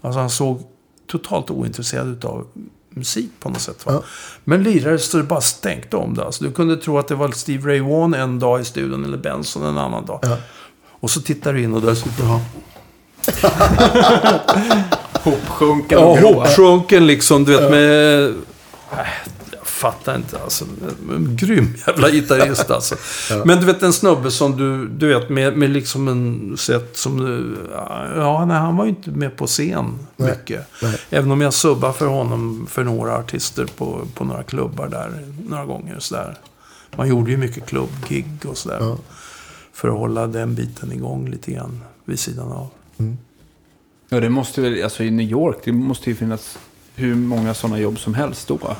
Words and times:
Alltså 0.00 0.20
han 0.20 0.30
såg 0.30 0.62
totalt 1.10 1.50
ointresserad 1.50 2.24
av 2.24 2.46
musik 2.90 3.30
på 3.40 3.48
något 3.48 3.60
sätt. 3.60 3.86
Va? 3.86 3.92
Ja. 3.92 4.02
Men 4.44 4.62
lirare 4.62 4.98
så 4.98 5.16
det 5.16 5.22
bara 5.22 5.40
stänkte 5.40 5.96
om 5.96 6.14
det. 6.14 6.24
Alltså, 6.24 6.44
du 6.44 6.52
kunde 6.52 6.76
tro 6.76 6.98
att 6.98 7.08
det 7.08 7.14
var 7.14 7.30
Steve 7.30 7.70
Ray 7.70 7.80
Vaughan 7.80 8.14
en 8.14 8.38
dag 8.38 8.60
i 8.60 8.64
studion 8.64 9.04
eller 9.04 9.18
Benson 9.18 9.64
en 9.64 9.78
annan 9.78 10.06
dag. 10.06 10.18
Ja. 10.22 10.36
Och 11.00 11.10
så 11.10 11.20
tittar 11.20 11.52
du 11.52 11.62
in 11.62 11.74
och 11.74 11.80
där 11.80 11.94
sitter 11.94 12.24
han. 12.24 12.40
Hopsjunken 15.24 15.98
Ja, 15.98 16.04
och 16.06 16.18
grå. 16.18 16.32
hopsjunken 16.32 17.06
liksom, 17.06 17.44
du 17.44 17.52
vet 17.60 17.70
med... 17.70 18.34
fattar 19.84 20.16
inte 20.16 20.38
alltså. 20.38 20.64
En 21.10 21.36
grym 21.36 21.74
jävla 21.86 22.10
gitarrist 22.10 22.70
alltså. 22.70 22.96
Men 23.44 23.58
du 23.58 23.66
vet 23.66 23.82
en 23.82 23.92
snubbe 23.92 24.30
som 24.30 24.56
du, 24.56 24.88
du 24.88 25.06
vet 25.06 25.28
med, 25.28 25.56
med 25.56 25.70
liksom 25.70 26.08
en 26.08 26.56
sätt 26.56 26.96
som 26.96 27.18
du... 27.18 27.56
Ja, 28.16 28.44
nej, 28.44 28.56
han 28.56 28.76
var 28.76 28.84
ju 28.84 28.90
inte 28.90 29.10
med 29.10 29.36
på 29.36 29.46
scen 29.46 29.98
Nej, 30.16 30.30
mycket. 30.30 30.66
nej. 30.82 31.00
Även 31.10 31.30
om 31.30 31.40
jag 31.40 31.54
subbade 31.54 31.94
för 31.94 32.06
honom 32.06 32.66
för 32.70 32.84
några 32.84 33.16
artister 33.18 33.66
på, 33.76 34.06
på 34.14 34.24
några 34.24 34.42
klubbar 34.42 34.88
där 34.88 35.10
några 35.48 35.64
gånger 35.64 35.98
sådär. 35.98 36.38
Man 36.96 37.08
gjorde 37.08 37.30
ju 37.30 37.36
mycket 37.36 37.66
klubbgig 37.66 38.26
och 38.46 38.56
sådär. 38.56 38.78
Ja. 38.80 38.98
För 39.72 39.88
att 39.88 39.98
hålla 39.98 40.26
den 40.26 40.54
biten 40.54 40.92
igång 40.92 41.28
lite 41.30 41.52
grann 41.52 41.80
vid 42.04 42.18
sidan 42.18 42.52
av. 42.52 42.68
Ja, 44.08 44.20
det 44.20 44.30
måste 44.30 44.60
väl, 44.60 44.84
alltså 44.84 45.04
i 45.04 45.10
New 45.10 45.30
York, 45.30 45.56
det 45.64 45.72
måste 45.72 46.10
ju 46.10 46.16
finnas 46.16 46.58
hur 46.94 47.14
många 47.14 47.54
sådana 47.54 47.78
jobb 47.78 47.98
som 47.98 48.14
helst 48.14 48.48
då. 48.48 48.76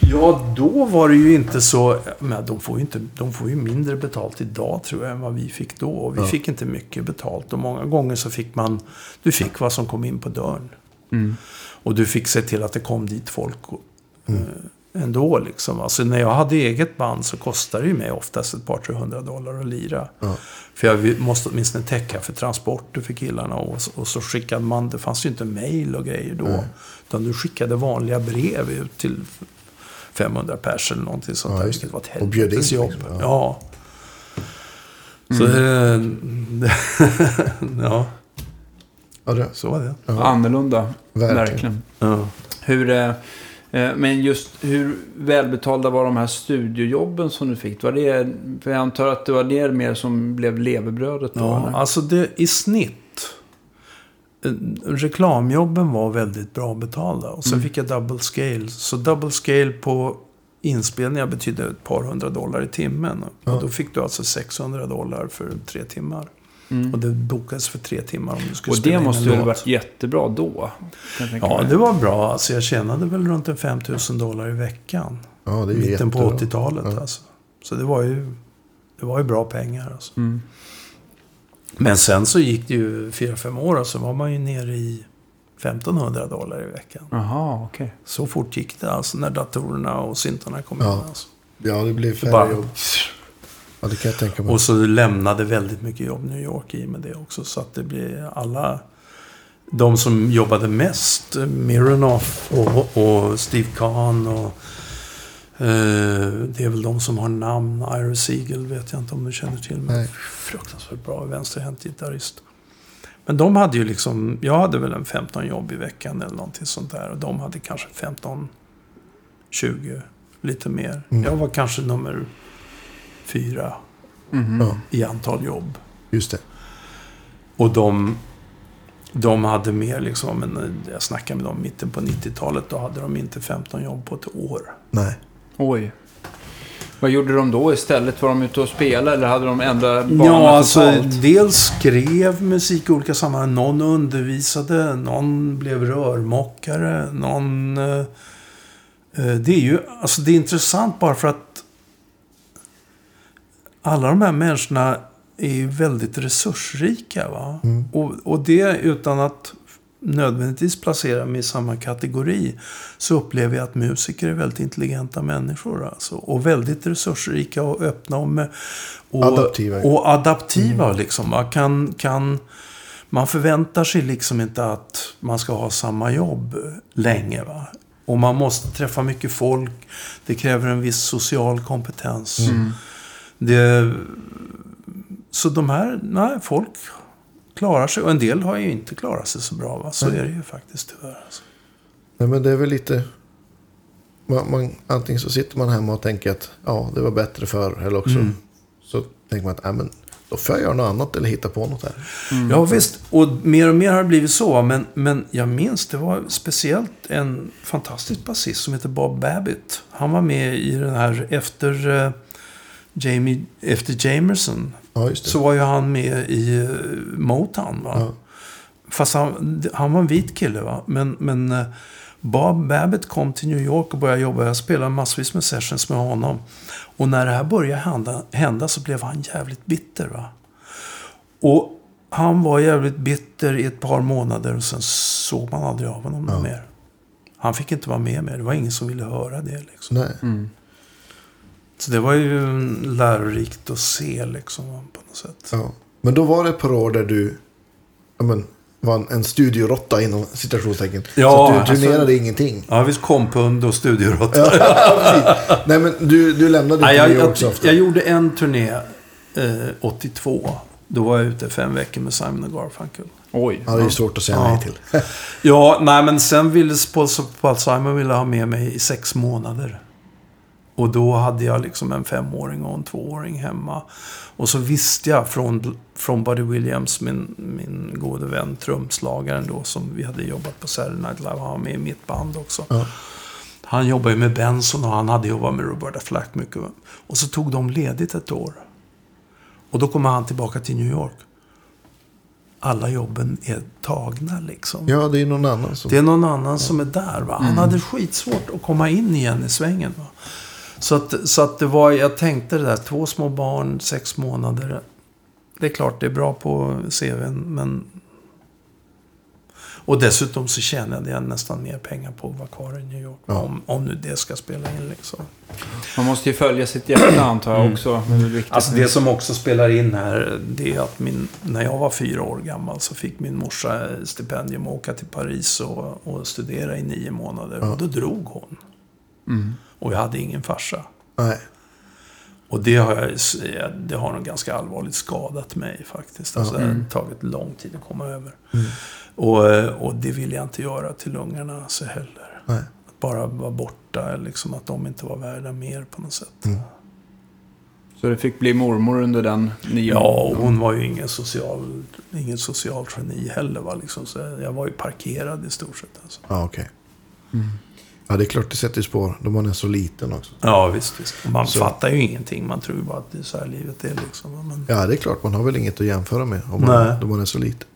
Ja, 0.00 0.54
då 0.56 0.84
var 0.84 1.08
det 1.08 1.14
ju 1.16 1.34
inte 1.34 1.60
så... 1.60 1.98
Men 2.18 2.46
de 2.46 2.60
får 2.60 2.76
ju, 2.76 2.80
inte, 2.80 3.00
de 3.16 3.32
får 3.32 3.48
ju 3.50 3.56
mindre 3.56 3.96
betalt 3.96 4.40
idag 4.40 4.82
tror 4.84 5.02
jag 5.02 5.12
än 5.12 5.20
vad 5.20 5.34
vi 5.34 5.48
fick 5.48 5.78
då. 5.80 5.90
Och 5.90 6.16
vi 6.16 6.20
Ja. 6.20 6.26
fick 6.26 6.48
inte 6.48 6.64
mycket 6.64 7.04
betalt. 7.04 7.52
Och 7.52 7.58
många 7.58 7.84
gånger 7.84 8.14
så 8.16 8.30
fick 8.30 8.54
man... 8.54 8.80
Du 9.22 9.32
fick 9.32 9.60
vad 9.60 9.72
som 9.72 9.86
kom 9.86 10.04
in 10.04 10.18
på 10.18 10.28
dörren. 10.28 10.68
Mm. 11.12 11.36
Och 11.82 11.94
du 11.94 12.06
fick 12.06 12.28
se 12.28 12.42
till 12.42 12.62
att 12.62 12.72
det 12.72 12.80
kom 12.80 13.06
dit 13.06 13.28
folk 13.30 13.56
eh, 14.28 14.34
ändå. 15.02 15.38
Liksom. 15.38 15.80
Alltså, 15.80 16.04
när 16.04 16.18
jag 16.20 16.34
hade 16.34 16.56
eget 16.56 16.96
band 16.96 17.24
så 17.26 17.36
kostade 17.36 17.84
det 17.84 17.88
ju 17.88 17.94
mig 17.96 18.10
oftast 18.10 18.54
ett 18.54 18.66
par, 18.66 18.78
tre 18.78 18.94
hundra 18.94 19.20
dollar 19.20 19.60
att 19.60 19.66
lira. 19.66 20.08
Ja. 20.20 20.36
För 20.80 20.86
jag 20.86 21.20
måste 21.20 21.48
åtminstone 21.48 21.84
täcka 21.84 22.20
för 22.20 22.32
transporter 22.32 23.00
för 23.00 23.12
killarna. 23.12 23.54
Och, 23.54 23.78
och 23.94 24.08
så 24.08 24.20
skickade 24.20 24.64
man, 24.64 24.88
det 24.88 24.98
fanns 24.98 25.24
ju 25.26 25.28
inte 25.28 25.44
mail 25.44 25.96
och 25.96 26.04
grejer 26.04 26.34
då. 26.34 26.44
Nej. 26.44 26.64
Utan 27.08 27.24
du 27.24 27.32
skickade 27.34 27.76
vanliga 27.76 28.20
brev 28.20 28.70
ut 28.70 28.98
till 28.98 29.16
500 30.12 30.56
pers 30.56 30.92
eller 30.92 31.02
någonting 31.02 31.34
sånt 31.34 31.52
Ja, 31.54 31.58
där. 31.58 31.64
Vilket 31.66 31.82
det. 31.82 31.92
var 31.92 32.00
ett 32.00 32.06
helvetes 32.06 32.72
jobb. 32.72 32.90
liksom, 32.90 33.14
ja. 33.20 33.58
ja. 35.28 35.36
Så 35.36 35.46
eh, 35.46 36.00
ja, 37.82 38.06
Ja, 39.24 39.32
det, 39.32 39.46
så 39.52 39.70
var 39.70 39.80
det. 39.80 39.94
ja, 40.06 40.22
Annorlunda, 40.24 40.94
verkligen. 41.12 41.36
verkligen. 41.36 41.82
Ja. 41.98 42.28
Hur, 42.60 42.90
eh, 42.90 43.12
men 43.72 44.20
just 44.20 44.50
hur 44.64 44.96
välbetalda 45.16 45.90
var 45.90 46.04
de 46.04 46.16
här 46.16 46.26
studiojobben 46.26 47.30
som 47.30 47.48
du 47.50 47.56
fick? 47.56 47.82
Var 47.82 47.92
det, 47.92 48.28
för 48.64 48.70
jag 48.70 48.80
antar 48.80 49.06
att 49.06 49.26
det 49.26 49.32
var 49.32 49.44
det 49.44 49.72
mer 49.72 49.94
som 49.94 50.36
blev 50.36 50.58
levebrödet 50.58 51.34
då? 51.34 51.40
Ja, 51.40 51.66
eller? 51.68 51.78
alltså 51.78 52.00
det, 52.00 52.28
i 52.36 52.46
snitt. 52.46 53.30
eh, 54.44 54.50
Reklamjobben 54.86 55.92
var 55.92 56.10
väldigt 56.10 56.54
bra 56.54 56.74
betalda. 56.74 57.30
Och 57.30 57.44
sen 57.44 57.52
Mm. 57.52 57.62
fick 57.62 57.76
jag 57.76 57.86
double 57.86 58.18
scale. 58.18 58.68
Så 58.68 58.96
double 58.96 59.30
scale 59.30 59.70
på 59.70 60.16
inspelningar 60.62 61.26
betydde 61.26 61.64
ett 61.64 61.84
par 61.84 62.02
hundra 62.02 62.28
dollar 62.28 62.62
i 62.62 62.68
timmen. 62.68 63.24
Ja. 63.44 63.52
Och 63.54 63.62
då 63.62 63.68
fick 63.68 63.94
du 63.94 64.00
alltså 64.02 64.24
600 64.24 64.86
dollar 64.86 65.26
för 65.26 65.50
tre 65.66 65.84
timmar. 65.84 66.28
Mm. 66.70 66.92
Och 66.94 66.98
det 66.98 67.08
bokades 67.10 67.68
för 67.68 67.78
tre 67.78 68.02
timmar 68.02 68.32
om 68.32 68.40
du 68.48 68.54
skulle 68.54 68.76
Och 68.76 68.82
det 68.82 69.00
måste 69.00 69.24
ju 69.24 69.36
ha 69.36 69.44
varit 69.44 69.66
jättebra 69.66 70.28
då? 70.28 70.70
kan 71.18 71.26
jag 71.26 71.30
tänka 71.30 71.46
Ja, 71.46 71.58
mig. 71.60 71.70
det 71.70 71.76
var 71.76 71.92
bra. 71.92 72.32
Alltså 72.32 72.52
jag 72.52 72.62
tjänade 72.62 73.06
väl 73.06 73.26
runt 73.28 73.48
en 73.48 73.56
5000 73.56 74.18
dollar 74.18 74.48
i 74.48 74.52
veckan. 74.52 75.18
Ja, 75.44 75.52
det 75.52 75.72
är 75.72 75.76
Mitten 75.76 76.10
på 76.10 76.18
jättebra. 76.18 76.46
80-talet 76.46 76.84
Ja. 76.94 77.00
alltså. 77.00 77.20
Så 77.64 77.74
det 77.74 77.84
var 77.84 78.02
ju, 78.02 78.34
det 79.00 79.06
var 79.06 79.18
ju 79.18 79.24
bra 79.24 79.44
pengar 79.44 79.90
alltså. 79.92 80.12
Mm. 80.16 80.42
Men 81.76 81.98
sen 81.98 82.26
så 82.26 82.38
gick 82.38 82.68
det 82.68 82.74
ju 82.74 83.12
fyra 83.12 83.36
fem 83.36 83.58
år 83.58 83.76
och 83.76 83.86
så 83.86 83.98
var 83.98 84.12
man 84.12 84.32
ju 84.32 84.38
nere 84.38 84.76
i 84.76 85.04
1500 85.58 86.26
dollar 86.26 86.62
i 86.68 86.72
veckan. 86.72 87.02
Jaha, 87.10 87.64
okej. 87.64 87.94
Så 88.04 88.26
fort 88.26 88.56
gick 88.56 88.80
det 88.80 88.90
alltså 88.90 89.18
när 89.18 89.30
datorerna 89.30 90.00
och 90.00 90.18
syntarna 90.18 90.62
kom 90.62 90.78
Ja. 90.80 90.92
in. 90.92 90.98
Alltså. 91.08 91.28
Ja, 91.58 91.82
det 91.84 91.92
blir 91.92 92.14
färre 92.14 92.52
jobb. 92.52 92.66
Ja, 93.80 93.88
det 93.88 93.96
kan 93.96 94.10
jag 94.10 94.18
tänka 94.18 94.42
mig. 94.42 94.52
Och 94.52 94.60
så 94.60 94.74
lämnade 94.74 95.44
väldigt 95.44 95.82
mycket 95.82 96.06
jobb 96.06 96.24
New 96.24 96.42
York 96.42 96.74
i 96.74 96.86
med 96.86 97.00
det 97.00 97.14
också. 97.14 97.44
Så 97.44 97.60
att 97.60 97.74
det 97.74 97.82
blir 97.82 98.30
alla... 98.34 98.80
De 99.72 99.96
som 99.96 100.30
jobbade 100.30 100.68
mest, 100.68 101.36
Mironoff 101.46 102.52
och, 102.52 102.96
och 102.96 103.40
Steve 103.40 103.68
Kahn 103.76 104.26
och... 104.26 104.58
Eh, 105.60 106.32
det 106.32 106.64
är 106.64 106.68
väl 106.68 106.82
de 106.82 107.00
som 107.00 107.18
har 107.18 107.28
namn. 107.28 107.82
Ira 107.82 108.14
Siegel 108.14 108.66
vet 108.66 108.92
jag 108.92 109.00
inte 109.00 109.14
om 109.14 109.24
du 109.24 109.32
känner 109.32 109.56
till. 109.56 109.76
Men 109.76 109.96
Nej. 109.96 110.08
fruktansvärt 110.30 111.04
bra 111.04 111.24
vänsterhänt 111.24 111.84
gitarrist. 111.84 112.42
Men 113.26 113.36
de 113.36 113.56
hade 113.56 113.78
ju 113.78 113.84
liksom... 113.84 114.38
Jag 114.40 114.58
hade 114.58 114.78
väl 114.78 114.92
en 114.92 115.04
15 115.04 115.46
jobb 115.46 115.72
i 115.72 115.76
veckan 115.76 116.22
eller 116.22 116.36
någonting 116.36 116.66
sånt 116.66 116.90
där. 116.90 117.08
Och 117.08 117.18
de 117.18 117.40
hade 117.40 117.58
kanske 117.58 117.88
15, 117.92 118.48
20, 119.50 120.02
lite 120.40 120.68
mer. 120.68 121.02
Mm. 121.10 121.24
Jag 121.24 121.36
var 121.36 121.48
kanske 121.48 121.82
nummer 121.82 122.26
fyra. 123.32 123.72
Ja, 124.60 124.76
i 124.90 125.04
antal 125.04 125.44
jobb. 125.44 125.78
just 126.10 126.30
det. 126.30 126.38
Och 127.56 127.70
de, 127.72 128.16
de 129.12 129.44
hade 129.44 129.72
mer 129.72 130.00
liksom, 130.00 130.38
men 130.40 130.56
eh, 130.56 130.92
jag 130.92 131.02
snackade 131.02 131.36
med 131.36 131.44
dem 131.50 131.58
i 131.58 131.62
mitten 131.62 131.90
på 131.90 132.00
90-talet, 132.00 132.64
då 132.68 132.78
hade 132.78 133.00
de 133.00 133.16
inte 133.16 133.40
15 133.40 133.84
jobb 133.84 134.04
på 134.04 134.14
ett 134.14 134.34
år. 134.36 134.60
Nej. 134.90 135.14
Oj. 135.56 135.92
Vad 137.00 137.10
gjorde 137.10 137.34
de 137.34 137.50
då 137.50 137.72
istället? 137.72 138.22
Var 138.22 138.28
de 138.28 138.42
ute 138.42 138.60
och 138.60 138.68
spelade 138.68 139.16
eller 139.16 139.26
hade 139.26 139.46
de 139.46 139.60
ändrat 139.60 140.06
banan 140.06 140.26
Ja, 140.26 140.48
alltså 140.56 140.80
totalt? 140.80 141.22
dels 141.22 141.56
skrev 141.56 142.42
musik 142.42 142.88
i 142.88 142.92
olika 142.92 143.14
sammanhang. 143.14 143.54
Någon 143.54 143.80
undervisade, 143.80 144.96
någon 144.96 145.58
blev 145.58 145.84
rörmokare, 145.84 147.12
någon... 147.12 147.78
Eh, 147.78 147.98
eh, 149.16 149.34
det 149.34 149.52
är 149.54 149.60
ju, 149.60 149.78
alltså 150.00 150.22
det 150.22 150.30
är 150.30 150.36
intressant 150.36 150.98
bara 151.00 151.14
för 151.14 151.28
att 151.28 151.49
alla 153.82 154.08
de 154.08 154.22
här 154.22 154.32
människorna 154.32 154.96
är 155.36 155.52
ju 155.54 155.66
väldigt 155.66 156.18
resursrika. 156.18 157.28
Va? 157.28 157.60
Mm. 157.64 157.84
Och, 157.92 158.14
och 158.24 158.44
det 158.44 158.78
utan 158.78 159.20
att 159.20 159.54
nödvändigtvis 160.00 160.80
placera 160.80 161.20
dem 161.20 161.36
i 161.36 161.42
samma 161.42 161.76
kategori 161.76 162.54
så 162.98 163.16
upplever 163.16 163.56
jag 163.56 163.64
att 163.64 163.74
musiker 163.74 164.28
är 164.28 164.32
väldigt 164.32 164.60
intelligenta 164.60 165.22
människor. 165.22 165.88
Alltså, 165.88 166.14
och 166.14 166.46
väldigt 166.46 166.86
resursrika 166.86 167.62
och 167.62 167.82
öppna 167.82 168.16
och, 168.16 168.28
med, 168.28 168.50
och 169.10 169.24
Adaptiva. 169.24 169.78
Och 169.78 170.08
adaptiva 170.08 170.92
liksom. 170.92 171.30
Man, 171.30 171.50
kan, 171.50 171.94
kan, 171.98 172.38
man 173.10 173.26
förväntar 173.26 173.84
sig 173.84 174.02
liksom 174.02 174.40
inte 174.40 174.64
att 174.64 175.14
man 175.20 175.38
ska 175.38 175.52
ha 175.52 175.70
samma 175.70 176.12
jobb 176.12 176.56
länge. 176.92 177.44
Va? 177.44 177.66
Och 178.04 178.18
man 178.18 178.36
måste 178.36 178.68
träffa 178.68 179.02
mycket 179.02 179.32
folk. 179.32 179.88
Det 180.26 180.34
kräver 180.34 180.68
en 180.68 180.80
viss 180.80 181.00
social 181.00 181.60
kompetens. 181.60 182.38
Mm. 182.38 182.72
Det, 183.40 183.92
så 185.30 185.48
de 185.48 185.70
här, 185.70 186.00
nej, 186.02 186.38
folk 186.42 186.68
klarar 187.54 187.86
sig. 187.86 188.02
Och 188.02 188.10
en 188.10 188.18
del 188.18 188.42
har 188.42 188.56
ju 188.56 188.70
inte 188.70 188.94
klarat 188.94 189.28
sig 189.28 189.40
så 189.40 189.54
bra. 189.54 189.78
Va? 189.78 189.92
Så 189.92 190.08
Nej. 190.08 190.18
är 190.18 190.24
det 190.24 190.30
ju 190.30 190.42
faktiskt 190.42 190.94
tyvärr. 191.00 191.18
Alltså. 191.24 191.42
Nej, 192.18 192.28
men 192.28 192.42
det 192.42 192.50
är 192.50 192.56
väl 192.56 192.68
lite... 192.68 193.02
Man, 194.26 194.50
man, 194.50 194.70
antingen 194.86 195.20
så 195.20 195.30
sitter 195.30 195.58
man 195.58 195.68
hemma 195.68 195.92
och 195.92 196.02
tänker 196.02 196.30
att 196.30 196.50
ja, 196.66 196.90
det 196.94 197.00
var 197.00 197.10
bättre 197.10 197.46
förr. 197.46 197.82
Eller 197.86 197.98
också 197.98 198.18
Mm. 198.18 198.34
så 198.84 199.04
tänker 199.30 199.44
man 199.44 199.54
att 199.54 199.60
ja, 199.62 199.72
men, 199.72 199.90
då 200.28 200.36
får 200.36 200.54
jag 200.56 200.62
göra 200.62 200.74
något 200.74 200.90
annat 200.90 201.16
eller 201.16 201.28
hitta 201.28 201.48
på 201.48 201.66
något 201.66 201.82
här. 201.82 201.92
Mm. 202.32 202.50
Ja 202.50 202.64
visst, 202.64 203.00
och 203.10 203.28
mer 203.42 203.68
och 203.68 203.74
mer 203.74 203.92
har 203.92 204.02
det 204.02 204.08
blivit 204.08 204.30
så. 204.30 204.62
Men, 204.62 204.86
men 204.94 205.24
jag 205.30 205.48
minns, 205.48 205.86
det 205.86 205.96
var 205.96 206.24
speciellt 206.28 206.92
en 207.08 207.50
fantastisk 207.62 208.24
basist 208.24 208.60
som 208.60 208.74
heter 208.74 208.88
Bob 208.88 209.20
Babbitt. 209.20 209.82
Han 209.90 210.10
var 210.10 210.20
med 210.22 210.58
i 210.58 210.70
den 210.74 210.94
här 210.94 211.26
efter, 211.30 211.88
eh, 212.04 212.10
Jamie, 212.92 213.44
efter 213.60 214.06
Jamerson. 214.06 214.74
Ja, 214.92 215.08
just 215.08 215.24
det. 215.24 215.30
Så 215.30 215.42
var 215.42 215.52
ju 215.52 215.58
han 215.60 215.92
med 215.92 216.30
i 216.30 216.58
eh, 216.58 216.68
Motown. 217.18 217.82
Va? 217.84 217.94
Ja. 218.00 218.12
Fast 218.90 219.14
han, 219.14 219.62
han 219.74 219.92
var 219.92 220.00
en 220.00 220.06
vit 220.06 220.34
kille. 220.36 220.60
Va? 220.60 220.82
Men, 220.86 221.16
men 221.20 221.52
eh, 221.52 221.66
Bob 222.20 222.66
Babbitt 222.68 223.08
kom 223.08 223.32
till 223.32 223.48
New 223.48 223.60
York 223.60 223.92
och 223.94 223.98
började 223.98 224.20
jobba. 224.22 224.44
Jag 224.44 224.56
spelade 224.56 224.90
massvis 224.90 225.34
med 225.34 225.44
sessions 225.44 225.88
med 225.88 225.98
honom. 225.98 226.38
Och 226.96 227.08
när 227.08 227.26
det 227.26 227.32
här 227.32 227.44
började 227.44 227.82
hända, 227.82 228.22
hända 228.32 228.68
så 228.68 228.80
blev 228.80 229.02
han 229.02 229.22
jävligt 229.34 229.66
bitter. 229.66 230.08
Va? 230.08 230.24
Och 231.42 231.72
han 232.10 232.42
var 232.42 232.58
jävligt 232.58 232.96
bitter 232.96 233.56
i 233.58 233.64
ett 233.64 233.80
par 233.80 234.00
månader 234.00 234.56
och 234.56 234.64
sen 234.64 234.82
såg 234.82 235.52
man 235.52 235.64
aldrig 235.64 235.88
av 235.88 236.02
honom 236.02 236.26
Ja. 236.32 236.40
mer. 236.40 236.62
Han 237.36 237.54
fick 237.54 237.72
inte 237.72 237.88
vara 237.88 237.98
med 237.98 238.24
mer. 238.24 238.36
Det 238.36 238.42
var 238.42 238.52
ingen 238.52 238.72
som 238.72 238.88
ville 238.88 239.04
höra 239.04 239.40
det. 239.42 239.58
Liksom. 239.58 239.96
Nej. 239.96 240.12
Mm. 240.22 240.50
Så 241.80 241.90
det 241.90 242.00
var 242.00 242.12
ju 242.12 242.40
lärorikt 242.84 243.70
att 243.70 243.78
se 243.78 244.26
liksom, 244.26 244.64
på 244.64 245.00
något 245.08 245.16
sätt. 245.16 245.48
Ja. 245.52 245.72
Men 246.02 246.14
då 246.14 246.24
var 246.24 246.44
det 246.44 246.50
ett 246.50 246.58
par 246.58 246.72
år 246.72 246.90
där 246.90 247.04
du... 247.04 247.38
Ja, 248.18 248.24
men, 248.24 248.44
var 248.80 248.94
en, 248.94 249.06
en 249.10 249.24
studioråtta 249.24 250.02
inom 250.02 250.26
citationstecken. 250.32 251.02
Ja, 251.14 251.30
så 251.30 251.46
att 251.46 251.66
du 251.66 251.72
alltså- 251.72 251.86
turnerade 251.86 252.14
ingenting. 252.16 252.64
Ja, 252.68 252.82
visst 252.82 253.00
kompund 253.02 253.64
och. 253.64 253.74
Ja, 253.84 254.28
precis. 254.28 255.58
Nej, 255.66 255.78
men 255.78 255.94
du, 256.00 256.32
du 256.32 256.48
lämnade 256.48 256.80
Nej, 256.80 256.96
inte 256.96 257.08
jag, 257.18 257.20
jag, 257.20 257.28
ofta. 257.50 257.66
jag 257.66 257.74
gjorde 257.74 258.00
en 258.00 258.30
turné 258.36 258.70
eh, 259.34 259.44
82. 259.80 260.50
Då 260.88 261.04
var 261.04 261.18
jag 261.18 261.26
ute 261.26 261.48
fem 261.48 261.74
veckor 261.74 262.00
med 262.00 262.14
Simon 262.14 262.44
och 262.44 262.52
Garfunkel. 262.52 263.04
Oj. 263.32 263.62
Ja, 263.66 263.72
det 263.72 263.80
är 263.80 263.84
ju 263.84 263.90
svårt 263.90 264.18
att 264.18 264.24
säga 264.24 264.38
Ja. 264.38 264.48
nej 264.48 264.62
till. 264.62 265.00
Ja, 265.42 265.78
nej 265.82 266.02
men 266.02 266.20
sen 266.20 266.50
ville 266.50 266.74
Paul 267.40 267.56
Simon 267.56 267.96
ville 267.96 268.14
ha 268.14 268.24
med 268.24 268.48
mig 268.48 268.74
i 268.74 268.78
sex 268.78 269.14
månader. 269.14 269.80
Och 270.80 270.92
då 270.92 271.12
hade 271.12 271.44
jag 271.44 271.60
liksom 271.60 271.92
en 271.92 272.04
femåring 272.04 272.64
och 272.64 272.74
en 272.74 272.82
tvååring 272.82 273.38
hemma. 273.38 273.82
Och 274.36 274.48
så 274.48 274.58
visste 274.58 275.10
jag 275.10 275.28
från, 275.28 275.78
från 275.94 276.24
Buddy 276.24 276.42
Williams, 276.42 277.00
min, 277.00 277.34
min 277.36 277.92
gode 277.94 278.26
vän, 278.26 278.56
trumslagaren 278.56 279.46
då, 279.46 279.62
som 279.64 279.90
vi 279.94 280.02
hade 280.02 280.22
jobbat 280.22 280.60
på 280.60 280.68
Saturday 280.68 281.02
Night 281.02 281.18
Live. 281.18 281.38
Han 281.38 281.50
var 281.50 281.58
med 281.58 281.74
i 281.74 281.78
mitt 281.78 282.06
band 282.06 282.36
också. 282.36 282.64
Ja. 282.68 282.86
Han 283.64 283.86
jobbade 283.86 284.14
ju 284.14 284.20
med 284.20 284.34
Benson 284.34 284.84
och 284.84 284.90
han 284.90 285.08
hade 285.08 285.28
jobbat 285.28 285.54
med 285.54 285.64
Roberta 285.64 286.00
Flack 286.00 286.34
mycket. 286.34 286.62
Och 287.06 287.18
så 287.18 287.28
tog 287.28 287.50
de 287.52 287.70
ledigt 287.70 288.14
ett 288.14 288.32
år. 288.32 288.52
Och 289.70 289.78
då 289.78 289.88
kommer 289.88 290.10
han 290.10 290.26
tillbaka 290.26 290.60
till 290.60 290.76
New 290.76 290.90
York. 290.90 291.16
Alla 292.60 292.88
jobben 292.88 293.38
är 293.42 293.62
tagna 293.80 294.40
liksom. 294.40 294.88
Ja, 294.88 295.08
det 295.08 295.20
är 295.20 295.26
någon 295.26 295.44
annan 295.44 295.76
som... 295.76 295.90
Det 295.90 295.98
är 295.98 296.02
någon 296.02 296.24
annan 296.24 296.58
som 296.58 296.80
är 296.80 296.84
där. 296.84 297.20
Va? 297.20 297.38
Han 297.42 297.58
hade 297.58 297.80
skitsvårt 297.80 298.50
att 298.54 298.62
komma 298.62 298.88
in 298.88 299.14
igen 299.14 299.44
i 299.44 299.48
svängen. 299.48 299.94
Va? 299.98 300.06
Så, 300.80 300.94
att, 300.94 301.28
så 301.28 301.42
att 301.42 301.58
det 301.58 301.66
var, 301.66 301.90
jag 301.90 302.16
tänkte 302.16 302.58
det 302.58 302.64
där, 302.64 302.76
två 302.76 303.06
små 303.06 303.28
barn, 303.28 303.80
sex 303.80 304.16
månader. 304.16 304.80
Det 305.60 305.66
är 305.66 305.70
klart, 305.70 306.00
det 306.00 306.06
är 306.06 306.10
bra 306.10 306.32
på 306.32 306.82
CVn, 306.90 307.34
men... 307.34 307.84
Och 309.84 310.00
dessutom 310.00 310.48
så 310.48 310.60
tjänade 310.60 311.10
jag 311.10 311.22
nästan 311.22 311.62
mer 311.62 311.78
pengar 311.78 312.10
på 312.10 312.28
att 312.30 312.38
vara 312.38 312.48
kvar 312.48 312.78
i 312.78 312.82
New 312.82 313.02
York. 313.02 313.18
Ja. 313.26 313.38
Om, 313.38 313.62
om 313.66 313.84
nu 313.84 313.94
det 313.94 314.16
ska 314.16 314.36
spela 314.36 314.70
in 314.70 314.88
liksom. 314.88 315.24
Man 315.96 316.06
måste 316.06 316.28
ju 316.28 316.34
följa 316.34 316.66
sitt 316.66 316.88
hjärta 316.88 317.22
antar 317.22 317.58
jag 317.58 317.72
också. 317.72 318.02
Det 318.08 318.14
är 318.14 318.18
väl 318.18 318.28
viktigt. 318.30 318.52
Alltså 318.52 318.72
det 318.74 318.88
som 318.88 319.08
också 319.08 319.34
spelar 319.34 319.68
in 319.68 319.94
här, 319.94 320.40
det 320.48 320.74
är 320.74 320.80
att 320.80 320.98
min, 320.98 321.28
när 321.42 321.62
jag 321.62 321.78
var 321.78 321.90
fyra 321.90 322.22
år 322.22 322.38
gammal 322.38 322.80
så 322.80 322.94
fick 322.94 323.20
min 323.20 323.36
morsa 323.36 323.88
stipendium 324.04 324.66
att 324.66 324.72
åka 324.74 324.92
till 324.92 325.06
Paris 325.06 325.60
och, 325.60 326.06
och 326.06 326.26
studera 326.26 326.78
i 326.78 326.82
nio 326.82 327.10
månader. 327.10 327.58
Ja. 327.62 327.70
Och 327.70 327.78
då 327.78 327.86
drog 327.86 328.24
hon. 328.24 328.56
Mm. 329.30 329.54
Och 329.78 329.92
jag 329.92 329.98
hade 329.98 330.18
ingen 330.18 330.42
farsa. 330.42 330.84
Nej. 331.16 331.38
Och 332.48 332.62
det 332.62 332.76
har, 332.76 333.14
jag, 333.54 333.72
det 333.76 333.96
har 333.96 334.12
nog 334.12 334.24
ganska 334.24 334.54
allvarligt 334.54 334.94
skadat 334.94 335.56
mig 335.56 335.84
faktiskt. 335.84 336.36
Alltså, 336.36 336.54
Det 336.54 336.60
har 336.62 336.70
Mm. 336.70 336.84
tagit 336.90 337.22
lång 337.22 337.54
tid 337.58 337.74
att 337.76 337.88
komma 337.88 338.06
över. 338.06 338.32
Mm. 338.54 338.66
Och, 339.14 339.46
och 339.86 339.94
det 339.94 340.12
vill 340.12 340.32
jag 340.32 340.44
inte 340.44 340.62
göra 340.62 340.92
till 340.92 341.16
ungarna 341.16 341.64
så 341.68 341.84
heller. 341.84 342.42
Nej. 342.46 342.58
Att 342.58 343.00
bara 343.00 343.26
vara 343.26 343.50
borta, 343.50 344.16
liksom 344.16 344.54
att 344.54 344.66
de 344.66 344.86
inte 344.86 345.06
var 345.06 345.16
värda 345.16 345.52
mer 345.52 345.84
på 345.90 346.02
något 346.02 346.12
sätt. 346.12 346.44
Mm. 346.44 346.58
Så 348.00 348.06
det 348.08 348.16
fick 348.16 348.38
bli 348.38 348.54
mormor 348.54 349.02
under 349.02 349.22
den 349.22 349.50
nio 349.72 349.92
Ja, 349.94 350.20
och 350.30 350.36
hon 350.36 350.58
var 350.58 350.72
ju 350.72 350.86
ingen 350.86 351.08
social, 351.08 351.82
ingen 352.12 352.38
social 352.38 352.86
geni 352.96 353.28
heller. 353.28 353.60
Va? 353.60 353.74
Liksom, 353.74 354.06
så 354.06 354.18
jag 354.18 354.52
var 354.52 354.66
ju 354.66 354.72
parkerad 354.72 355.44
i 355.46 355.50
stort 355.50 355.76
sett. 355.78 356.00
Alltså. 356.02 356.20
Ja, 356.28 356.44
okej. 356.44 356.70
Mm. 358.10 358.14
Ja, 358.14 358.16
det 358.16 358.24
är 358.24 358.30
klart 358.30 358.50
det 358.50 358.56
sätter 358.56 358.82
spår. 358.82 359.18
Då 359.22 359.30
man 359.30 359.46
är 359.46 359.52
så 359.52 359.66
liten 359.68 360.12
också. 360.12 360.32
Ja, 360.40 360.66
visst. 360.66 361.00
visst. 361.00 361.14
Man 361.28 361.46
Så- 361.46 361.58
fattar 361.58 361.88
ju 361.88 362.02
ingenting. 362.02 362.46
Man 362.46 362.60
tror 362.60 362.76
bara 362.76 362.98
att 362.98 363.12
det 363.12 363.18
är 363.18 363.22
så 363.22 363.38
här 363.38 363.46
livet 363.46 363.84
är. 363.84 363.88
Liksom. 364.06 364.48
Men... 364.48 364.66
Ja, 364.68 364.86
det 364.86 364.94
är 364.94 364.96
klart. 364.96 365.22
Man 365.22 365.34
har 365.34 365.42
väl 365.42 365.56
inget 365.56 365.80
att 365.80 365.86
jämföra 365.86 366.24
med 366.24 366.40
om 366.52 366.60
man, 366.60 366.86
Nej. 366.86 366.96
då 367.00 367.06
man 367.06 367.20
är 367.20 367.24
så 367.24 367.38
liten. 367.38 367.68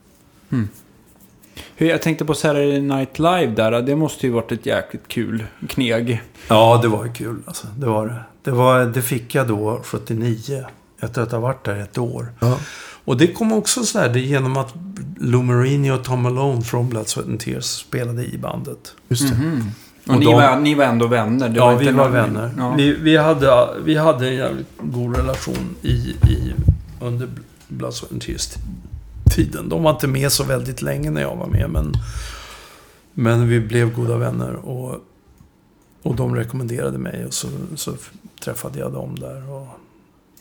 Hur, 1.76 1.86
jag 1.88 2.02
tänkte 2.02 2.24
på 2.24 2.34
Saturday 2.34 2.80
Night 2.80 3.18
Live 3.18 3.46
där. 3.46 3.82
Det 3.82 3.96
måste 3.96 4.26
ju 4.26 4.32
varit 4.32 4.52
ett 4.52 4.66
jäkligt 4.66 5.08
kul 5.08 5.44
kneg. 5.68 6.22
Ja, 6.48 6.78
det 6.82 6.88
var 6.88 7.04
ju 7.04 7.12
kul. 7.12 7.36
Alltså. 7.46 7.66
Det, 7.78 7.86
var 7.86 8.06
det. 8.06 8.16
Det, 8.42 8.50
var, 8.50 8.84
det 8.84 9.02
fick 9.02 9.34
jag 9.34 9.48
då 9.48 9.80
79. 9.84 10.64
Efter 11.00 11.22
att 11.22 11.32
ha 11.32 11.38
varit 11.38 11.64
där 11.64 11.76
ett 11.76 11.98
år. 11.98 12.26
Ja, 12.40 12.58
Och 13.04 13.16
det 13.16 13.26
kom 13.32 13.52
också 13.52 13.84
så 13.84 13.98
här, 13.98 14.08
det 14.08 14.20
genom 14.20 14.56
att 14.56 14.74
Lou 15.20 15.42
Marini 15.42 15.90
och 15.90 16.04
Tom 16.04 16.22
Malone 16.22 16.62
från 16.62 16.88
Blood, 16.88 17.08
Sweat 17.08 17.28
and 17.28 17.40
Tears 17.40 17.64
spelade 17.64 18.24
i 18.24 18.38
bandet. 18.38 18.94
just 19.08 19.28
det. 19.28 19.34
Mhm. 19.36 19.70
Och, 20.06 20.10
Och 20.14 20.18
ni, 20.20 20.24
de- 20.24 20.34
var, 20.34 20.56
ni 20.60 20.74
var 20.74 20.84
ändå 20.84 21.06
vänner? 21.06 21.48
Det 21.48 21.56
ja, 21.56 21.72
inte 21.72 21.84
vi 21.84 21.92
var 21.92 22.08
vänner. 22.08 22.50
Ja. 22.58 22.74
Vi, 22.76 22.92
vi, 22.92 23.16
hade, 23.16 23.68
vi 23.84 23.94
hade 23.94 24.28
en 24.28 24.34
jävligt 24.34 24.66
god 24.80 25.16
relation 25.16 25.76
i, 25.82 25.92
i, 26.28 26.54
under 27.00 27.28
Blood, 27.68 27.94
Sweat 27.94 28.12
and 28.12 28.22
Tears 28.22 28.48
tiden. 29.34 29.68
De 29.68 29.82
var 29.82 29.90
inte 29.90 30.06
med 30.06 30.32
så 30.32 30.44
väldigt 30.44 30.82
länge 30.82 31.10
när 31.10 31.20
jag 31.20 31.36
var 31.36 31.46
med, 31.46 31.70
men, 31.70 31.92
men 33.14 33.48
vi 33.48 33.60
blev 33.60 33.94
goda 33.94 34.16
vänner. 34.16 34.54
Och, 34.54 34.96
och 36.02 36.16
de 36.16 36.36
rekommenderade 36.36 36.98
mig 36.98 37.26
och 37.26 37.34
så, 37.34 37.48
så 37.76 37.92
träffade 38.44 38.78
jag 38.78 38.92
dem 38.92 39.18
där. 39.18 39.50
Och, 39.50 39.66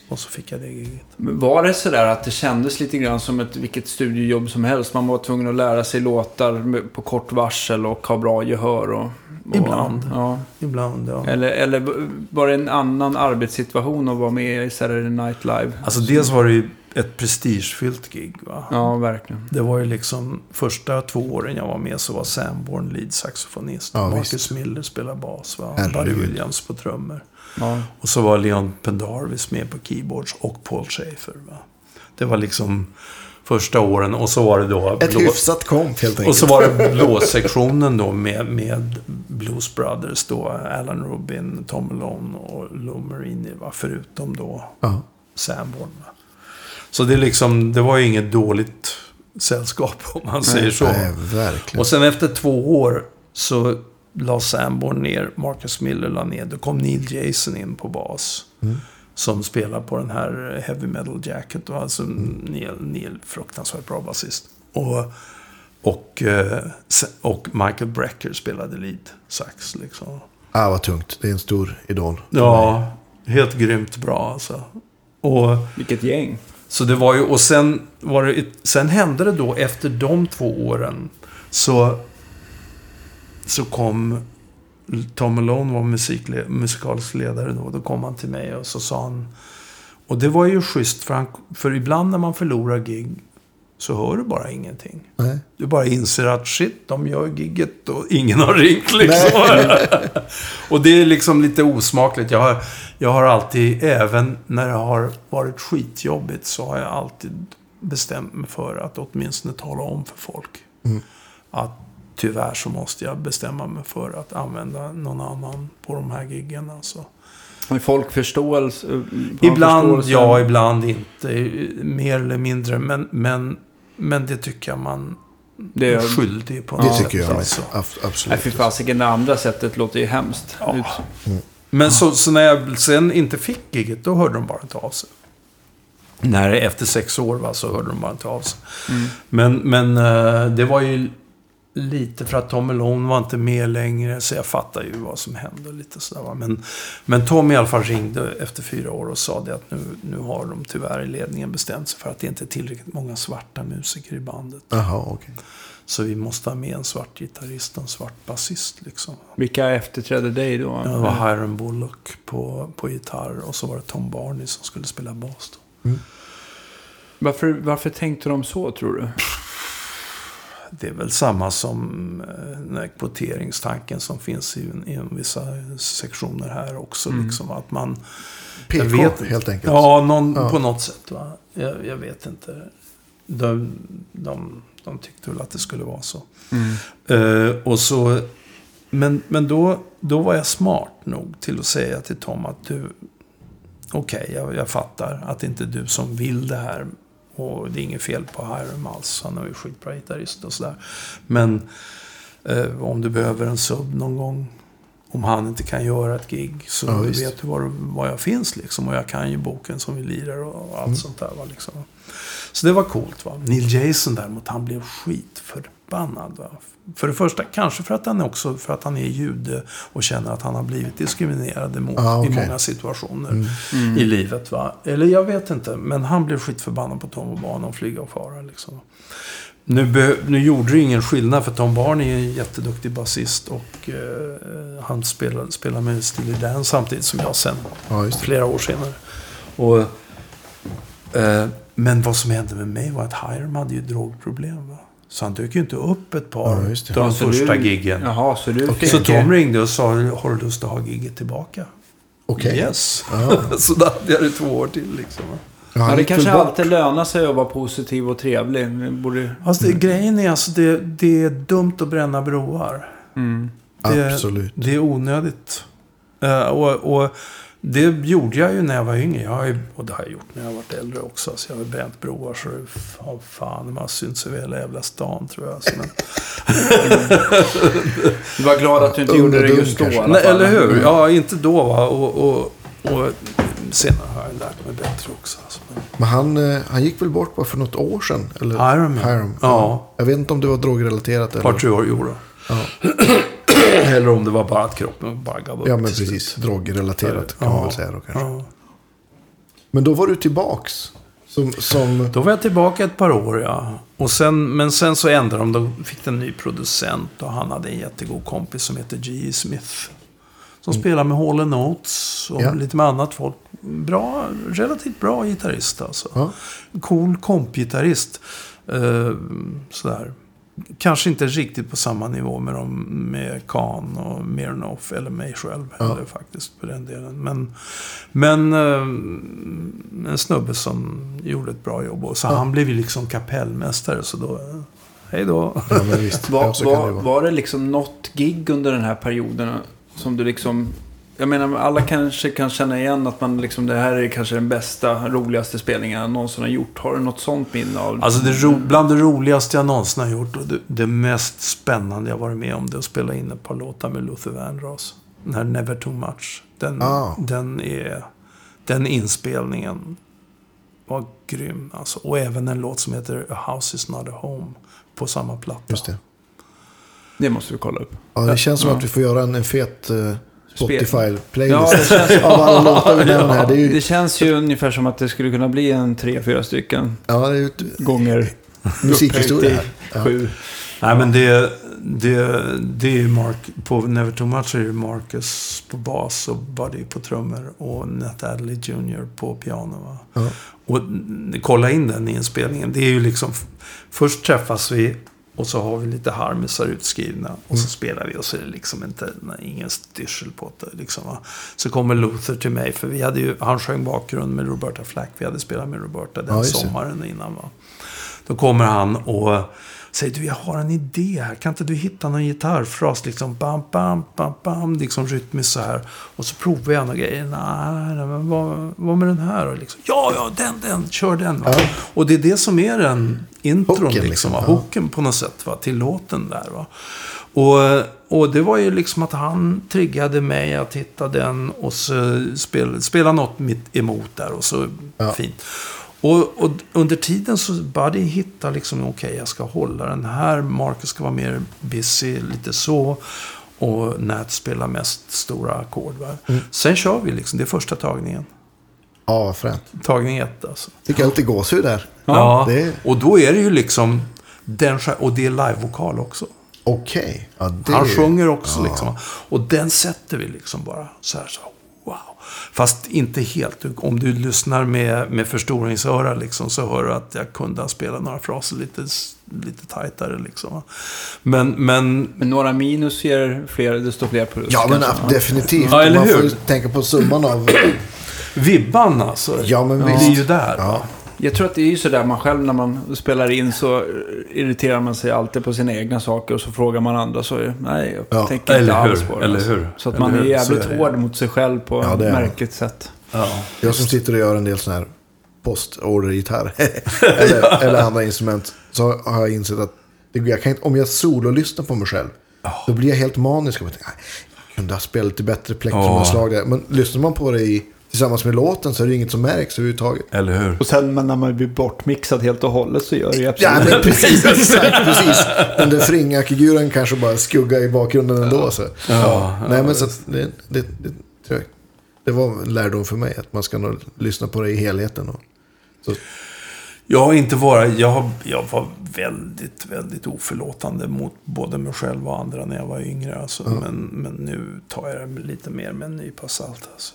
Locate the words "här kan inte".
411.27-411.63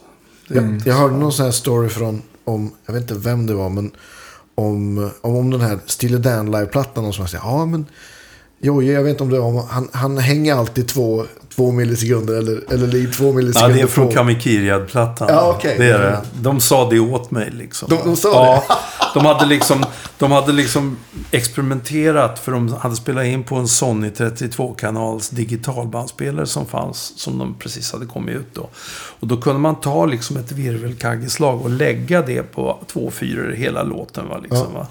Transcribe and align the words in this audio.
Jag, 0.49 0.83
jag 0.85 0.95
hörde 0.95 1.17
någon 1.17 1.33
sån 1.33 1.45
här 1.45 1.53
story 1.53 1.89
från, 1.89 2.23
om, 2.45 2.71
jag 2.87 2.95
vet 2.95 3.03
inte 3.03 3.15
vem 3.15 3.47
det 3.47 3.55
var, 3.55 3.69
men 3.69 3.91
om, 4.55 4.99
om, 5.23 5.35
om 5.35 5.51
den 5.51 5.61
här 5.61 5.79
Stille 5.87 6.19
Dan 6.19 6.51
live-plattan. 6.51 7.05
Någon 7.05 7.13
som 7.13 7.29
säger, 7.29 7.45
ja 7.45 7.67
men, 7.67 7.87
jo, 8.61 8.83
jag 8.83 9.03
vet 9.03 9.11
inte 9.11 9.23
om 9.23 9.31
det 9.31 9.41
var, 9.41 9.63
han, 9.63 9.89
han 9.93 10.19
hänger 10.19 10.55
alltid 10.55 10.89
två, 10.89 11.27
två 11.59 11.73
millisekunder 11.73 12.35
eller, 12.35 12.73
eller 12.73 12.87
ligger 12.87 13.13
två 13.13 13.27
Ja, 13.27 13.33
millisekunder 13.33 13.77
det 13.77 13.83
är 13.83 13.87
från. 13.87 14.13
Kamikiriad-plattan. 14.13 15.29
Ja, 15.31 15.55
okej. 15.57 15.75
Det 15.79 15.87
är 15.91 15.99
det. 15.99 16.21
De 16.41 16.61
sa 16.61 16.91
det 16.91 17.01
åt 17.01 17.31
mig 17.31 17.51
liksom. 17.51 17.89
De- 17.89 18.05
de 18.05 18.17
sa 18.17 18.29
ja, 18.29 18.65
de 19.15 19.27
hade 19.27 19.47
liksom, 19.47 19.85
de 20.19 20.33
hade 20.33 20.53
liksom 20.53 20.97
experimenterat 21.31 22.39
för 22.39 22.53
de 22.53 22.73
hade 22.73 22.97
spelat 22.97 23.25
in 23.25 23.45
på 23.45 23.57
en 23.57 23.69
Sony 23.69 24.09
32-kanals 24.11 25.29
digitalbandspelare 25.31 26.47
som 26.47 26.67
fanns, 26.67 27.13
som 27.19 27.39
de 27.39 27.55
precis 27.55 27.93
hade 27.93 28.07
kommit 28.07 28.37
ut 28.37 28.55
då. 28.55 28.69
Och 29.21 29.27
då 29.27 29.37
kunde 29.37 29.59
man 29.61 29.81
ta 29.81 30.07
liksom 30.07 30.37
ett 30.37 30.53
virvelkaggeslag 30.53 31.63
och 31.63 31.71
lägga 31.71 32.23
det 32.23 32.43
på 32.43 32.79
två 32.87 33.11
fyror 33.11 33.53
i 33.53 33.57
hela 33.57 33.83
låten. 33.83 34.29
Va, 34.29 34.39
liksom, 34.43 34.75
va? 34.75 34.87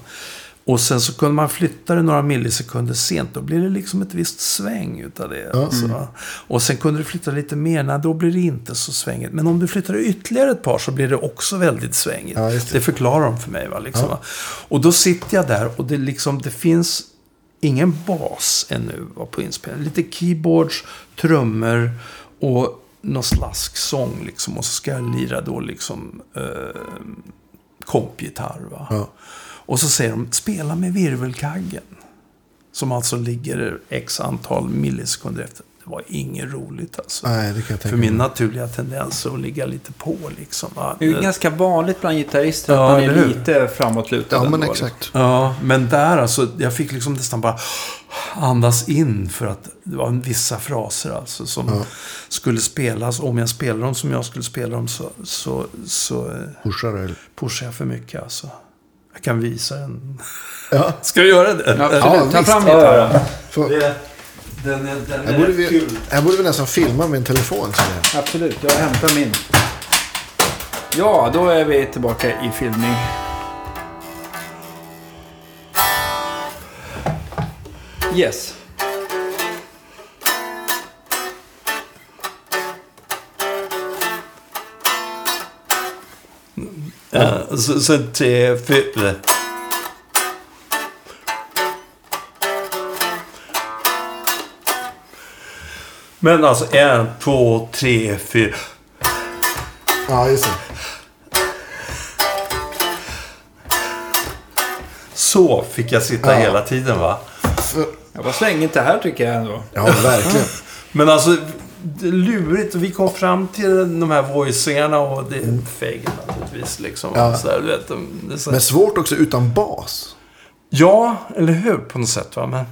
Och 0.68 0.80
sen 0.80 1.00
så 1.00 1.14
kunde 1.14 1.34
man 1.34 1.48
flytta 1.48 1.94
det 1.94 2.02
några 2.02 2.22
millisekunder 2.22 2.94
sent. 2.94 3.34
Då 3.34 3.40
blir 3.40 3.60
det 3.60 3.68
liksom 3.68 4.02
ett 4.02 4.14
visst 4.14 4.40
sväng 4.40 5.00
utav 5.00 5.30
det. 5.30 5.52
Alltså, 5.52 5.86
va? 5.86 6.08
Och 6.20 6.62
sen 6.62 6.76
kunde 6.76 7.00
du 7.00 7.04
flytta 7.04 7.30
lite 7.30 7.56
mer. 7.56 7.82
Nej, 7.82 7.98
då 8.02 8.14
blir 8.14 8.32
det 8.32 8.40
inte 8.40 8.74
så 8.74 8.92
svängigt. 8.92 9.32
Men 9.32 9.46
om 9.46 9.58
du 9.58 9.68
flyttar 9.68 9.94
det 9.94 10.00
ytterligare 10.00 10.50
ett 10.50 10.62
par 10.62 10.78
så 10.78 10.90
blir 10.90 11.08
det 11.08 11.16
också 11.16 11.56
väldigt 11.56 11.94
svängigt. 11.94 12.38
Ja, 12.38 12.50
det. 12.50 12.72
det. 12.72 12.80
förklarar 12.80 13.24
de 13.24 13.38
för 13.40 13.50
mig. 13.50 13.68
Va, 13.68 13.78
liksom, 13.78 14.08
va? 14.08 14.18
Och 14.68 14.80
då 14.80 14.92
sitter 14.92 15.36
jag 15.36 15.46
där 15.46 15.70
och 15.76 15.84
det, 15.84 15.96
liksom, 15.96 16.42
det 16.42 16.50
finns 16.50 17.02
ingen 17.60 17.98
bas 18.06 18.66
ännu 18.68 19.06
va, 19.14 19.26
på 19.30 19.42
inspelningen. 19.42 19.92
Lite 19.94 20.16
keyboards, 20.16 20.84
trummor 21.20 21.90
och 22.40 22.84
någon 23.00 23.22
slasksång. 23.22 24.22
Liksom. 24.26 24.58
Och 24.58 24.64
så 24.64 24.72
ska 24.72 24.90
jag 24.90 25.16
lira 25.16 25.40
då 25.40 25.60
liksom 25.60 26.22
eh, 26.36 26.80
kompgitarr. 27.84 28.60
Ja. 28.90 29.08
Och 29.68 29.80
så 29.80 29.88
säger 29.88 30.10
de, 30.10 30.32
spela 30.32 30.74
med 30.74 30.92
virvelkaggen. 30.92 31.82
Som 32.72 32.92
alltså 32.92 33.16
ligger 33.16 33.78
x 33.88 34.20
antal 34.20 34.68
millisekunder 34.68 35.42
efter. 35.42 35.64
Det 35.84 35.90
var 35.90 36.02
inget 36.06 36.52
roligt 36.52 36.98
alltså. 36.98 37.28
Nej, 37.28 37.52
det 37.52 37.62
kan 37.62 37.66
jag 37.74 37.80
tänka 37.80 37.88
För 37.88 37.96
min 37.96 38.16
mig. 38.16 38.18
naturliga 38.28 38.68
tendens 38.68 39.26
är 39.26 39.30
att 39.34 39.40
ligga 39.40 39.66
lite 39.66 39.92
på 39.92 40.16
liksom. 40.38 40.70
Det 40.98 41.04
är 41.04 41.08
ju 41.08 41.20
ganska 41.20 41.50
vanligt 41.50 42.00
bland 42.00 42.16
gitarrister 42.16 42.74
Ja, 42.74 42.96
att 42.96 43.06
man 43.06 43.10
är 43.18 43.26
lite 43.26 43.68
framåtlutad. 43.76 44.36
Ja, 44.36 44.48
men 44.50 44.62
exakt. 44.62 45.10
Ja, 45.14 45.54
men 45.62 45.88
där 45.88 46.18
alltså, 46.18 46.48
jag 46.58 46.74
fick 46.74 46.92
liksom 46.92 47.14
nästan 47.14 47.40
bara 47.40 47.58
andas 48.34 48.88
in 48.88 49.28
för 49.28 49.46
att 49.46 49.68
det 49.84 49.96
var 49.96 50.10
vissa 50.10 50.58
fraser 50.58 51.10
alltså 51.10 51.46
som 51.46 51.68
Ja. 51.68 51.84
skulle 52.28 52.60
spelas. 52.60 53.20
Om 53.20 53.38
jag 53.38 53.48
spelade 53.48 53.80
dem 53.80 53.94
som 53.94 54.10
jag 54.12 54.24
skulle 54.24 54.44
spela 54.44 54.76
dem 54.76 54.88
så, 54.88 55.10
så, 55.24 55.66
så 55.86 56.26
eh, 56.30 56.34
Pushar 56.64 57.14
pushar 57.40 57.66
jag 57.66 57.74
för 57.74 57.84
mycket 57.84 58.22
alltså. 58.22 58.50
Jag 59.18 59.24
kan 59.24 59.40
visa 59.40 59.74
en. 59.78 60.18
Ja. 60.70 60.92
Ska 61.02 61.22
vi 61.22 61.28
göra 61.28 61.54
det? 61.54 61.76
Ja, 61.78 61.92
Ja. 61.92 62.28
Ta 62.32 62.44
fram 62.44 62.64
gitarren. 62.64 63.20
För, 63.50 63.68
det 63.68 63.94
den 64.64 64.88
är, 64.88 64.94
den 64.94 65.26
här, 65.26 65.34
är 65.34 65.38
borde 65.38 65.52
vi, 65.52 65.68
kul. 65.68 65.98
här 66.10 66.22
borde 66.22 66.36
vi 66.36 66.42
nästan 66.42 66.66
filma 66.66 67.06
med 67.06 67.18
en 67.18 67.24
telefon. 67.24 67.72
Så 67.72 67.82
där. 67.82 68.20
Absolut, 68.20 68.58
jag 68.62 68.70
hämtar 68.70 69.14
min. 69.14 69.32
Ja, 70.96 71.30
då 71.34 71.48
är 71.48 71.64
vi 71.64 71.86
tillbaka 71.86 72.28
i 72.28 72.50
filmning. 72.58 72.94
Yes. 78.14 78.54
Ja, 87.20 87.56
så, 87.56 87.80
så 87.80 87.98
tre, 88.12 88.58
fyra. 88.58 89.14
Men 96.18 96.44
alltså 96.44 96.76
en, 96.76 97.06
två, 97.20 97.68
tre, 97.72 98.18
fyra. 98.18 98.56
Ja, 100.08 100.28
just 100.28 100.44
det. 100.44 100.50
Så 105.14 105.64
fick 105.72 105.92
jag 105.92 106.02
sitta 106.02 106.32
Ja. 106.32 106.38
hela 106.38 106.62
tiden 106.62 106.98
va? 107.00 107.18
Det 108.12 108.22
var 108.22 108.32
svängigt 108.32 108.74
det 108.74 108.80
här 108.80 108.98
tycker 108.98 109.24
jag 109.26 109.34
ändå. 109.36 109.62
ja, 109.74 109.82
verkligen. 110.02 110.46
Men 110.92 111.08
alltså, 111.08 111.36
det 111.82 112.08
är 112.08 112.12
lurigt. 112.12 112.74
Vi 112.74 112.90
kom 112.92 113.10
fram 113.12 113.48
till 113.48 114.00
de 114.00 114.10
här 114.10 114.22
voicingarna 114.22 114.98
och 114.98 115.30
det 115.30 115.36
är 115.36 115.58
feg 115.78 116.08
naturligtvis. 116.26 116.80
Liksom. 116.80 117.10
Ja. 117.14 117.36
Så 117.36 117.46
där, 117.46 117.60
du 117.60 117.66
vet, 117.66 117.88
de- 117.88 118.08
det 118.28 118.34
är 118.34 118.38
så... 118.38 118.50
Men 118.50 118.60
svårt 118.60 118.98
också 118.98 119.14
utan 119.14 119.52
bas. 119.54 120.16
Ja, 120.70 121.16
eller 121.36 121.52
hur? 121.52 121.76
På 121.78 121.98
något 121.98 122.08
sätt 122.08 122.36
va. 122.36 122.46
Men, 122.46 122.64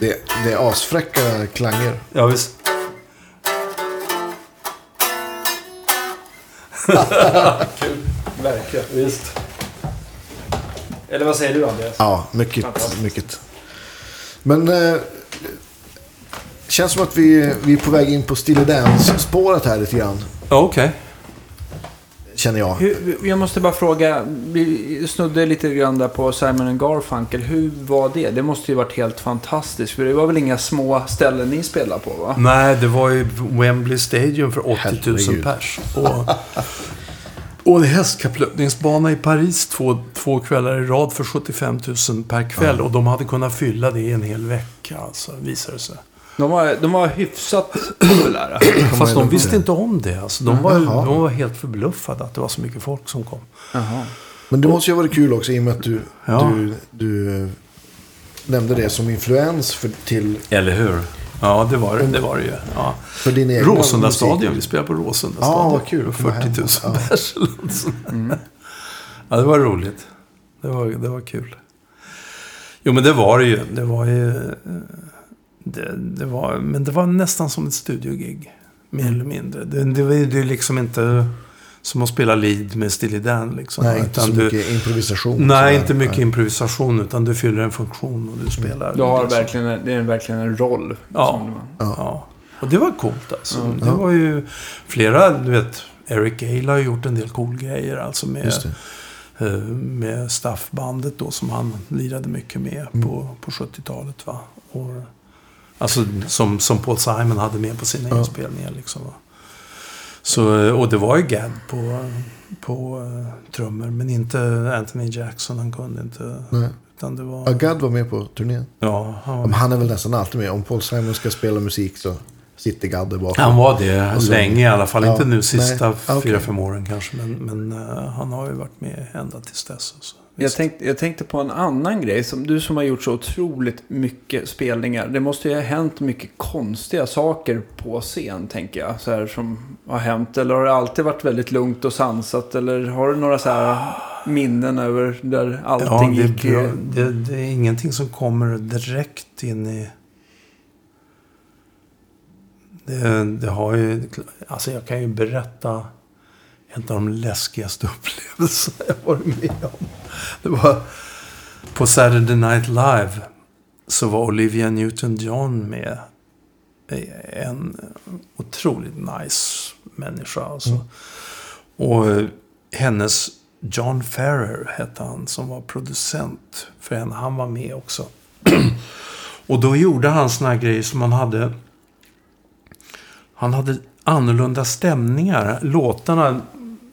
Det, 0.00 0.16
det 0.44 0.52
är 0.52 0.68
asfräcka 0.70 1.46
klanger. 1.46 2.00
ja, 2.12 2.26
visst. 2.26 2.50
Verkligen. 8.42 8.84
visst. 8.92 9.38
Eller 11.08 11.24
vad 11.24 11.36
säger 11.36 11.54
du 11.54 11.68
Andreas? 11.68 11.94
Ja, 11.98 12.26
mycket. 12.32 12.66
Mycket. 13.02 13.40
Men 14.42 14.68
eh, 14.68 14.94
känns 16.68 16.92
som 16.92 17.02
att 17.02 17.16
vi, 17.16 17.52
vi 17.64 17.72
är 17.72 17.76
på 17.76 17.90
väg 17.90 18.08
in 18.12 18.22
på 18.22 18.36
Stille 18.36 18.64
Dance-spåret 18.64 19.64
här 19.64 19.76
lite 19.78 19.96
grann. 19.96 20.18
Ja, 20.48 20.56
Okej. 20.60 20.90
Känner 22.34 22.58
jag. 22.58 22.74
Hur, 22.74 23.16
jag 23.22 23.38
måste 23.38 23.60
bara 23.60 23.72
fråga, 23.72 24.22
vi 24.28 25.06
snudde 25.08 25.46
lite 25.46 25.74
grann 25.74 25.98
där 25.98 26.08
på 26.08 26.32
Simon 26.32 26.78
Garfunkel. 26.78 27.40
Hur 27.40 27.70
var 27.82 28.10
det? 28.14 28.30
Det 28.30 28.42
måste 28.42 28.72
ju 28.72 28.76
varit 28.76 28.92
helt 28.96 29.20
fantastiskt. 29.20 29.92
För 29.92 30.04
det 30.04 30.12
var 30.12 30.26
väl 30.26 30.36
inga 30.36 30.58
små 30.58 31.02
ställen 31.08 31.50
ni 31.50 31.62
spelade 31.62 32.00
på 32.00 32.10
va? 32.10 32.34
Nej, 32.38 32.76
det 32.76 32.86
var 32.88 33.08
ju 33.08 33.26
Wembley 33.50 33.98
Stadium 33.98 34.52
för 34.52 34.70
80 34.70 34.78
000 35.10 35.18
Herregud. 35.18 35.44
pers. 35.44 35.80
Och, 35.96 36.24
Och 37.62 37.76
en 37.78 37.84
hästkapplöpningsbana 37.84 39.12
i 39.12 39.16
Paris 39.16 39.66
två, 39.66 39.98
två 40.14 40.40
kvällar 40.40 40.82
i 40.82 40.86
rad 40.86 41.12
för 41.12 41.24
75 41.24 41.80
000 42.08 42.24
per 42.28 42.50
kväll. 42.50 42.80
Och 42.80 42.90
de 42.90 43.06
hade 43.06 43.24
kunnat 43.24 43.54
fylla 43.54 43.90
det 43.90 44.00
i 44.00 44.12
en 44.12 44.22
hel 44.22 44.46
vecka, 44.46 44.96
alltså, 44.98 45.32
visar 45.42 45.72
det 45.72 45.78
sig. 45.78 45.96
De 46.36 46.50
var, 46.50 46.76
de 46.80 46.92
var 46.92 47.06
hyfsat 47.08 47.72
populära. 47.98 48.60
Fast 48.98 49.14
de 49.14 49.28
visste 49.28 49.56
inte 49.56 49.70
om 49.72 50.00
det. 50.02 50.22
Alltså, 50.22 50.44
de, 50.44 50.62
var, 50.62 50.72
Jaha. 50.72 51.04
de 51.04 51.20
var 51.20 51.28
helt 51.28 51.56
förbluffade 51.56 52.24
att 52.24 52.34
det 52.34 52.40
var 52.40 52.48
så 52.48 52.60
mycket 52.60 52.82
folk 52.82 53.08
som 53.08 53.24
kom. 53.24 53.38
Jaha. 53.74 54.02
Men 54.48 54.60
det 54.60 54.68
måste 54.68 54.90
ju 54.90 54.94
ha 54.94 55.02
varit 55.02 55.14
kul 55.14 55.32
också 55.32 55.52
i 55.52 55.58
och 55.58 55.62
med 55.62 55.72
att 55.74 55.82
du, 55.82 56.00
Ja. 56.24 56.52
du, 56.54 56.74
du 56.90 57.42
eh, 57.42 57.48
nämnde 58.46 58.74
det 58.74 58.90
som 58.90 59.10
influens 59.10 59.74
för, 59.74 59.90
till, 60.04 60.38
Eller 60.50 60.72
hur? 60.72 60.98
Ja, 61.40 61.68
det 61.70 61.76
var 61.76 61.98
det, 61.98 62.06
det, 62.06 62.20
var 62.20 62.36
det 62.36 62.42
ju. 62.44 62.52
Ja. 62.74 62.94
för 63.06 63.32
din 63.32 63.50
egen 63.50 63.64
Råsunda 63.64 64.06
musik. 64.06 64.16
stadion. 64.18 64.54
Vi 64.54 64.60
spelade 64.60 64.86
på 64.86 64.94
Råsunda 64.94 65.36
Ja, 65.40 65.46
stadion. 65.46 65.72
vad 65.72 65.86
kul 65.86 66.08
att 66.08 66.16
komma 66.16 66.32
40 66.34 66.48
000 66.60 66.68
hem. 66.82 66.92
Ja. 67.02 67.08
pers 67.08 67.20
sånt. 67.20 67.86
Ja, 69.28 69.36
det 69.36 69.42
var 69.42 69.58
roligt. 69.58 70.06
Det 70.62 70.68
var, 70.68 70.86
det 70.86 71.08
var 71.08 71.20
kul. 71.20 71.54
Jo, 72.82 72.92
men 72.92 73.04
det 73.04 73.12
var 73.12 73.38
det 73.38 73.44
ju. 73.44 73.60
Det 73.72 73.84
var 73.84 74.04
ju... 74.04 74.32
Det, 75.68 75.94
det 75.96 76.24
var, 76.26 76.58
men 76.58 76.84
det 76.84 76.92
var 76.92 77.06
nästan 77.06 77.50
som 77.50 77.66
ett 77.66 77.74
studiogig. 77.74 78.52
Mer 78.90 79.06
eller 79.06 79.24
mindre. 79.24 79.64
Det, 79.64 79.84
det 79.84 80.02
var 80.02 80.14
ju 80.14 80.26
det 80.26 80.38
är 80.38 80.44
liksom 80.44 80.78
inte 80.78 81.26
som 81.82 82.02
att 82.02 82.08
spela 82.08 82.34
lead 82.34 82.76
med 82.76 82.92
Steely 82.92 83.18
Dan. 83.18 83.50
Liksom, 83.56 83.84
Nej, 83.84 84.00
inte 84.00 84.20
så 84.20 84.30
du, 84.30 84.44
mycket 84.44 84.70
improvisation. 84.70 85.46
Nej, 85.46 85.76
inte 85.76 85.94
mycket 85.94 86.16
Nej. 86.16 86.22
improvisation. 86.26 87.00
Utan 87.00 87.24
du 87.24 87.34
fyller 87.34 87.62
en 87.62 87.70
funktion 87.72 88.28
och 88.28 88.38
du 88.44 88.50
spelar. 88.50 88.94
Du 88.96 89.02
har 89.02 89.22
liksom. 89.22 89.38
verkligen, 89.38 89.84
det 89.84 89.92
är 89.92 90.02
verkligen 90.02 90.40
en 90.40 90.56
roll. 90.56 90.96
Ja. 91.14 91.26
som 91.26 91.50
man- 91.50 91.94
Ja. 91.96 92.26
Och 92.60 92.68
det 92.68 92.78
var 92.78 92.92
coolt 92.98 93.32
alltså. 93.32 93.58
Ja. 93.80 93.84
Det 93.86 93.90
var 93.92 94.10
ju 94.10 94.46
flera, 94.86 95.38
du 95.38 95.50
vet, 95.50 95.82
Eric 96.06 96.36
Gale 96.40 96.72
har 96.72 96.78
gjort 96.78 97.06
en 97.06 97.14
del 97.14 97.28
cool 97.28 97.56
grejer. 97.56 97.96
Alltså 97.96 98.26
med, 98.28 98.52
eh, 99.38 99.46
med 99.72 100.30
staffbandet 100.32 101.18
då 101.18 101.30
som 101.30 101.50
han 101.50 101.72
lirade 101.88 102.28
mycket 102.28 102.60
med 102.60 102.86
Mm. 102.92 103.08
på, 103.08 103.28
på 103.40 103.50
70-talet. 103.50 104.26
Va? 104.26 104.40
Och, 104.72 104.90
alltså 105.78 106.04
som, 106.26 106.60
som 106.60 106.78
Paul 106.78 106.98
Simon 106.98 107.38
hade 107.38 107.58
med 107.58 107.78
på 107.78 107.84
sina 107.86 108.08
Ja. 108.08 108.18
inspelningar. 108.18 108.70
Liksom? 108.70 109.02
Så, 110.22 110.64
eh, 110.66 110.72
och 110.72 110.88
det 110.88 110.96
var 110.96 111.16
ju 111.16 111.22
Gadd 111.22 111.50
på, 111.68 112.04
på 112.60 112.98
uh, 113.00 113.26
trummor. 113.52 113.86
Men 113.86 114.10
inte 114.10 114.38
Anthony 114.78 115.08
Jackson. 115.10 115.58
Han 115.58 115.72
kunde 115.72 116.02
inte. 116.02 116.44
Nej. 116.50 116.68
Utan 116.96 117.16
det 117.16 117.22
var... 117.22 117.48
Agad 117.48 117.80
var 117.80 117.90
med 117.90 118.10
på 118.10 118.24
turnén. 118.24 118.66
Ja, 118.80 119.14
han 119.24 119.36
var 119.38 119.44
Men 119.46 119.54
han 119.54 119.72
är 119.72 119.76
väl 119.76 119.88
nästan 119.88 120.14
alltid 120.14 120.40
med. 120.40 120.50
Om 120.50 120.62
Paul 120.62 120.82
Simon 120.82 121.14
ska 121.14 121.30
spela 121.30 121.60
musik 121.60 121.98
så 121.98 122.14
sitter 122.56 122.88
Gadd 122.88 123.10
där 123.10 123.18
bakom. 123.18 123.44
Han 123.44 123.56
var 123.56 123.78
det 123.78 124.16
Och 124.16 124.22
så- 124.22 124.30
länge 124.30 124.62
i 124.62 124.66
alla 124.66 124.86
fall. 124.86 125.04
Ja, 125.04 125.12
inte 125.12 125.24
nu 125.24 125.42
sista 125.42 125.92
fyra, 126.22 126.40
fem 126.40 126.58
åren 126.58 126.86
kanske. 126.86 127.16
Men, 127.16 127.32
men 127.32 127.72
eh, 127.72 128.08
han 128.08 128.32
har 128.32 128.46
ju 128.46 128.52
varit 128.52 128.80
med 128.80 129.06
ända 129.14 129.40
tills 129.40 129.64
dess. 129.64 129.92
Alltså. 129.96 130.16
Jag 130.38 130.52
tänkte, 130.52 130.84
jag 130.86 130.98
tänkte 130.98 131.24
på 131.24 131.40
en 131.40 131.50
annan 131.50 132.00
grej. 132.00 132.24
Som 132.24 132.46
du 132.46 132.60
som 132.60 132.76
har 132.76 132.84
gjort 132.84 133.02
så 133.02 133.12
otroligt 133.12 133.82
mycket 133.88 134.48
spelningar. 134.48 135.08
Det 135.08 135.20
måste 135.20 135.48
ju 135.48 135.54
ha 135.54 135.62
hänt 135.62 136.00
mycket 136.00 136.30
konstiga 136.36 137.06
saker 137.06 137.62
på 137.76 138.00
scen, 138.00 138.46
tänker 138.46 138.80
jag. 138.80 139.00
Så 139.00 139.10
här 139.10 139.26
som 139.26 139.76
har 139.86 139.98
hänt. 139.98 140.38
Eller 140.38 140.54
har 140.54 140.64
det 140.64 140.72
alltid 140.72 141.04
varit 141.04 141.24
väldigt 141.24 141.52
lugnt 141.52 141.84
och 141.84 141.92
sansat? 141.92 142.54
Eller 142.54 142.84
har 142.86 143.08
du 143.08 143.16
några 143.16 143.38
så 143.38 143.50
här 143.50 143.92
minnen 144.26 144.78
över 144.78 145.18
där 145.22 145.60
ja, 145.64 145.70
allting 145.70 146.16
det, 146.16 146.22
är 146.22 146.26
gick... 146.26 146.42
bra. 146.42 146.62
Det, 146.92 147.12
det 147.12 147.34
är 147.34 147.50
ingenting 147.50 147.92
som 147.92 148.08
kommer 148.08 148.58
direkt 148.58 149.42
in 149.42 149.66
i... 149.66 149.90
Det, 152.84 153.24
det 153.24 153.50
har 153.50 153.76
ju... 153.76 154.02
Alltså 154.46 154.70
jag 154.70 154.86
kan 154.86 155.00
ju 155.00 155.06
berätta 155.06 155.86
en 156.76 156.82
av 156.82 156.86
de 156.88 157.08
läskigaste 157.08 157.86
upplevelserna 157.86 158.76
jag 158.88 159.14
varit 159.14 159.26
med 159.26 159.64
om. 159.64 159.86
Det 160.42 160.48
var 160.48 160.82
på 161.74 161.86
Saturday 161.86 162.36
Night 162.36 162.68
Live. 162.68 163.10
Så 163.86 164.08
var 164.08 164.20
Olivia 164.20 164.70
Newton-John 164.70 165.66
med. 165.66 165.98
En 167.32 167.80
otroligt 168.36 168.96
nice 168.96 169.72
människa 169.94 170.44
alltså. 170.44 170.84
Och 171.76 172.10
eh, 172.10 172.26
hennes 172.72 173.28
John 173.60 174.02
Ferrer 174.02 174.74
hette 174.78 175.02
han 175.02 175.26
som 175.26 175.48
var 175.48 175.60
producent 175.60 176.68
för 176.80 176.96
henne. 176.96 177.14
Han 177.14 177.36
var 177.36 177.48
med 177.48 177.74
också. 177.74 178.06
och 179.46 179.60
då 179.60 179.76
gjorde 179.76 180.08
han 180.08 180.30
såna 180.30 180.50
här 180.50 180.56
grejer 180.56 180.82
som 180.82 181.02
han 181.02 181.12
hade. 181.12 181.52
Han 183.34 183.54
hade 183.54 183.78
annorlunda 184.04 184.64
stämningar. 184.64 185.58
Låtarna 185.62 186.40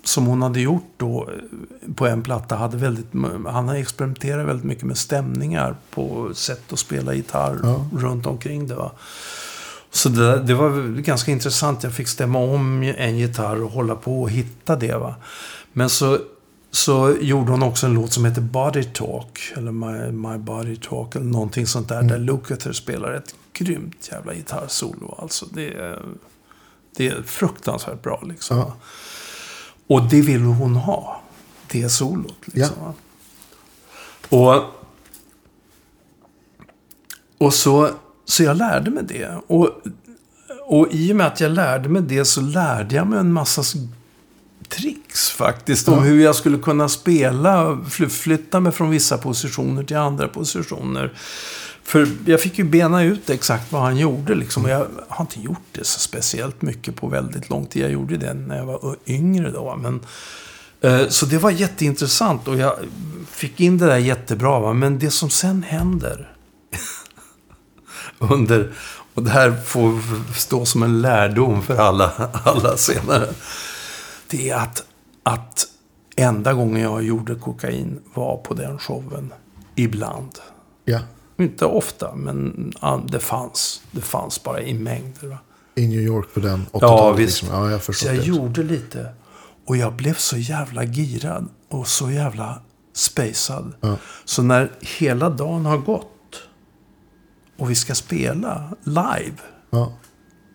som 0.04 0.26
hon 0.26 0.42
hade 0.42 0.60
gjort 0.62 0.94
då 0.98 1.30
eh, 1.30 1.94
på 1.96 2.08
en 2.08 2.22
platta 2.24 2.56
hade 2.56 2.78
väldigt... 2.78 3.08
Han 3.48 3.68
har 3.68 3.76
experimenterat 3.76 4.48
väldigt 4.48 4.66
mycket 4.66 4.84
med 4.84 4.98
stämningar 4.98 5.76
på 5.92 6.30
sätt 6.34 6.74
att 6.74 6.80
spela 6.80 7.14
gitarr 7.14 7.60
Ja. 7.64 7.86
runt 7.98 8.26
omkring 8.26 8.68
det. 8.68 8.76
Va? 8.76 8.92
Så 9.92 10.10
det, 10.10 10.40
det 10.40 10.54
var 10.54 10.98
ganska 11.02 11.32
intressant. 11.32 11.84
Jag 11.84 11.94
fick 11.94 12.08
stämma 12.08 12.40
om 12.40 12.84
en 12.98 13.18
gitarr 13.18 13.64
och 13.64 13.72
hålla 13.72 13.96
på 13.96 14.22
och 14.22 14.30
hitta 14.30 14.76
det. 14.76 14.98
Va? 14.98 15.16
Men 15.74 15.90
så, 15.90 16.18
så 16.72 17.16
gjorde 17.22 17.52
hon 17.52 17.64
också 17.64 17.86
en 17.86 17.94
låt 17.94 18.14
som 18.14 18.26
heter 18.26 18.42
Body 18.42 18.84
Talk. 18.84 19.54
Eller 19.56 19.72
My, 19.72 20.12
My 20.12 20.38
Body 20.38 20.76
Talk. 20.76 21.16
Eller 21.16 21.26
någonting 21.26 21.68
sånt 21.68 21.90
där. 21.90 22.02
Där 22.04 22.18
Lukather 22.18 22.72
spelar 22.72 23.14
ett 23.14 23.36
grymt 23.54 24.10
jävla 24.12 24.34
gitarrsolo. 24.34 25.16
Alltså 25.22 25.46
det, 25.52 25.68
är- 25.74 26.00
det 26.96 27.08
är 27.08 27.22
fruktansvärt 27.26 28.02
bra 28.02 28.22
liksom. 28.26 28.58
Ja. 28.58 28.74
Och 29.88 30.03
det 30.10 30.22
ville 30.22 30.45
hon 30.45 30.76
ha. 30.76 31.22
Det 31.72 31.89
solot. 31.89 32.38
Liksom, 32.45 32.76
va? 32.81 32.93
Och, 34.30 34.64
och 37.38 37.53
så, 37.53 37.89
så 38.26 38.43
jag 38.43 38.57
lärde 38.57 38.91
mig 38.91 39.03
det. 39.03 39.35
Och, 39.47 39.69
och 40.68 40.88
i 40.91 41.11
och 41.11 41.15
med 41.15 41.27
att 41.27 41.39
jag 41.41 41.51
lärde 41.51 41.89
mig 41.89 42.01
det 42.01 42.26
så 42.26 42.41
lärde 42.41 42.95
jag 42.95 43.07
mig 43.07 43.19
en 43.19 43.34
massa 43.34 43.64
tricks 44.69 45.30
faktiskt. 45.30 45.88
Om 45.88 45.93
Ja. 45.93 45.99
hur 45.99 46.23
jag 46.23 46.35
skulle 46.35 46.57
kunna 46.57 46.89
spela, 46.89 47.81
fly- 47.89 48.10
flytta 48.10 48.60
mig 48.60 48.72
från 48.72 48.89
vissa 48.89 49.18
positioner 49.18 49.84
till 49.84 49.97
andra 49.97 50.27
positioner. 50.27 51.14
För 51.84 52.07
jag 52.26 52.41
fick 52.41 52.57
ju 52.57 52.64
bena 52.64 53.03
ut 53.03 53.30
exakt 53.30 53.72
vad 53.72 53.81
han 53.81 53.97
gjorde. 53.97 54.35
Liksom. 54.35 54.64
Och 54.64 54.69
jag 54.69 54.88
har 55.07 55.23
inte 55.23 55.41
gjort 55.41 55.68
det 55.72 55.84
så 55.84 55.99
speciellt 55.99 56.61
mycket 56.61 56.95
på 56.95 57.07
väldigt 57.07 57.49
lång 57.49 57.65
tid. 57.65 57.84
Jag 57.84 57.91
gjorde 57.91 58.18
det 58.18 58.34
när 58.34 58.57
jag 58.57 58.65
var 58.65 58.95
yngre 59.05 59.51
då. 59.51 59.76
Men, 59.76 60.01
eh, 60.81 61.07
så 61.10 61.26
det 61.26 61.38
var 61.38 61.51
jätteintressant 61.51 62.47
och 62.47 62.57
jag 62.57 62.76
fick 63.30 63.60
in 63.60 63.77
det 63.77 63.85
där 63.85 63.97
jättebra. 63.97 64.60
Va? 64.60 64.73
Men 64.73 64.99
det 64.99 65.11
som 65.11 65.30
sen 65.30 65.64
händer 65.64 66.35
under, 68.18 68.73
och 69.14 69.23
det 69.23 69.30
här 69.30 69.51
får 69.65 69.99
stå 70.34 70.65
som 70.65 70.84
en 70.84 71.01
lärdom 71.01 71.61
för 71.61 71.77
alla, 71.77 72.11
alla 72.43 72.77
senare. 72.77 73.27
Det 74.27 74.49
är 74.49 74.55
att, 74.55 74.84
att 75.23 75.68
enda 76.15 76.53
gången 76.53 76.81
jag 76.81 77.03
gjorde 77.03 77.35
kokain 77.35 77.99
var 78.14 78.38
på 78.38 78.53
den 78.53 78.80
showen. 78.80 79.34
Ibland. 79.76 80.39
Ja. 80.85 80.99
Inte 81.38 81.65
ofta, 81.65 82.15
men 82.15 82.73
det 83.11 83.19
fanns. 83.19 83.81
Det 83.91 84.01
fanns 84.01 84.43
bara 84.43 84.61
i 84.61 84.73
mängder. 84.73 85.27
Va? 85.27 85.38
I 85.76 85.88
New 85.88 85.99
York 86.01 86.34
på 86.34 86.39
den 86.39 86.65
80-talet. 86.72 86.81
Ja, 86.81 87.11
visst. 87.11 87.41
Liksom. 87.41 87.60
Ja, 87.60 87.72
jag 87.72 87.95
Så 87.95 88.07
jag 88.07 88.15
det. 88.15 88.23
gjorde 88.23 88.64
lite. 88.64 89.14
Och 89.65 89.77
jag 89.77 89.93
blev 89.93 90.14
så 90.14 90.38
jävla 90.38 90.85
girad. 90.85 91.49
Och 91.69 91.88
så 91.88 92.11
jävla 92.11 92.61
spacad. 92.93 93.73
Ja. 93.81 93.97
Så 94.26 94.41
när 94.41 94.72
hela 94.81 95.30
dagen 95.30 95.65
har 95.65 95.77
gått. 95.77 96.10
Och 97.57 97.69
vi 97.69 97.76
ska 97.76 97.95
spela 97.95 98.73
live. 98.84 99.38
Ja. 99.69 99.93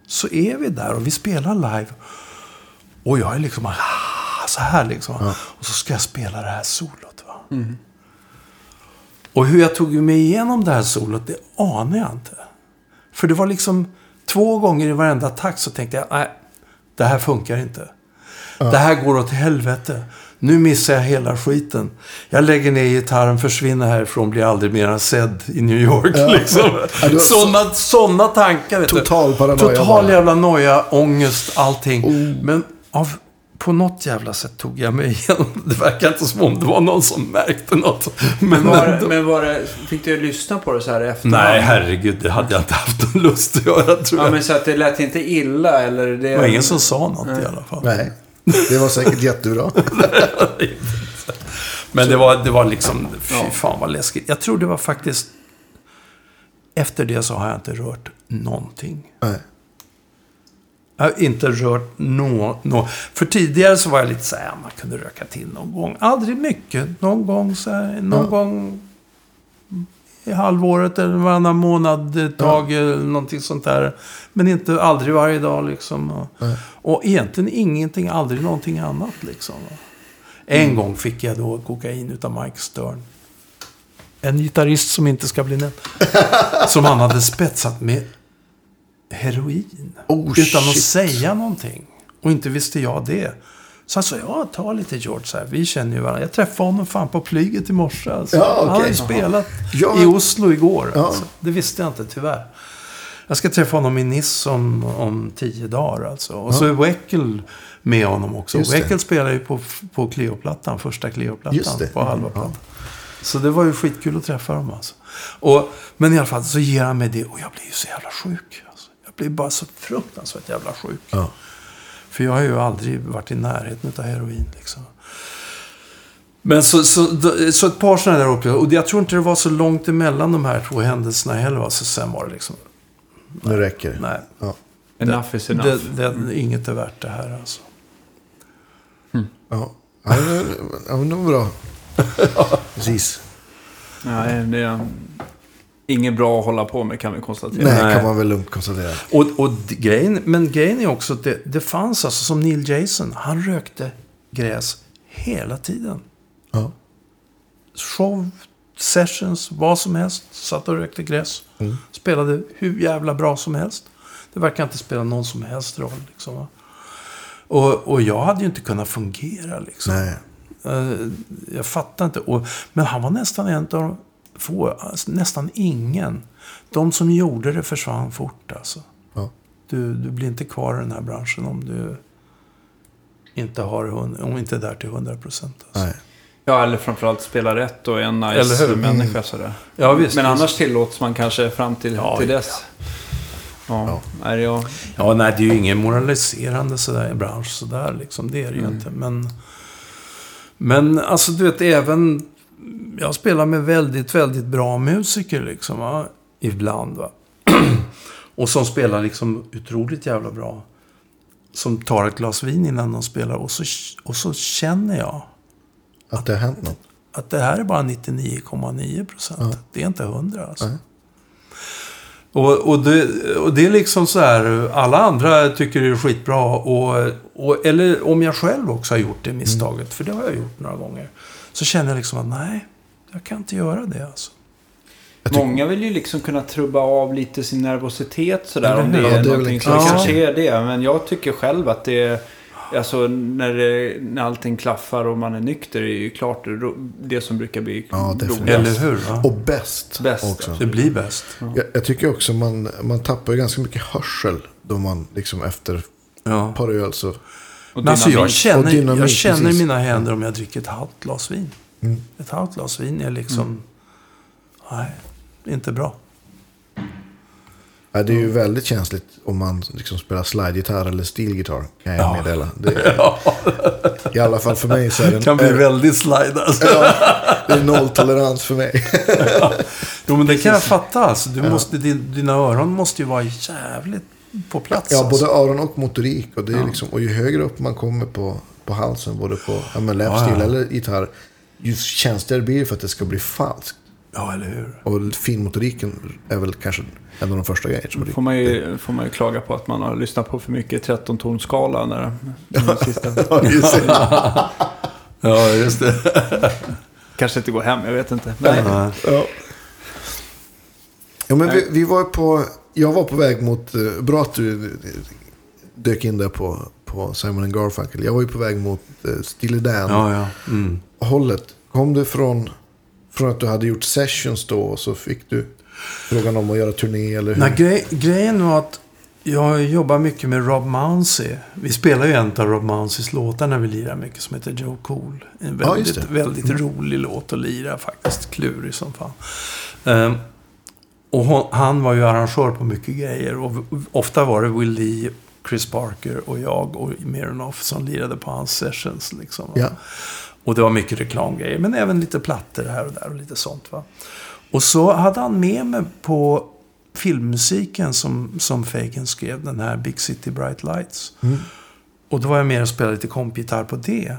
Så 0.06 0.28
är 0.28 0.56
vi 0.56 0.68
där 0.68 0.94
och 0.94 1.06
vi 1.06 1.10
spelar 1.10 1.55
live. 1.55 1.86
Och 3.05 3.18
jag 3.18 3.34
är 3.34 3.38
liksom 3.38 3.66
ah, 3.66 4.46
så 4.48 4.60
här 4.60 4.84
liksom. 4.84 5.16
Ja. 5.20 5.34
Och 5.59 5.66
så 5.66 5.72
ska 5.72 5.94
jag 5.94 6.00
spela 6.00 6.42
det 6.42 6.48
här 6.48 6.62
solot. 6.62 7.24
Va? 7.26 7.56
Och 9.32 9.46
hur 9.46 9.60
jag 9.60 9.74
tog 9.74 9.92
mig 9.94 10.16
igenom 10.20 10.64
det 10.64 10.72
här 10.72 10.82
solot, 10.82 11.26
det 11.26 11.36
anar 11.56 11.98
jag 11.98 12.10
inte. 12.12 12.30
För 13.12 13.26
det 13.28 13.34
var 13.34 13.46
liksom 13.46 13.86
två 14.26 14.59
gånger 14.59 14.86
i 14.86 14.92
varenda 14.92 15.30
takt 15.30 15.59
så 15.59 15.70
tänkte 15.70 15.96
jag, 15.96 16.06
nej, 16.10 16.30
det 16.96 17.05
här 17.05 17.18
funkar 17.18 17.56
inte. 17.56 17.88
Det 18.59 18.76
här 18.78 18.94
går 18.94 19.18
åt 19.18 19.30
helvete. 19.30 20.02
Nu 20.38 20.59
missar 20.59 20.94
jag 20.94 21.00
hela 21.00 21.36
skiten. 21.36 21.90
Jag 22.30 22.44
lägger 22.44 22.72
ner 22.72 22.84
gitarren, 22.84 23.38
försvinner 23.38 23.86
härifrån, 23.86 24.30
blir 24.30 24.44
aldrig 24.44 24.72
mer 24.72 24.98
sedd 24.98 25.42
i 25.46 25.60
New 25.60 25.80
York. 25.80 26.12
Ja. 26.16 26.26
Liksom. 26.26 26.60
Ja, 27.02 27.09
var 27.12 27.18
så- 27.18 27.70
Sådana 27.74 28.28
tankar. 28.28 28.80
Vet. 28.80 28.88
Total 28.88 29.34
paranoia 29.34 29.76
Total 29.76 30.09
jävla 30.10 30.34
noja, 30.34 30.84
ångest, 30.90 31.52
allting. 31.59 32.05
Oh. 32.05 32.44
Men 32.44 32.64
av, 32.90 33.09
på 33.59 33.72
något 33.72 34.06
jävla 34.06 34.32
sätt 34.32 34.56
tog 34.56 34.78
jag 34.78 34.94
mig 34.94 35.06
igenom. 35.28 35.62
Det 35.66 35.74
verkar 35.74 36.09
inte 36.09 36.24
som 36.26 36.43
om 36.43 36.59
det 36.59 36.66
var 36.66 36.80
någon 36.80 37.02
som 37.02 37.22
märkte 37.32 37.76
något. 37.76 38.20
Men, 38.40 38.48
Men, 38.51 38.66
var, 38.66 39.01
men 39.09 39.24
var 39.26 39.43
det, 39.43 39.66
fick 39.89 40.05
du 40.05 40.20
lyssna 40.20 40.59
på 40.59 40.72
det 40.72 40.80
så 40.80 40.90
här 40.90 41.05
i 41.05 41.09
efterhand? 41.09 41.44
Nej, 41.44 41.60
herregud. 41.60 42.16
Det 42.22 42.30
hade 42.30 42.52
jag 42.55 42.60
inte 42.60 42.74
haft 42.74 43.14
någon 43.14 43.22
lust 43.22 43.56
att 43.56 43.66
göra, 43.66 43.97
tror 43.97 44.20
Ja, 44.20 44.26
jag. 44.26 44.32
men 44.32 44.43
så 44.43 44.52
att 44.52 44.64
det 44.64 44.76
lät 44.76 45.01
inte 45.01 45.30
illa 45.32 45.82
eller? 45.82 46.06
Det, 46.06 46.16
Det 46.16 46.36
var 46.36 46.47
ingen 46.47 46.62
som 46.62 46.78
sa 46.80 46.98
något 47.09 47.43
i 47.43 47.44
alla 47.47 47.62
fall. 47.64 47.80
Nej. 47.85 48.12
Det 48.70 48.78
var 48.78 48.89
säkert 48.89 49.22
jättebra. 49.22 49.70
Men 51.93 52.09
det 52.09 52.16
var, 52.16 52.44
det 52.44 52.51
var 52.51 52.64
liksom, 52.64 53.09
fy 53.20 53.51
fan 53.52 53.80
vad 53.80 53.90
läskigt. 53.93 54.24
Jag 54.28 54.40
tror 54.40 54.59
det 54.59 54.66
var 54.66 54.76
faktiskt, 54.76 55.26
efter 56.74 57.05
det 57.05 57.22
så 57.22 57.35
har 57.35 57.48
jag 57.48 57.56
inte 57.56 57.72
rört 57.72 58.10
någonting. 58.28 59.06
Nej. 59.22 59.39
Jag 61.01 61.05
har 61.05 61.23
inte 61.23 61.49
rört 61.49 61.93
nå, 61.97 62.59
nå. 62.62 62.89
För 63.15 63.27
tidigare 63.27 63.77
så 63.77 63.91
var 63.91 63.99
jag 63.99 64.09
lite 64.09 64.25
så 64.25 64.37
här, 64.37 64.53
man 64.62 64.70
kunde 64.81 64.97
röka 64.97 65.25
till 65.25 65.47
någon 65.55 65.73
gång. 65.73 65.97
Aldrig 66.01 66.37
mycket. 66.37 67.01
Någon 67.03 67.27
gång 67.27 67.57
så 67.57 67.70
här, 67.70 68.01
någon 68.01 68.25
Ja. 68.25 68.31
gång 68.31 68.81
i 70.25 70.33
halvåret 70.33 70.99
eller 70.99 71.15
varannan 71.16 71.57
månad 71.57 72.16
ett 72.16 72.39
tag 72.39 72.73
eller 72.73 72.97
någonting 72.97 73.41
sånt 73.41 73.65
där. 73.65 73.97
Men 74.33 74.49
inte 74.49 74.83
aldrig 74.83 75.15
varje 75.15 75.39
dag 75.39 75.65
liksom. 75.70 76.27
Nej. 76.39 76.57
och 76.83 77.05
egentligen 77.05 77.51
ingenting, 77.53 78.09
aldrig 78.09 78.43
någonting 78.43 78.79
annat 78.79 79.15
liksom. 79.20 79.55
En 80.47 80.75
gång 80.77 80.97
fick 80.97 81.25
jag 81.25 81.37
då 81.39 81.59
kokain 81.59 82.11
utav 82.11 82.43
Mike 82.45 82.59
Stern. 82.59 83.03
En 84.20 84.39
gitarrist 84.39 84.91
som 84.91 85.07
inte 85.07 85.29
ska 85.29 85.45
bli 85.45 85.57
nämnd. 85.57 85.73
som 86.69 86.85
han 86.85 86.99
hade 87.01 87.20
spetsat 87.20 87.81
med 87.81 88.05
heroin. 89.10 89.93
Oh, 90.06 90.39
utan 90.39 90.62
att 90.62 90.74
shit. 90.74 90.82
säga 90.82 91.35
någonting. 91.35 91.86
Och 92.22 92.30
inte 92.30 92.48
visste 92.48 92.80
jag 92.80 93.06
det. 93.06 93.32
Så 93.86 93.97
han 93.98 94.02
sa, 94.02 94.16
ja, 94.16 94.48
ta 94.52 94.72
lite 94.72 94.97
George 94.97 95.26
så 95.26 95.39
här. 95.39 95.47
Vi 95.51 95.66
känner 95.66 95.97
ju 95.97 96.02
varandra. 96.02 96.20
Jag 96.22 96.32
träffade 96.32 96.68
honom 96.70 96.86
fan 96.86 97.09
på 97.09 97.20
flyget 97.20 97.70
i 97.70 97.72
morse. 97.72 98.10
Alltså. 98.10 98.36
Ja, 98.36 98.55
okej. 98.56 98.68
Han 98.68 98.80
har 98.80 98.89
ju 98.89 98.94
spelat 98.94 99.47
Ja. 99.72 100.02
i 100.02 100.06
Oslo 100.06 100.52
igår. 100.52 100.93
Ja. 100.94 101.06
Alltså. 101.06 101.24
Det 101.40 101.51
visste 101.51 101.82
jag 101.82 101.90
inte 101.90 102.05
tyvärr. 102.05 102.47
Jag 103.26 103.36
ska 103.36 103.48
träffa 103.51 103.76
honom 103.76 103.98
i 103.98 104.05
Nice 104.05 104.51
om, 104.51 104.85
om 104.85 105.32
tio 105.36 105.66
dagar 105.66 106.10
alltså. 106.10 106.32
Och 106.32 106.55
så 106.55 106.64
är 106.64 106.72
Weckel 106.72 107.43
med 107.82 108.06
honom 108.06 108.36
också. 108.36 108.59
Weckel 108.59 108.98
spelar 108.98 109.30
ju 109.30 109.39
på, 109.39 109.60
på 109.94 110.09
Cleo-plattan, 110.09 110.78
första 110.78 111.10
Cleo-plattan 111.10 111.89
på 111.93 112.05
halva 112.05 112.28
plattan. 112.28 112.52
Så 113.22 113.39
det 113.39 113.51
var 113.51 113.64
ju 113.64 113.72
skitkul 113.72 114.16
att 114.16 114.24
träffa 114.24 114.55
dem 114.55 114.70
alltså. 114.70 114.94
Och, 115.40 115.72
men 115.97 116.14
i 116.14 116.18
alla 116.18 116.26
fall 116.26 116.44
så 116.44 116.59
ger 116.59 116.85
han 116.85 116.98
mig 116.98 117.09
det 117.09 117.24
och 117.24 117.40
jag 117.40 117.51
blir 117.52 117.64
ju 117.64 117.72
så 117.72 117.89
jävla 117.89 118.10
sjuk. 118.10 118.62
Alltså. 119.19 119.24
Blir 119.24 119.28
bara 119.28 119.51
så 119.51 119.66
fruktansvärt 119.77 120.49
jävla 120.49 120.73
sjuk. 120.73 121.01
Ja. 121.11 121.31
För 122.11 122.24
jag 122.24 122.32
har 122.32 122.40
ju 122.40 122.59
aldrig 122.61 123.01
varit 123.01 123.31
i 123.31 123.35
närheten 123.35 123.93
av 123.97 124.05
heroin 124.05 124.47
liksom. 124.57 124.82
Men 126.43 126.62
så, 126.62 126.85
så, 126.85 127.07
så 127.53 127.66
ett 127.66 127.78
par 127.78 127.97
sådana 127.97 128.19
där 128.19 128.28
upplevelser. 128.28 128.66
Och 128.66 128.73
jag 128.73 128.86
tror 128.86 129.01
inte 129.01 129.15
det 129.16 129.20
var 129.20 129.35
så 129.35 129.51
långt 129.51 129.89
emellan 129.89 130.32
de 130.32 130.45
här 130.45 130.65
två 130.69 130.81
händelserna 130.81 131.35
heller. 131.35 131.57
va. 131.59 131.70
Så 131.70 131.85
sen 131.85 132.12
var 132.12 132.27
det 132.27 132.32
liksom, 132.32 132.57
Nu 133.43 133.57
räcker 133.57 133.93
det. 133.93 134.01
nej. 134.01 134.20
Ja. 134.39 134.55
Enough 134.99 135.36
is 135.36 135.51
enough. 135.51 135.77
Det, 135.97 136.12
det, 136.12 136.35
inget 136.35 136.69
är 136.69 136.73
värt 136.73 137.01
det 137.01 137.09
här 137.09 137.39
alltså. 137.40 137.61
Ja. 139.12 139.20
Ja, 139.51 139.74
men, 140.03 140.45
ja, 140.89 140.97
men 140.97 141.09
det 141.09 141.15
var 141.15 141.24
bra. 141.24 141.49
Precis. 142.74 143.20
Nej, 144.05 144.45
det 144.47 144.59
är 144.59 144.81
inget 145.89 146.16
bra 146.16 146.39
att 146.39 146.44
hålla 146.44 146.65
på 146.65 146.85
med 146.85 147.01
kan 147.01 147.12
vi 147.15 147.20
konstatera. 147.20 147.65
Nej, 147.65 147.82
Nej. 147.82 147.94
kan 147.94 148.05
man 148.05 148.16
väl 148.19 148.28
lugnt 148.28 148.51
konstatera. 148.51 148.93
Och, 149.12 149.40
och 149.40 149.51
grejen, 149.69 150.20
men 150.24 150.52
grejen 150.52 150.81
är 150.81 150.86
också 150.86 151.12
att 151.12 151.24
det, 151.24 151.40
det 151.44 151.60
fanns 151.60 152.05
alltså 152.05 152.24
som 152.24 152.40
Neil 152.40 152.69
Jason. 152.69 153.12
Han 153.16 153.43
rökte 153.43 153.90
gräs 154.31 154.77
hela 155.09 155.56
tiden. 155.56 156.01
Ja. 156.52 156.73
Show, 157.74 158.31
sessions, 158.78 159.51
vad 159.52 159.78
som 159.78 159.94
helst. 159.94 160.24
Satt 160.31 160.69
och 160.69 160.77
rökte 160.77 161.02
gräs. 161.02 161.43
Mm. 161.59 161.77
Spelade 161.93 162.43
hur 162.55 162.81
jävla 162.81 163.15
bra 163.15 163.36
som 163.36 163.55
helst. 163.55 163.85
Det 164.32 164.40
verkar 164.40 164.65
inte 164.65 164.78
spela 164.78 165.05
någon 165.05 165.24
som 165.24 165.43
helst 165.43 165.78
roll. 165.78 165.93
Liksom, 166.12 166.35
va? 166.35 166.47
och, 167.48 167.74
och 167.74 168.02
jag 168.02 168.23
hade 168.23 168.40
ju 168.40 168.47
inte 168.47 168.60
kunnat 168.60 168.89
fungera. 168.89 169.60
Liksom. 169.60 169.94
Nej. 169.94 170.15
Eh, 170.65 171.09
Jag 171.56 171.66
fattar 171.66 172.05
inte. 172.05 172.20
Och, 172.20 172.47
men 172.73 172.86
han 172.86 173.02
var 173.02 173.10
nästan 173.10 173.47
en 173.47 173.56
av 173.62 173.69
de 173.69 173.97
få, 174.39 174.69
alltså, 174.69 175.10
nästan 175.10 175.51
ingen. 175.55 176.23
De 176.70 176.93
som 176.93 177.10
gjorde 177.10 177.52
det 177.52 177.62
försvann 177.62 178.12
fort 178.12 178.52
alltså. 178.56 178.81
Ja. 179.15 179.31
Du, 179.70 179.94
du 179.94 180.10
blir 180.10 180.27
inte 180.28 180.44
kvar 180.44 180.74
i 180.77 180.81
den 180.81 180.93
här 180.93 181.01
branschen 181.01 181.47
om 181.47 181.65
du 181.65 181.97
inte 183.35 183.62
har 183.62 183.90
om 184.23 184.39
inte 184.39 184.56
är 184.56 184.60
där 184.60 184.74
till 184.74 184.89
100 184.89 185.16
procent. 185.16 185.65
Alltså. 185.66 185.81
Nej. 185.85 185.94
Ja, 186.44 186.62
eller 186.62 186.77
framförallt 186.77 187.20
spela 187.23 187.56
rätt 187.56 187.89
och 187.89 187.98
är 187.98 188.02
en 188.02 188.23
Eller 188.23 188.43
nice 188.44 188.66
hur? 188.66 188.77
människa 188.77 189.23
sådär. 189.23 189.52
Ja, 189.77 189.93
visst, 189.93 190.16
Men 190.16 190.24
visst. 190.31 190.40
annars 190.40 190.56
tillåts 190.56 191.01
man 191.01 191.15
kanske 191.15 191.51
fram 191.51 191.77
till, 191.77 191.94
Ja, 191.94 192.16
till 192.19 192.28
ja. 192.31 192.36
dess. 192.36 192.65
Ja, 193.69 193.86
Ja. 193.89 194.01
Nej, 194.24 194.40
jag, 194.40 194.65
Ja, 194.97 195.15
nej, 195.15 195.35
det 195.39 195.43
är 195.43 195.47
ju 195.47 195.56
ingen 195.56 195.78
moraliserande 195.78 196.78
sådär, 196.78 197.15
bransch 197.15 197.51
sådär 197.51 197.97
liksom. 197.98 198.31
Det 198.31 198.44
är 198.44 198.48
det 198.51 198.55
ju 198.56 198.60
Mm. 198.65 198.74
inte. 198.74 198.90
Men, 198.90 199.28
men 200.56 200.98
alltså 200.98 201.32
du 201.32 201.44
vet, 201.44 201.60
även... 201.60 202.23
Jag 202.99 203.15
spelar 203.15 203.47
med 203.47 203.65
väldigt, 203.65 204.15
väldigt 204.15 204.45
bra 204.45 204.78
musiker 204.78 205.43
liksom. 205.43 205.78
Va? 205.78 206.07
Ibland 206.40 206.97
va. 206.97 207.11
och 208.35 208.49
som 208.49 208.65
spelar 208.65 209.03
liksom 209.03 209.45
otroligt 209.57 210.07
jävla 210.07 210.31
bra. 210.31 210.62
Som 211.53 211.82
tar 211.82 212.09
ett 212.09 212.16
glas 212.16 212.43
vin 212.43 212.66
innan 212.66 212.93
de 212.93 213.03
spelar. 213.03 213.35
Och 213.35 213.51
så, 213.51 213.65
och 214.05 214.16
så 214.16 214.32
känner 214.32 214.99
jag 214.99 215.23
Att 216.11 216.27
det 216.27 216.32
har 216.32 216.40
hänt 216.40 216.62
något. 216.62 216.78
att 217.12 217.31
det 217.31 217.39
här 217.40 217.59
är 217.59 217.65
bara 217.65 217.82
99,9 217.82 219.05
procent. 219.05 219.59
Det 219.73 219.82
är 219.82 219.86
inte 219.86 220.03
100 220.03 220.47
alltså. 220.47 220.66
Nej. 220.66 220.77
Och, 222.32 222.59
och, 222.59 222.78
det, 222.85 223.07
och 223.36 223.55
det 223.55 223.66
är 223.66 223.70
liksom 223.70 224.07
så 224.07 224.20
här, 224.20 224.70
alla 224.74 224.99
andra 224.99 225.49
tycker 225.49 225.81
det 225.81 225.89
är 225.89 225.97
skitbra. 225.97 226.45
Och, 226.45 227.11
och, 227.35 227.66
eller 227.66 228.09
om 228.09 228.23
jag 228.23 228.35
själv 228.36 228.70
också 228.70 228.95
har 228.95 228.99
gjort 228.99 229.19
det 229.23 229.32
misstaget, 229.32 229.95
för 229.95 230.05
det 230.05 230.12
har 230.12 230.23
jag 230.23 230.36
gjort 230.36 230.61
några 230.61 230.77
gånger. 230.77 231.11
Så 231.53 231.65
känner 231.65 231.89
jag 231.91 231.97
liksom 231.97 232.19
att 232.19 232.27
nej, 232.27 232.66
jag 233.12 233.25
kan 233.25 233.39
inte 233.39 233.57
göra 233.57 233.87
det 233.87 234.07
alltså. 234.07 234.31
Många 235.31 235.66
vill 235.66 235.85
ju 235.85 235.91
liksom 235.91 236.20
kunna 236.20 236.43
trubba 236.43 236.81
av 236.81 237.15
lite 237.15 237.45
sin 237.45 237.62
nervositet 237.62 238.43
sådär. 238.47 238.73
Eller 238.73 238.83
Om 238.83 238.93
det 238.93 238.99
är 238.99 239.03
Ja, 239.03 239.09
det 239.11 239.19
är 239.19 239.25
någonting 239.25 239.61
som 239.61 239.73
kanske 239.73 240.12
är 240.12 240.35
det. 240.35 240.65
Men 240.65 240.83
jag 240.83 241.07
tycker 241.07 241.33
själv 241.33 241.69
att 241.69 241.85
det 241.85 242.03
är... 242.03 242.19
Alltså 242.77 242.97
när, 243.09 243.55
det, 243.55 243.97
när 244.01 244.23
allting 244.23 244.57
klaffar 244.57 245.05
och 245.05 245.19
man 245.19 245.35
är 245.35 245.41
nykter 245.41 245.83
är 245.83 245.87
ju 245.87 246.11
klart 246.11 246.45
det, 247.01 247.20
som 247.20 247.39
brukar 247.39 247.61
bli 247.61 247.87
Ja, 247.91 248.16
roligast. 248.20 248.49
Eller 248.49 248.79
hur? 248.79 248.97
Va? 248.97 249.20
Och 249.25 249.33
bäst, 249.33 250.01
Bäst, 250.01 250.25
också. 250.25 250.57
Det 250.59 250.66
blir 250.66 250.91
bäst. 250.91 251.25
Jag, 251.41 251.65
jag 251.75 251.85
tycker 251.85 252.11
också 252.11 252.33
man, 252.33 252.69
man 252.83 253.03
tappar 253.03 253.33
ju 253.33 253.39
ganska 253.39 253.61
mycket 253.61 253.83
hörsel 253.83 254.37
då 254.62 254.79
man 254.79 255.07
liksom 255.15 255.43
efter 255.43 255.83
Ja. 256.25 256.55
par 256.57 256.69
öl 256.69 256.93
så... 256.93 257.15
Och 257.78 257.84
Men 257.84 257.88
alltså 257.92 258.10
jag 258.10 258.30
känner, 258.30 258.59
Och 258.64 258.70
dynamit, 258.70 259.00
jag 259.00 259.10
känner 259.10 259.42
precis. 259.44 259.60
mina 259.60 259.78
händer 259.78 260.12
om 260.12 260.22
jag 260.22 260.32
dricker 260.34 260.60
ett 260.60 260.66
halvt 260.66 261.00
glas 261.00 261.30
vin. 261.30 261.50
Mm. 261.80 262.00
Ett 262.18 262.30
halvt 262.30 262.55
glas 262.55 262.80
vin 262.80 263.00
är 263.00 263.10
liksom... 263.10 263.62
Nej, 264.70 264.90
det 265.44 265.50
är 265.50 265.55
inte 265.55 265.72
bra. 265.72 265.94
Ja, 267.92 268.02
det 268.02 268.12
är 268.12 268.18
ju 268.18 268.30
väldigt 268.30 268.64
känsligt 268.64 269.05
om 269.24 269.38
man 269.38 269.62
liksom 269.74 269.98
spelar 269.98 270.22
slide-gitarr 270.22 270.88
eller 270.88 271.05
steel-gitarr. 271.05 271.64
Kan 271.84 271.94
jag 271.94 272.02
Ja. 272.02 272.12
meddela. 272.22 272.48
Det 272.56 272.72
är, 272.74 273.12
I 274.16 274.18
alla 274.18 274.38
fall 274.38 274.56
för 274.56 274.68
mig 274.68 274.90
så 274.90 275.02
är 275.02 275.10
det, 275.10 275.16
Det 275.18 275.24
kan 275.24 275.36
bli 275.36 275.46
är, 275.46 275.52
väldigt 275.55 275.96
slide 275.96 276.42
alltså. 276.46 276.66
ja, 276.66 276.92
det 277.48 277.52
är 277.52 277.64
nolltolerans 277.64 278.42
för 278.42 278.55
mig. 278.55 278.72
Jo, 280.06 280.16
men 280.16 280.26
det 280.26 280.38
kan 280.38 280.52
jag 280.52 280.62
fatta. 280.62 281.05
Alltså. 281.05 281.28
Du 281.30 281.50
måste, 281.50 281.78
din- 281.78 282.12
dina 282.14 282.32
öron 282.32 282.68
måste 282.72 283.02
ju 283.02 283.09
vara 283.09 283.22
jävligt 283.22 284.05
på 284.48 284.60
plats. 284.60 284.88
Ja, 284.90 284.98
alltså. 284.98 285.24
både 285.26 285.32
öron 285.32 285.59
och 285.59 285.78
motorik. 285.78 286.28
Och, 286.36 286.44
det 286.44 286.59
är 286.59 286.64
liksom, 286.64 286.88
och 286.88 287.00
ju 287.00 287.09
högre 287.09 287.42
upp 287.42 287.59
man 287.59 287.74
kommer 287.74 288.06
på, 288.06 288.36
på 288.64 288.72
halsen, 288.72 289.18
både 289.18 289.36
på 289.36 289.62
ja, 289.74 289.80
men 289.80 289.98
lap 289.98 290.12
Ja, 290.12 290.30
ja. 290.30 290.44
eller 290.44 290.66
gitarr, 290.70 291.09
ju 291.59 291.76
känsligare 291.76 292.42
blir 292.42 292.59
det 292.59 292.66
för 292.66 292.74
att 292.74 292.80
det 292.80 292.88
ska 292.88 293.05
bli 293.05 293.18
falskt. 293.18 293.76
Ja, 294.12 294.32
eller 294.34 294.46
hur? 294.46 294.80
Och 294.82 295.14
finmotoriken 295.14 296.18
är 296.28 296.36
väl 296.36 296.55
kanske 296.55 296.82
en 297.18 297.30
av 297.30 297.36
de 297.36 297.44
första 297.44 297.68
grejerna 297.68 297.90
som 297.90 298.06
får 298.06 298.22
man, 298.22 298.38
ju, 298.38 298.78
får 298.78 298.92
man 298.92 299.05
ju 299.05 299.10
klaga 299.10 299.40
på 299.40 299.55
att 299.55 299.66
man 299.66 299.82
har 299.82 299.96
lyssnat 299.96 300.28
på 300.28 300.38
för 300.38 300.52
mycket 300.52 300.88
13-tonskala 300.88 301.86
när 301.86 302.12
den 302.48 302.76
sista 302.76 303.09
Ja, 303.30 303.42
just 303.44 303.72
det. 303.86 304.48
Ja, 305.20 305.48
just 305.48 305.80
det. 305.80 305.94
kanske 307.16 307.40
inte 307.40 307.50
går 307.50 307.62
hem, 307.62 307.80
jag 307.84 307.92
vet 307.92 308.10
inte. 308.10 308.34
Nej. 308.38 308.62
Ja. 308.66 308.92
Ja. 309.06 309.26
Ja, 311.26 311.36
men 311.36 311.50
vi, 311.50 311.66
vi 311.70 311.84
var 311.84 312.05
på... 312.05 312.44
Jag 312.78 312.92
var 312.92 313.05
på 313.05 313.16
väg 313.16 313.42
mot... 313.42 313.74
eh, 313.74 313.80
Bra 314.02 314.22
att 314.22 314.34
du 314.34 314.64
eh, 314.64 314.70
dök 315.74 316.05
in 316.05 316.18
där 316.18 316.28
på, 316.28 316.68
på 316.84 317.14
Simon 317.14 317.52
Garfunkel. 317.52 318.05
Jag 318.05 318.12
var 318.12 318.20
ju 318.20 318.28
på 318.28 318.38
väg 318.38 318.56
mot 318.56 318.80
uh, 319.09 319.22
Steely 319.22 319.59
Dan-hållet. 319.59 320.16
Ja, 320.16 320.28
ja. 320.46 320.52
Mm. 320.52 320.80
Kom 321.72 321.92
du 321.94 322.05
från, 322.05 322.48
från 323.12 323.30
att 323.30 323.40
du 323.40 323.46
hade 323.46 323.66
gjort 323.66 323.84
sessions 323.84 324.46
då 324.46 324.60
och 324.60 324.78
så 324.78 324.94
fick 324.94 325.30
du 325.30 325.46
frågan 326.09 326.36
om 326.36 326.50
att 326.50 326.56
göra 326.56 326.72
turné 326.72 327.14
eller 327.14 327.34
hur? 327.34 327.40
Nej, 327.40 327.55
grej, 327.56 327.86
grejen 327.90 328.44
var 328.44 328.59
att 328.59 328.80
jag 329.22 329.64
jobbar 329.64 329.98
mycket 329.98 330.28
med 330.30 330.46
Rob 330.46 330.66
Mounsey. 330.66 331.36
Vi 331.55 331.72
spelar 331.72 332.06
ju 332.06 332.12
en 332.12 332.32
av 332.36 332.46
Rob 332.48 332.62
Mounseys 332.62 333.12
låtar 333.12 333.46
när 333.46 333.59
vi 333.59 333.68
lirar 333.68 333.96
mycket 333.96 334.22
som 334.22 334.34
heter 334.34 334.50
Joe 334.52 334.76
Cool. 334.82 335.24
En 335.40 335.60
Ja, 335.62 335.72
väldigt, 335.72 335.94
det. 335.94 336.06
väldigt 336.10 336.50
rolig 336.50 336.98
låt 336.98 337.32
att 337.32 337.38
lira 337.38 337.78
faktiskt. 337.78 338.30
Klurig 338.30 338.74
som 338.74 338.92
fan. 338.92 339.10
Ehm, 339.84 340.14
och 341.10 341.24
hon, 341.24 341.47
han 341.51 341.82
var 341.82 341.93
ju 341.93 342.05
arrangör 342.05 342.51
på 342.51 342.64
mycket 342.64 342.97
grejer. 342.97 343.39
Och 343.39 343.52
ofta 343.93 344.24
var 344.24 344.43
det 344.43 344.48
Will 344.48 344.70
Lee, 344.70 345.10
Chris 345.48 345.70
Barker 345.70 346.30
och 346.30 346.39
jag 346.39 346.76
och 346.76 346.93
Mironoff 346.98 347.62
som 347.62 347.85
lirade 347.85 348.16
på 348.16 348.30
hans 348.30 348.51
sessions. 348.51 349.12
Liksom? 349.12 349.51
Ja. 349.55 349.68
Och 350.44 350.55
det 350.55 350.62
var 350.62 350.70
mycket 350.70 351.01
reklamgrejer, 351.01 351.59
men 351.59 351.74
även 351.74 352.01
lite 352.01 352.20
plattor 352.20 352.64
här 352.64 352.86
och 352.86 352.93
där 352.93 353.09
och 353.09 353.16
lite 353.16 353.36
sånt. 353.36 353.72
Va? 353.72 353.82
Och 354.51 354.62
så 354.62 354.93
hade 354.93 355.20
han 355.20 355.40
med 355.40 355.66
mig 355.66 355.82
på 356.02 356.48
filmmusiken 356.94 357.94
som, 357.94 358.35
som 358.39 358.64
Fagan 358.64 359.06
skrev, 359.06 359.44
den 359.44 359.60
här 359.60 359.76
Big 359.76 360.01
City 360.01 360.30
Bright 360.30 360.62
Lights. 360.62 361.12
Och 362.09 362.20
då 362.20 362.28
var 362.28 362.36
jag 362.36 362.47
med 362.47 362.62
och 362.62 362.68
spelade 362.68 362.94
lite 362.94 363.06
kompgitarr 363.06 363.64
på 363.64 363.76
det. 363.76 364.16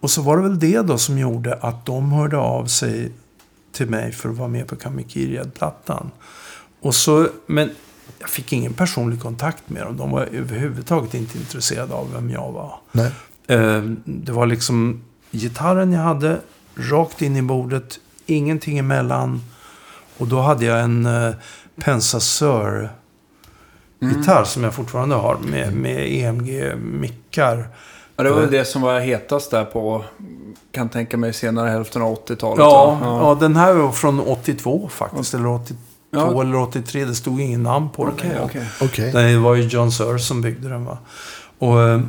Och 0.00 0.10
så 0.10 0.22
var 0.22 0.36
det 0.36 0.42
väl 0.42 0.58
det 0.58 0.82
då 0.82 0.98
som 0.98 1.18
gjorde 1.18 1.54
att 1.54 1.86
de 1.86 2.12
hörde 2.12 2.36
av 2.36 2.66
sig 2.66 3.12
till 3.74 3.88
mig 3.90 4.12
för 4.12 4.28
att 4.28 4.36
vara 4.36 4.48
med 4.48 4.66
på 4.66 4.76
Kamikiriad-plattan. 4.76 6.10
Och 6.80 6.94
så, 6.94 7.28
men 7.46 7.70
jag 8.18 8.28
fick 8.28 8.52
ingen 8.52 8.72
personlig 8.72 9.20
kontakt 9.22 9.70
med 9.70 9.82
dem. 9.82 9.96
De 9.96 10.10
var 10.10 10.28
överhuvudtaget 10.32 11.14
inte 11.14 11.38
intresserade 11.38 11.94
av 11.94 12.12
vem 12.12 12.30
jag 12.30 12.52
var. 12.52 12.74
Nej. 12.92 13.10
Eh, 13.46 13.82
Det 14.04 14.32
var 14.32 14.46
liksom 14.46 15.02
gitarren 15.30 15.92
jag 15.92 16.00
hade, 16.00 16.40
rakt 16.76 17.22
in 17.22 17.36
i 17.36 17.42
bordet, 17.42 17.98
ingenting 18.26 18.78
emellan. 18.78 19.42
Och 20.18 20.28
då 20.28 20.40
hade 20.40 20.64
jag 20.64 20.80
en 20.80 21.06
uh, 21.06 21.34
Pensa 21.76 22.20
Sör 22.20 22.90
gitarr 24.00 24.44
som 24.44 24.64
jag 24.64 24.74
fortfarande 24.74 25.14
har 25.14 25.38
med, 25.38 25.72
med 25.76 26.12
EMG-mickar. 26.12 27.68
Ja, 28.16 28.24
det 28.24 28.30
var 28.30 28.40
väl 28.40 28.50
det 28.50 28.64
som 28.64 28.82
var 28.82 29.00
hetast 29.00 29.50
där 29.50 29.64
på, 29.64 30.04
kan 30.72 30.88
tänka 30.88 31.16
mig, 31.16 31.32
senare 31.32 31.68
hälften 31.68 32.02
av 32.02 32.14
80-talet. 32.26 32.58
Ja, 32.58 32.98
va? 33.00 33.06
ja. 33.22 33.36
den 33.40 33.56
här 33.56 33.74
var 33.74 33.92
från 33.92 34.20
82 34.20 34.88
faktiskt. 34.88 35.34
Eller 35.34 35.46
82 35.48 35.74
Ja. 36.10 36.40
eller 36.42 36.56
83. 36.56 37.04
Det 37.04 37.14
stod 37.14 37.40
ingen 37.40 37.62
namn 37.62 37.88
på 37.90 38.04
den. 38.04 38.14
Okej, 38.14 38.30
en 38.30 38.36
gång. 38.38 38.44
okej. 38.46 38.66
Okej. 38.82 39.12
Det 39.12 39.38
var 39.38 39.54
ju 39.54 39.62
John 39.62 39.92
Sir 39.92 40.18
som 40.18 40.40
byggde 40.40 40.68
den 40.68 40.84
va. 40.84 40.98
Och, 41.58 41.80
eh, 41.82 42.00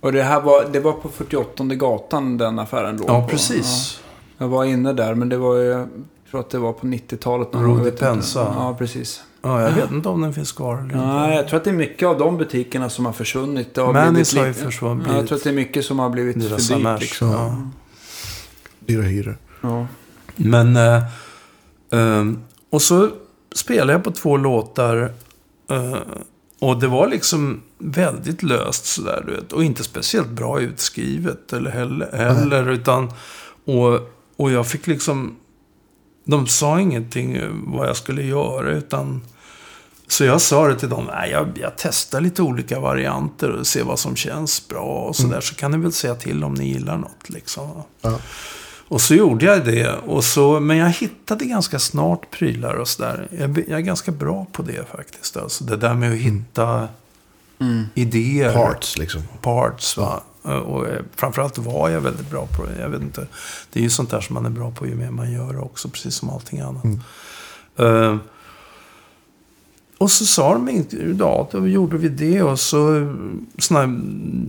Och 0.00 0.12
det 0.12 0.22
här 0.22 0.40
var, 0.40 0.64
det 0.72 0.80
var 0.80 0.92
på 0.92 1.08
48 1.08 1.64
gatan 1.64 2.38
den 2.38 2.58
affären 2.58 2.96
låg 2.96 3.10
ja, 3.10 3.22
på. 3.22 3.28
precis. 3.28 4.00
Ja. 4.38 4.44
Jag 4.44 4.48
var 4.48 4.64
inne 4.64 4.92
där, 4.92 5.14
men 5.14 5.28
det 5.28 5.36
var 5.36 5.56
ju, 5.56 5.64
jag 5.68 5.88
tror 6.30 6.40
att 6.40 6.50
det 6.50 6.58
var 6.58 6.72
på 6.72 6.86
90-talet. 6.86 7.52
någon 7.52 7.62
Rudi 7.62 7.68
gång, 7.72 7.78
jag 7.78 7.84
vet 7.84 7.92
inte. 7.92 8.04
Pensa. 8.04 8.54
Ja, 8.58 8.74
precis. 8.78 9.22
Ja, 9.42 9.62
jag 9.62 9.72
vet 9.72 9.90
inte 9.90 10.08
om 10.08 10.22
den 10.22 10.34
finns 10.34 10.52
kvar 10.52 10.74
eller 10.74 10.84
inte. 10.84 10.96
Nej, 10.96 11.36
jag 11.36 11.48
tror 11.48 11.56
att 11.56 11.64
det 11.64 11.70
är 11.70 11.74
mycket 11.74 12.08
av 12.08 12.18
de 12.18 12.38
butikerna 12.38 12.90
som 12.90 13.06
har 13.06 13.12
försvunnit. 13.12 13.74
Det 13.74 13.80
har 13.80 13.92
Mannys 13.92 14.32
blivit 14.32 14.56
har 14.56 14.64
ju 14.64 14.70
försvunnit. 14.70 15.06
Ja, 15.10 15.16
jag 15.16 15.26
tror 15.26 15.38
att 15.38 15.44
det 15.44 15.50
är 15.50 15.54
mycket 15.54 15.84
som 15.84 15.98
har 15.98 16.10
blivivit 16.10 16.48
för 16.48 16.76
dyrt. 16.76 17.00
Liksom. 17.00 17.28
ja. 17.28 17.70
Dyra 18.78 19.02
hyror. 19.02 19.36
Ja. 19.60 19.86
Men... 20.36 20.76
Eh, 20.76 21.02
ehm, 21.90 22.38
och 22.70 22.82
så 22.82 23.10
spelade 23.54 23.92
jag 23.92 24.04
på 24.04 24.10
två 24.10 24.36
låtar. 24.36 25.12
eh, 25.70 25.96
och 26.58 26.80
det 26.80 26.86
var 26.86 27.08
liksom 27.08 27.62
väldigt 27.78 28.42
löst 28.42 28.86
sådär, 28.86 29.24
du 29.26 29.34
vet. 29.34 29.52
Och 29.52 29.64
inte 29.64 29.84
speciellt 29.84 30.28
bra 30.28 30.60
utskrivet 30.60 31.52
eller 31.52 31.70
heller. 31.70 32.12
heller 32.12 32.70
utan, 32.70 33.12
och, 33.64 34.00
och 34.36 34.50
jag 34.50 34.66
fick 34.66 34.86
liksom... 34.86 35.36
De 36.24 36.46
sa 36.46 36.80
ingenting 36.80 37.36
eh, 37.36 37.50
vad 37.52 37.88
jag 37.88 37.96
skulle 37.96 38.22
göra, 38.22 38.70
utan... 38.70 39.20
Så 40.12 40.24
jag 40.24 40.40
sa 40.40 40.68
det 40.68 40.78
till 40.78 40.88
dem, 40.88 41.10
nej, 41.12 41.30
jag, 41.30 41.58
jag 41.60 41.72
testar 41.76 42.20
lite 42.20 42.42
olika 42.42 42.80
varianter 42.80 43.50
och 43.50 43.66
ser 43.66 43.84
vad 43.84 43.98
som 43.98 44.16
känns 44.16 44.68
bra 44.68 45.04
och 45.08 45.16
sådär. 45.16 45.40
Så 45.40 45.54
kan 45.54 45.70
ni 45.70 45.78
väl 45.78 45.92
säga 45.92 46.14
till 46.14 46.44
om 46.44 46.54
ni 46.54 46.68
gillar 46.68 46.96
något 46.96 47.30
liksom. 47.30 47.82
Ja. 48.00 48.18
Och 48.88 49.00
så 49.00 49.14
gjorde 49.14 49.44
jag 49.46 49.64
det. 49.64 49.94
Och 50.06 50.24
så, 50.24 50.60
men 50.60 50.76
jag 50.76 50.90
hittade 50.90 51.44
ganska 51.44 51.78
snart 51.78 52.30
prylar 52.30 52.74
och 52.74 52.88
sådär. 52.88 53.28
Jag, 53.38 53.58
jag 53.58 53.78
är 53.78 53.80
ganska 53.80 54.12
bra 54.12 54.46
på 54.52 54.62
det 54.62 54.88
faktiskt. 54.90 55.36
Alltså 55.36 55.64
det 55.64 55.76
där 55.76 55.94
med 55.94 56.12
att 56.12 56.18
hitta 56.18 56.88
idéer. 57.94 58.52
Parts 58.52 58.98
liksom. 58.98 59.22
Parts, 59.40 59.96
va. 59.96 60.22
Och 60.42 60.88
eh, 60.88 61.02
framförallt 61.16 61.58
var 61.58 61.88
jag 61.88 62.00
väldigt 62.00 62.30
bra 62.30 62.46
på 62.46 62.66
det. 62.66 62.80
Jag 62.80 62.88
vet 62.88 63.02
inte. 63.02 63.26
Det 63.72 63.80
är 63.80 63.84
ju 63.84 63.90
sånt 63.90 64.10
där 64.10 64.20
som 64.20 64.34
man 64.34 64.46
är 64.46 64.50
bra 64.50 64.70
på 64.70 64.86
ju 64.86 64.94
mer 64.94 65.10
man 65.10 65.32
gör 65.32 65.64
också. 65.64 65.88
Precis 65.88 66.14
som 66.14 66.30
allting 66.30 66.60
annat. 66.60 66.84
Eh, 67.76 68.16
och 70.02 70.10
så 70.10 70.26
sa 70.26 70.52
de 70.52 70.68
inte, 70.68 71.14
ja, 71.18 71.48
då 71.52 71.68
gjorde 71.68 71.96
vi 71.96 72.08
det 72.08 72.42
och 72.42 72.60
så 72.60 73.12
såna, 73.58 74.00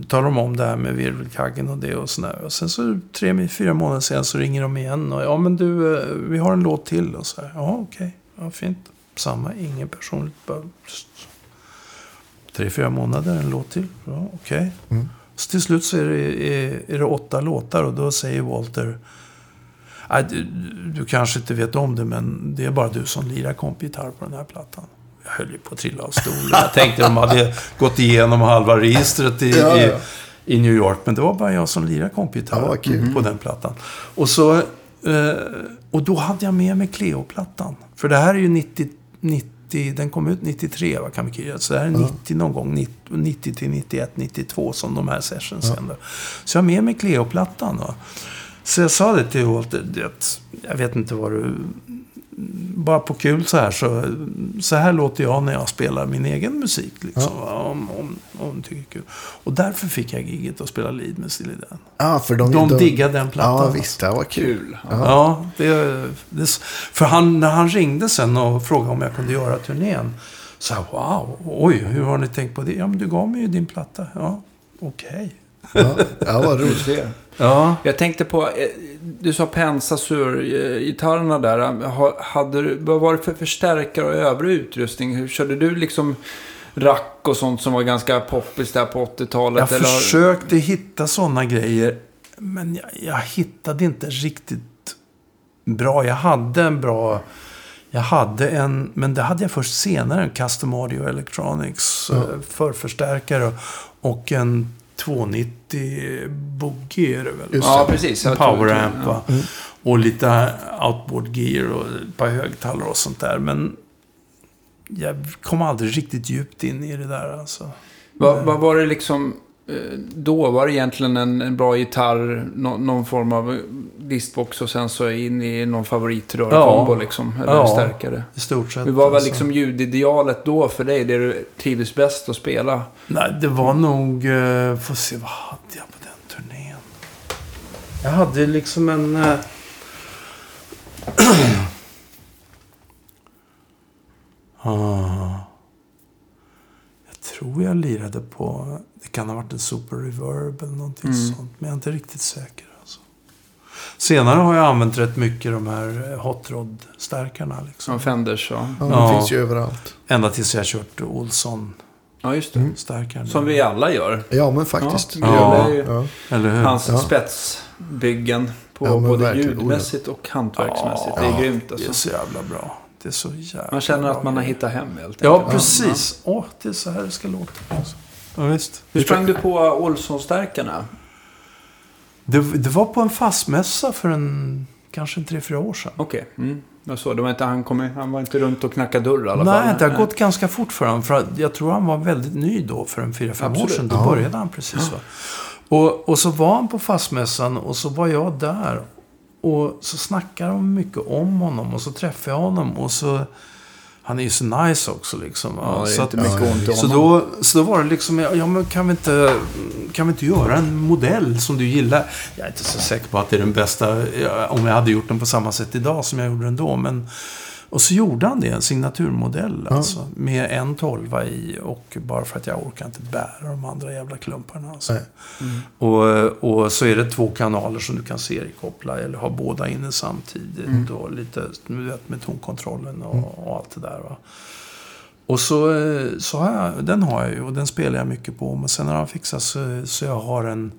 talade 0.08 0.28
de 0.28 0.38
om 0.38 0.56
det 0.56 0.64
här 0.64 0.76
med 0.76 0.94
virvelkaggen 0.94 1.68
och 1.68 1.78
det 1.78 1.96
och 1.96 2.10
sådär. 2.10 2.40
Och 2.44 2.52
sen 2.52 2.68
så 2.68 2.98
tre, 3.12 3.48
fyra 3.48 3.74
månader 3.74 4.00
sen 4.00 4.24
så 4.24 4.38
ringer 4.38 4.62
de 4.62 4.76
igen 4.76 5.12
och 5.12 5.22
ja 5.22 5.36
men 5.36 5.56
du, 5.56 5.98
eh, 5.98 6.06
vi 6.14 6.38
har 6.38 6.52
en 6.52 6.60
låt 6.60 6.86
till 6.86 7.14
och 7.14 7.26
så 7.26 7.40
här. 7.40 7.50
Ja 7.54 7.86
okej, 7.90 8.16
ja 8.36 8.50
fint. 8.50 8.78
Samma, 9.16 9.54
ingen 9.54 9.88
personligt. 9.88 10.46
Bara, 10.46 10.62
tre, 12.56 12.70
fyra 12.70 12.90
månader, 12.90 13.36
en 13.36 13.50
låt 13.50 13.70
till. 13.70 13.86
Ja 14.04 14.28
okej. 14.34 14.72
Så 15.36 15.50
till 15.50 15.62
slut 15.62 15.84
så 15.84 15.96
är 15.96 16.04
det, 16.04 16.48
är, 16.48 16.82
är 16.88 16.98
det 16.98 17.04
åtta 17.04 17.40
låtar 17.40 17.84
och 17.84 17.94
då 17.94 18.10
säger 18.12 18.42
Walter 18.42 18.98
du, 20.28 20.44
du 20.94 21.04
kanske 21.04 21.38
inte 21.38 21.54
vet 21.54 21.76
om 21.76 21.96
det, 21.96 22.04
men 22.04 22.54
det 22.54 22.64
är 22.64 22.70
bara 22.70 22.88
du 22.88 23.06
som 23.06 23.28
lirar 23.28 23.52
kompgitarr 23.52 24.10
på 24.10 24.24
den 24.24 24.34
här 24.34 24.44
plattan. 24.44 24.84
Jag 25.24 25.30
höll 25.30 25.50
ju 25.50 25.58
på 25.58 25.74
att 25.74 25.80
trilla 25.80 26.02
av 26.02 26.10
stolen. 26.10 26.48
Jag 26.52 26.72
tänkte 26.72 27.02
de 27.02 27.16
hade 27.16 27.54
gått 27.78 27.98
igenom 27.98 28.40
halva 28.40 28.80
registret 28.80 29.42
i, 29.42 29.50
Ja, 29.50 29.76
ja. 29.76 29.98
i, 30.46 30.54
i 30.54 30.60
New 30.60 30.72
York. 30.72 30.98
Men 31.04 31.14
det 31.14 31.20
var 31.20 31.34
bara 31.34 31.52
jag 31.52 31.68
som 31.68 31.84
lirade 31.86 32.10
kompgitarr 32.10 32.62
Ja, 32.68 32.76
kul. 32.76 33.14
på 33.14 33.20
den 33.20 33.38
plattan. 33.38 33.72
Och, 34.14 34.28
så, 34.28 34.54
eh, 34.56 34.62
och 35.90 36.02
då 36.02 36.14
hade 36.16 36.44
jag 36.44 36.54
med 36.54 36.76
mig 36.76 36.86
Cleo-plattan. 36.86 37.76
För 37.96 38.08
det 38.08 38.16
här 38.16 38.34
är 38.34 38.38
ju 38.38 38.48
90, 38.48 38.88
90 39.20 39.50
den 39.96 40.10
kom 40.10 40.28
ut 40.28 40.42
93, 40.42 40.98
va, 40.98 41.10
Kamikiriya. 41.10 41.58
Så 41.58 41.72
det 41.72 41.78
här 41.78 41.86
är 41.86 41.90
90 41.90 42.36
någon 42.36 42.52
gång, 42.52 42.74
90, 42.74 42.92
90 43.10 43.54
till 43.54 43.70
91, 43.70 44.10
92 44.14 44.72
som 44.72 44.94
de 44.94 45.08
här 45.08 45.20
sessions 45.20 45.70
hände. 45.74 45.96
Så 46.44 46.56
jag 46.58 46.62
har 46.62 46.66
med 46.66 46.84
mig 46.84 46.94
Cleo-plattan. 46.94 47.80
Så 48.62 48.80
jag 48.80 48.90
sa 48.90 49.12
det 49.12 49.24
till 49.24 49.44
Walter, 49.44 49.82
det, 49.94 50.38
jag 50.68 50.76
vet 50.76 50.96
inte 50.96 51.14
vad 51.14 51.32
du... 51.32 51.54
Bara 52.84 52.98
på 52.98 53.14
kul 53.14 53.46
så 53.46 53.56
här, 53.56 53.70
så, 53.70 54.04
så 54.60 54.76
här 54.76 54.92
låter 54.92 55.24
jag 55.24 55.42
när 55.42 55.52
jag 55.52 55.68
spelar 55.68 56.06
min 56.06 56.24
egen 56.24 56.58
musik. 56.58 56.92
Liksom, 57.00 57.40
va, 57.40 57.52
om, 57.52 57.90
om, 57.90 58.16
om 58.38 58.62
tycker 58.62 58.82
kul. 58.90 59.02
Och 59.44 59.52
därför 59.52 59.86
fick 59.86 60.12
jag 60.12 60.22
giget 60.22 60.60
att 60.60 60.68
spela 60.68 60.90
lead 60.90 61.18
med 61.18 61.32
Steely 61.32 61.54
Dan. 61.54 61.78
Ja, 61.98 62.18
för 62.18 62.34
de, 62.34 62.52
De 62.52 62.68
diggade 62.68 63.12
den 63.12 63.30
plattan. 63.30 63.66
Ja, 63.66 63.70
visst. 63.70 64.00
Det 64.00 64.10
var 64.10 64.24
kul. 64.24 64.46
Kul. 64.56 64.76
Ja, 64.90 65.46
det, 65.56 66.04
det, 66.30 66.50
för 66.92 67.04
han, 67.04 67.40
när 67.40 67.50
han 67.50 67.68
ringde 67.68 68.08
sen 68.08 68.36
och 68.36 68.66
frågade 68.66 68.90
om 68.90 69.02
jag 69.02 69.14
kunde 69.16 69.32
göra 69.32 69.58
turnén. 69.58 70.14
Så 70.58 70.74
jag, 70.74 70.84
wow, 70.90 71.38
oj, 71.44 71.76
hur 71.76 72.02
har 72.02 72.18
ni 72.18 72.28
tänkt 72.28 72.54
på 72.54 72.62
det? 72.62 72.72
Ja, 72.72 72.86
men 72.86 72.98
du 72.98 73.06
gav 73.06 73.28
mig 73.28 73.40
ju 73.40 73.46
din 73.46 73.66
platta. 73.66 74.06
Ja, 74.14 74.42
okej. 74.80 75.34
Ja, 75.72 75.96
ja 76.26 76.42
vad 76.42 76.60
roligt. 76.60 76.88
Ja, 77.36 77.76
Jag 77.82 77.98
tänkte 77.98 78.24
på, 78.24 78.48
eh, 78.48 78.52
du 79.20 79.32
sa 79.32 79.46
Pensa 79.46 79.96
Sur-gitarrerna 79.96 81.38
där. 81.38 81.58
Ha- 81.88 82.16
Hade 82.22 82.62
du, 82.62 82.78
vad 82.80 83.00
var 83.00 83.16
det 83.16 83.22
för 83.22 83.34
förstärkare 83.34 84.06
och 84.06 84.14
övrig 84.14 84.52
utrustning? 84.60 85.16
Hur 85.16 85.28
körde 85.28 85.56
du 85.56 85.74
liksom 85.76 86.16
rack 86.74 87.18
och 87.22 87.36
sånt 87.36 87.62
som 87.62 87.72
var 87.72 87.82
ganska 87.82 88.20
poppis 88.20 88.72
där 88.72 88.86
på 88.86 89.04
80-talet? 89.04 89.70
jag 89.70 89.78
eller- 89.80 89.88
försökte 89.88 90.56
hitta 90.56 91.06
sådana 91.06 91.44
grejer. 91.44 91.98
Men 92.38 92.74
jag, 92.74 92.84
jag 93.02 93.18
hittade 93.20 93.84
inte 93.84 94.06
riktigt 94.06 94.60
bra. 95.64 96.06
Jag 96.06 96.14
hade 96.14 96.62
en 96.62 96.80
bra... 96.80 97.20
Jag 97.90 98.00
hade 98.00 98.48
en, 98.48 98.90
men 98.94 99.14
det 99.14 99.22
hade 99.22 99.44
jag 99.44 99.50
först 99.50 99.74
senare, 99.74 100.22
en 100.22 100.30
Custom 100.30 100.74
Audio 100.74 101.08
Electronics 101.08 102.10
eh, 102.10 102.40
förförstärkare 102.50 103.52
och 104.00 104.32
en 104.32 104.72
290 104.96 106.28
Boogie 106.58 107.20
är 107.20 107.24
det 107.24 107.32
väl? 107.32 107.48
Just 107.52 107.66
Ja, 107.66 107.86
precis. 107.88 108.24
En 108.24 108.30
Jag 108.30 108.38
tror- 108.38 108.56
poweramp 108.56 108.94
ja. 109.04 109.06
va? 109.26 109.34
Och 109.82 109.98
lite 109.98 110.54
outboard 110.82 111.36
gear 111.36 111.68
och 111.72 111.86
ett 111.86 112.16
par 112.16 112.28
högtalare 112.28 112.88
och 112.88 112.96
sånt 112.96 113.20
där. 113.20 113.38
Men 113.38 113.76
jag 114.88 115.16
kom 115.42 115.62
aldrig 115.62 115.96
riktigt 115.96 116.30
djupt 116.30 116.64
in 116.64 116.84
i 116.84 116.96
det 116.96 117.06
där 117.06 117.38
alltså. 117.38 117.70
Vad, 118.12 118.44
vad 118.44 118.60
var 118.60 118.76
det 118.76 118.86
liksom 118.86 119.36
då? 120.14 120.50
Var 120.50 120.66
det 120.66 120.72
egentligen 120.72 121.16
en, 121.16 121.42
en 121.42 121.56
bra 121.56 121.76
gitarr, 121.76 122.50
nå, 122.54 122.76
någon 122.76 123.04
form 123.04 123.32
av 123.32 123.58
distbox 123.98 124.60
och 124.60 124.70
sen 124.70 124.88
så 124.88 125.10
in 125.10 125.42
i 125.42 125.66
någon 125.66 125.84
favoritrörkombo 125.84 126.92
Ja. 126.92 126.98
liksom? 127.00 127.34
Eller 127.42 127.52
Ja. 127.52 127.66
stärkare? 127.66 128.22
I 128.34 128.40
stort 128.40 128.72
sett. 128.72 128.86
Hur 128.86 128.92
var 128.92 129.04
väl 129.06 129.14
alltså. 129.14 129.28
liksom 129.28 129.52
ljudidealet 129.52 130.44
då 130.44 130.68
för 130.68 130.84
dig? 130.84 131.04
Det 131.04 131.18
du 131.18 131.46
trivdes 131.56 131.94
bäst 131.94 132.28
att 132.28 132.36
spela? 132.36 132.82
Nej, 133.06 133.34
det 133.40 133.48
var 133.48 133.74
nog... 133.74 134.24
Uh, 134.24 134.76
får 134.76 134.94
se, 134.94 135.16
vad 135.16 135.30
hade 135.30 135.58
jag 135.76 135.86
på 135.86 135.96
den 136.02 136.36
turnén? 136.42 136.76
Jag 138.04 138.10
hade 138.10 138.46
liksom 138.46 138.88
en... 138.88 139.16
eh, 139.16 139.34
ah, 144.60 145.38
jag 147.06 147.20
tror 147.20 147.62
jag 147.62 147.76
lirade 147.76 148.20
på... 148.20 148.78
Det 149.04 149.08
kan 149.12 149.28
ha 149.28 149.36
varit 149.36 149.52
en 149.52 149.58
Super 149.58 149.96
Reverb 149.96 150.62
eller 150.62 150.72
någonting 150.72 151.10
Mm. 151.10 151.26
sånt. 151.34 151.50
Men 151.58 151.68
jag 151.68 151.70
är 151.70 151.74
inte 151.74 151.90
riktigt 151.90 152.20
säker. 152.20 152.66
Alltså. 152.80 153.00
Senare 153.98 154.40
har 154.40 154.54
jag 154.54 154.64
använt 154.66 154.98
rätt 154.98 155.16
mycket 155.16 155.52
de 155.52 155.66
här 155.66 156.12
eh, 156.12 156.18
Hot 156.20 156.50
Rod-stärkarna. 156.50 157.60
Liksom. 157.66 157.92
Som 157.92 158.00
Fenders 158.00 158.50
ja. 158.50 158.68
Ja, 158.80 158.88
Ja. 158.90 159.06
Det 159.08 159.14
finns 159.18 159.32
ju 159.32 159.40
överallt. 159.42 159.94
Ända 160.08 160.30
tills 160.30 160.54
jag 160.54 160.64
kört 160.66 161.00
Olsson 161.00 161.74
Ja, 162.22 162.34
just 162.34 162.54
det. 162.54 162.70
Starkare. 162.76 163.26
Som 163.26 163.44
vi 163.44 163.60
alla 163.60 163.92
gör. 163.92 164.24
Ja, 164.30 164.50
men 164.50 164.66
faktiskt. 164.66 165.16
Ja, 165.16 165.68
ju- 165.70 165.84
Ja. 165.88 166.06
Eller 166.36 166.50
hur? 166.50 166.62
Hans 166.62 166.88
Ja. 166.88 166.98
spetsbyggen 166.98 168.50
på 168.74 168.86
Ja, 168.86 168.98
både 168.98 169.22
verkligen. 169.22 169.50
ljudmässigt 169.50 170.08
och 170.08 170.28
hantverksmässigt. 170.28 171.12
Ja. 171.16 171.22
det 171.22 171.28
är 171.28 171.40
grymt 171.40 171.64
Det 171.68 171.74
är 171.74 171.76
alltså. 171.88 171.94
så 171.94 172.08
jävla 172.08 172.42
bra. 172.42 172.78
Det 173.02 173.08
är 173.08 173.12
så 173.12 173.28
jävla 173.36 173.68
Man 173.72 173.80
känner 173.80 174.02
bra 174.02 174.10
att 174.12 174.22
man 174.22 174.36
har 174.36 174.42
hittat 174.44 174.72
hem 174.72 174.88
helt 175.00 175.22
Ja, 175.22 175.34
enkelt. 175.38 175.52
precis. 175.52 176.20
Åh, 176.24 176.44
det 176.62 176.68
är 176.68 176.72
så 176.72 176.90
här 176.90 177.02
det 177.02 177.10
ska 177.10 177.28
låta. 177.28 177.52
Alltså. 177.68 177.96
Ja, 178.36 178.42
visst. 178.46 178.84
Hur 178.92 179.00
sprang 179.00 179.26
du 179.26 179.34
på 179.34 179.58
Olssonstärkarna? 179.58 180.84
Det, 182.24 182.38
det 182.58 182.70
var 182.70 182.84
på 182.84 183.00
en 183.00 183.10
fastmässa 183.10 183.92
för 183.92 184.08
en, 184.08 184.66
kanske 184.90 185.20
en 185.20 185.24
tre, 185.24 185.40
fyra 185.40 185.58
år 185.58 185.72
sedan. 185.72 185.92
Okej, 185.96 186.28
mm. 186.38 186.62
jag 186.84 186.98
såg. 186.98 187.16
Det 187.16 187.22
var 187.22 187.30
inte, 187.30 187.44
han, 187.44 187.64
kom, 187.64 187.80
han 187.80 188.12
var 188.12 188.20
inte 188.20 188.38
runt 188.38 188.64
och 188.64 188.72
knackade 188.72 189.04
dörr 189.04 189.26
i 189.26 189.30
alla 189.30 189.44
fall. 189.44 189.64
Nej, 189.66 189.74
det 189.78 189.84
har 189.88 189.96
gått 189.96 190.16
ganska 190.16 190.48
fort 190.48 190.72
för 190.72 190.86
honom. 190.86 191.02
För 191.02 191.26
jag 191.36 191.54
tror 191.54 191.72
han 191.72 191.86
var 191.86 191.96
väldigt 191.96 192.34
ny 192.34 192.62
då, 192.62 192.84
för 192.84 193.02
en 193.02 193.14
fyra, 193.14 193.34
fem 193.34 193.52
år 193.52 193.66
sedan. 193.66 193.88
Då 193.88 193.96
Ja. 193.96 194.04
började 194.04 194.36
han 194.36 194.48
precis. 194.48 194.92
Va? 194.92 194.98
Och, 195.68 196.08
och 196.08 196.18
så 196.18 196.30
var 196.30 196.54
han 196.54 196.68
på 196.68 196.78
fastmässan 196.78 197.56
och 197.56 197.76
så 197.76 197.88
var 197.88 198.06
jag 198.06 198.32
där. 198.32 198.82
Och 199.40 199.78
så 199.80 199.96
snackade 199.96 200.50
de 200.52 200.74
mycket 200.74 200.98
om 201.06 201.40
honom 201.40 201.74
och 201.74 201.80
så 201.80 201.92
träffade 201.92 202.36
jag 202.36 202.42
honom 202.42 202.78
och 202.78 202.90
så... 202.90 203.20
Han 204.06 204.18
är 204.18 204.22
ju 204.22 204.30
så 204.30 204.44
nice 204.44 204.90
också 204.90 205.16
liksom. 205.16 205.52
Ja, 205.56 205.86
så 205.86 206.02
att, 206.02 206.14
så, 206.76 206.86
då, 206.86 207.26
så 207.40 207.58
då 207.58 207.64
var 207.64 207.82
det 207.82 207.90
liksom, 207.90 208.18
ja 208.18 208.46
men 208.46 208.64
kan 208.64 208.86
vi, 208.86 208.90
inte, 208.90 209.34
kan 209.92 210.06
vi 210.06 210.10
inte 210.10 210.26
göra 210.26 210.56
en 210.56 210.76
modell 210.76 211.40
som 211.40 211.58
du 211.58 211.64
gillar? 211.64 212.10
Jag 212.36 212.44
är 212.44 212.50
inte 212.50 212.64
så 212.64 212.78
säker 212.78 213.08
på 213.08 213.18
att 213.18 213.30
det 213.30 213.36
är 213.36 213.40
den 213.40 213.52
bästa, 213.52 213.96
om 214.48 214.66
jag 214.66 214.74
hade 214.74 214.90
gjort 214.90 215.08
den 215.08 215.20
på 215.20 215.26
samma 215.26 215.52
sätt 215.52 215.74
idag 215.74 216.04
som 216.04 216.18
jag 216.18 216.28
gjorde 216.28 216.44
den 216.44 216.56
då. 216.56 216.76
Men, 216.76 217.08
och 217.70 217.80
så 217.80 217.94
gjorde 217.94 218.26
han 218.26 218.40
det, 218.40 218.48
en 218.48 218.62
signaturmodell 218.62 219.68
alltså. 219.70 220.08
Med 220.14 220.50
en 220.50 220.74
tolva 220.74 221.24
i 221.24 221.58
och 221.62 221.98
bara 222.02 222.24
för 222.24 222.38
att 222.38 222.46
jag 222.46 222.66
orkar 222.66 222.86
inte 222.86 223.00
bära 223.12 223.50
de 223.50 223.64
andra 223.64 223.92
jävla 223.92 224.16
klumparna. 224.16 224.70
Alltså. 224.70 224.92
Nej. 224.92 225.02
Och, 225.78 226.26
och 226.26 226.72
så 226.72 226.86
är 226.86 226.96
det 226.96 227.10
två 227.10 227.28
kanaler 227.28 227.78
som 227.78 227.96
du 227.96 228.02
kan 228.02 228.18
seriekoppla 228.18 228.98
eller 228.98 229.18
ha 229.18 229.30
båda 229.30 229.68
inne 229.68 229.92
samtidigt. 229.92 230.90
Och 230.90 231.12
lite 231.12 231.42
vet, 231.66 232.08
med 232.08 232.22
tonkontrollen 232.22 233.02
och, 233.02 233.46
och 233.46 233.56
allt 233.56 233.70
det 233.74 233.80
där. 233.80 234.00
Va? 234.08 234.16
Och 235.26 235.40
så, 235.40 235.74
eh, 235.74 236.06
så 236.18 236.38
har 236.38 236.52
jag, 236.52 236.84
den 236.84 237.02
har 237.02 237.22
jag 237.22 237.32
ju 237.32 237.42
och 237.42 237.52
den 237.52 237.66
spelar 237.66 237.98
jag 237.98 238.06
mycket 238.06 238.38
på. 238.38 238.54
Men 238.54 238.68
sen 238.68 238.86
har 238.86 238.94
jag 238.94 239.10
fixat 239.10 239.42
så, 239.42 239.82
så 239.84 240.04
jag 240.04 240.20
har 240.20 240.44
en, 240.44 240.72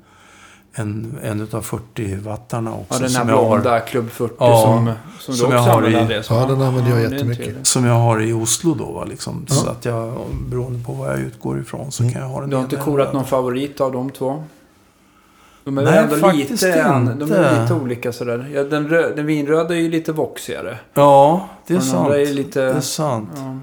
en, 0.75 1.19
en 1.23 1.41
utav 1.41 1.63
40-wattarna 1.63 2.73
också. 2.79 2.85
Ja, 2.93 2.99
den 2.99 3.01
här 3.01 3.19
som 3.19 3.29
jag 3.29 3.35
har- 3.37 3.49
blonda 3.59 3.79
Club 3.79 4.09
40 4.11 4.33
Ja, 4.39 4.61
som, 4.63 4.91
som, 5.19 5.33
som 5.35 5.49
du 5.49 5.55
jag 5.55 5.61
också 5.61 5.71
har 5.71 5.77
använder 5.77 5.99
i- 5.99 6.01
Andreas. 6.01 6.29
Ja, 6.29 6.45
den 6.49 6.61
använder 6.61 6.91
jag 7.01 7.11
jättemycket. 7.11 7.67
Som 7.67 7.85
jag 7.85 7.93
har 7.93 8.21
i 8.21 8.33
Oslo 8.33 8.73
då. 8.73 8.85
Va, 8.91 9.03
liksom. 9.05 9.45
Ja. 9.49 9.55
Så 9.55 9.69
att 9.69 9.85
jag, 9.85 10.13
beroende 10.49 10.83
på 10.85 10.91
vad 10.93 11.09
jag 11.09 11.19
utgår 11.19 11.59
ifrån 11.59 11.91
så 11.91 12.03
Mm. 12.03 12.13
kan 12.13 12.21
jag 12.21 12.29
ha 12.29 12.41
den 12.41 12.49
Du 12.49 12.55
har 12.55 12.63
inte 12.63 12.75
korat 12.75 13.13
någon 13.13 13.25
favorit 13.25 13.81
av 13.81 13.91
de 13.91 14.09
två? 14.09 14.43
De 15.63 15.77
är 15.77 15.81
Nej, 15.83 15.97
ändå 15.97 16.15
faktiskt 16.15 16.49
lite, 16.63 16.83
an- 16.85 17.19
de 17.19 17.31
är 17.31 17.61
lite 17.61 17.73
olika 17.73 18.11
sådär. 18.13 18.51
Ja, 18.53 18.63
den, 18.63 18.87
rö- 18.89 19.15
den 19.15 19.25
vinröda 19.25 19.75
är 19.75 19.79
ju 19.79 19.89
lite 19.89 20.11
voxigare. 20.11 20.77
Ja, 20.93 21.47
det 21.67 21.73
är 21.75 21.79
sant. 21.79 21.95
andra 22.05 22.19
är 22.21 22.25
lite- 22.33 22.61
Det 22.61 22.71
är 22.71 22.79
sant. 22.81 23.29
Ja. 23.35 23.57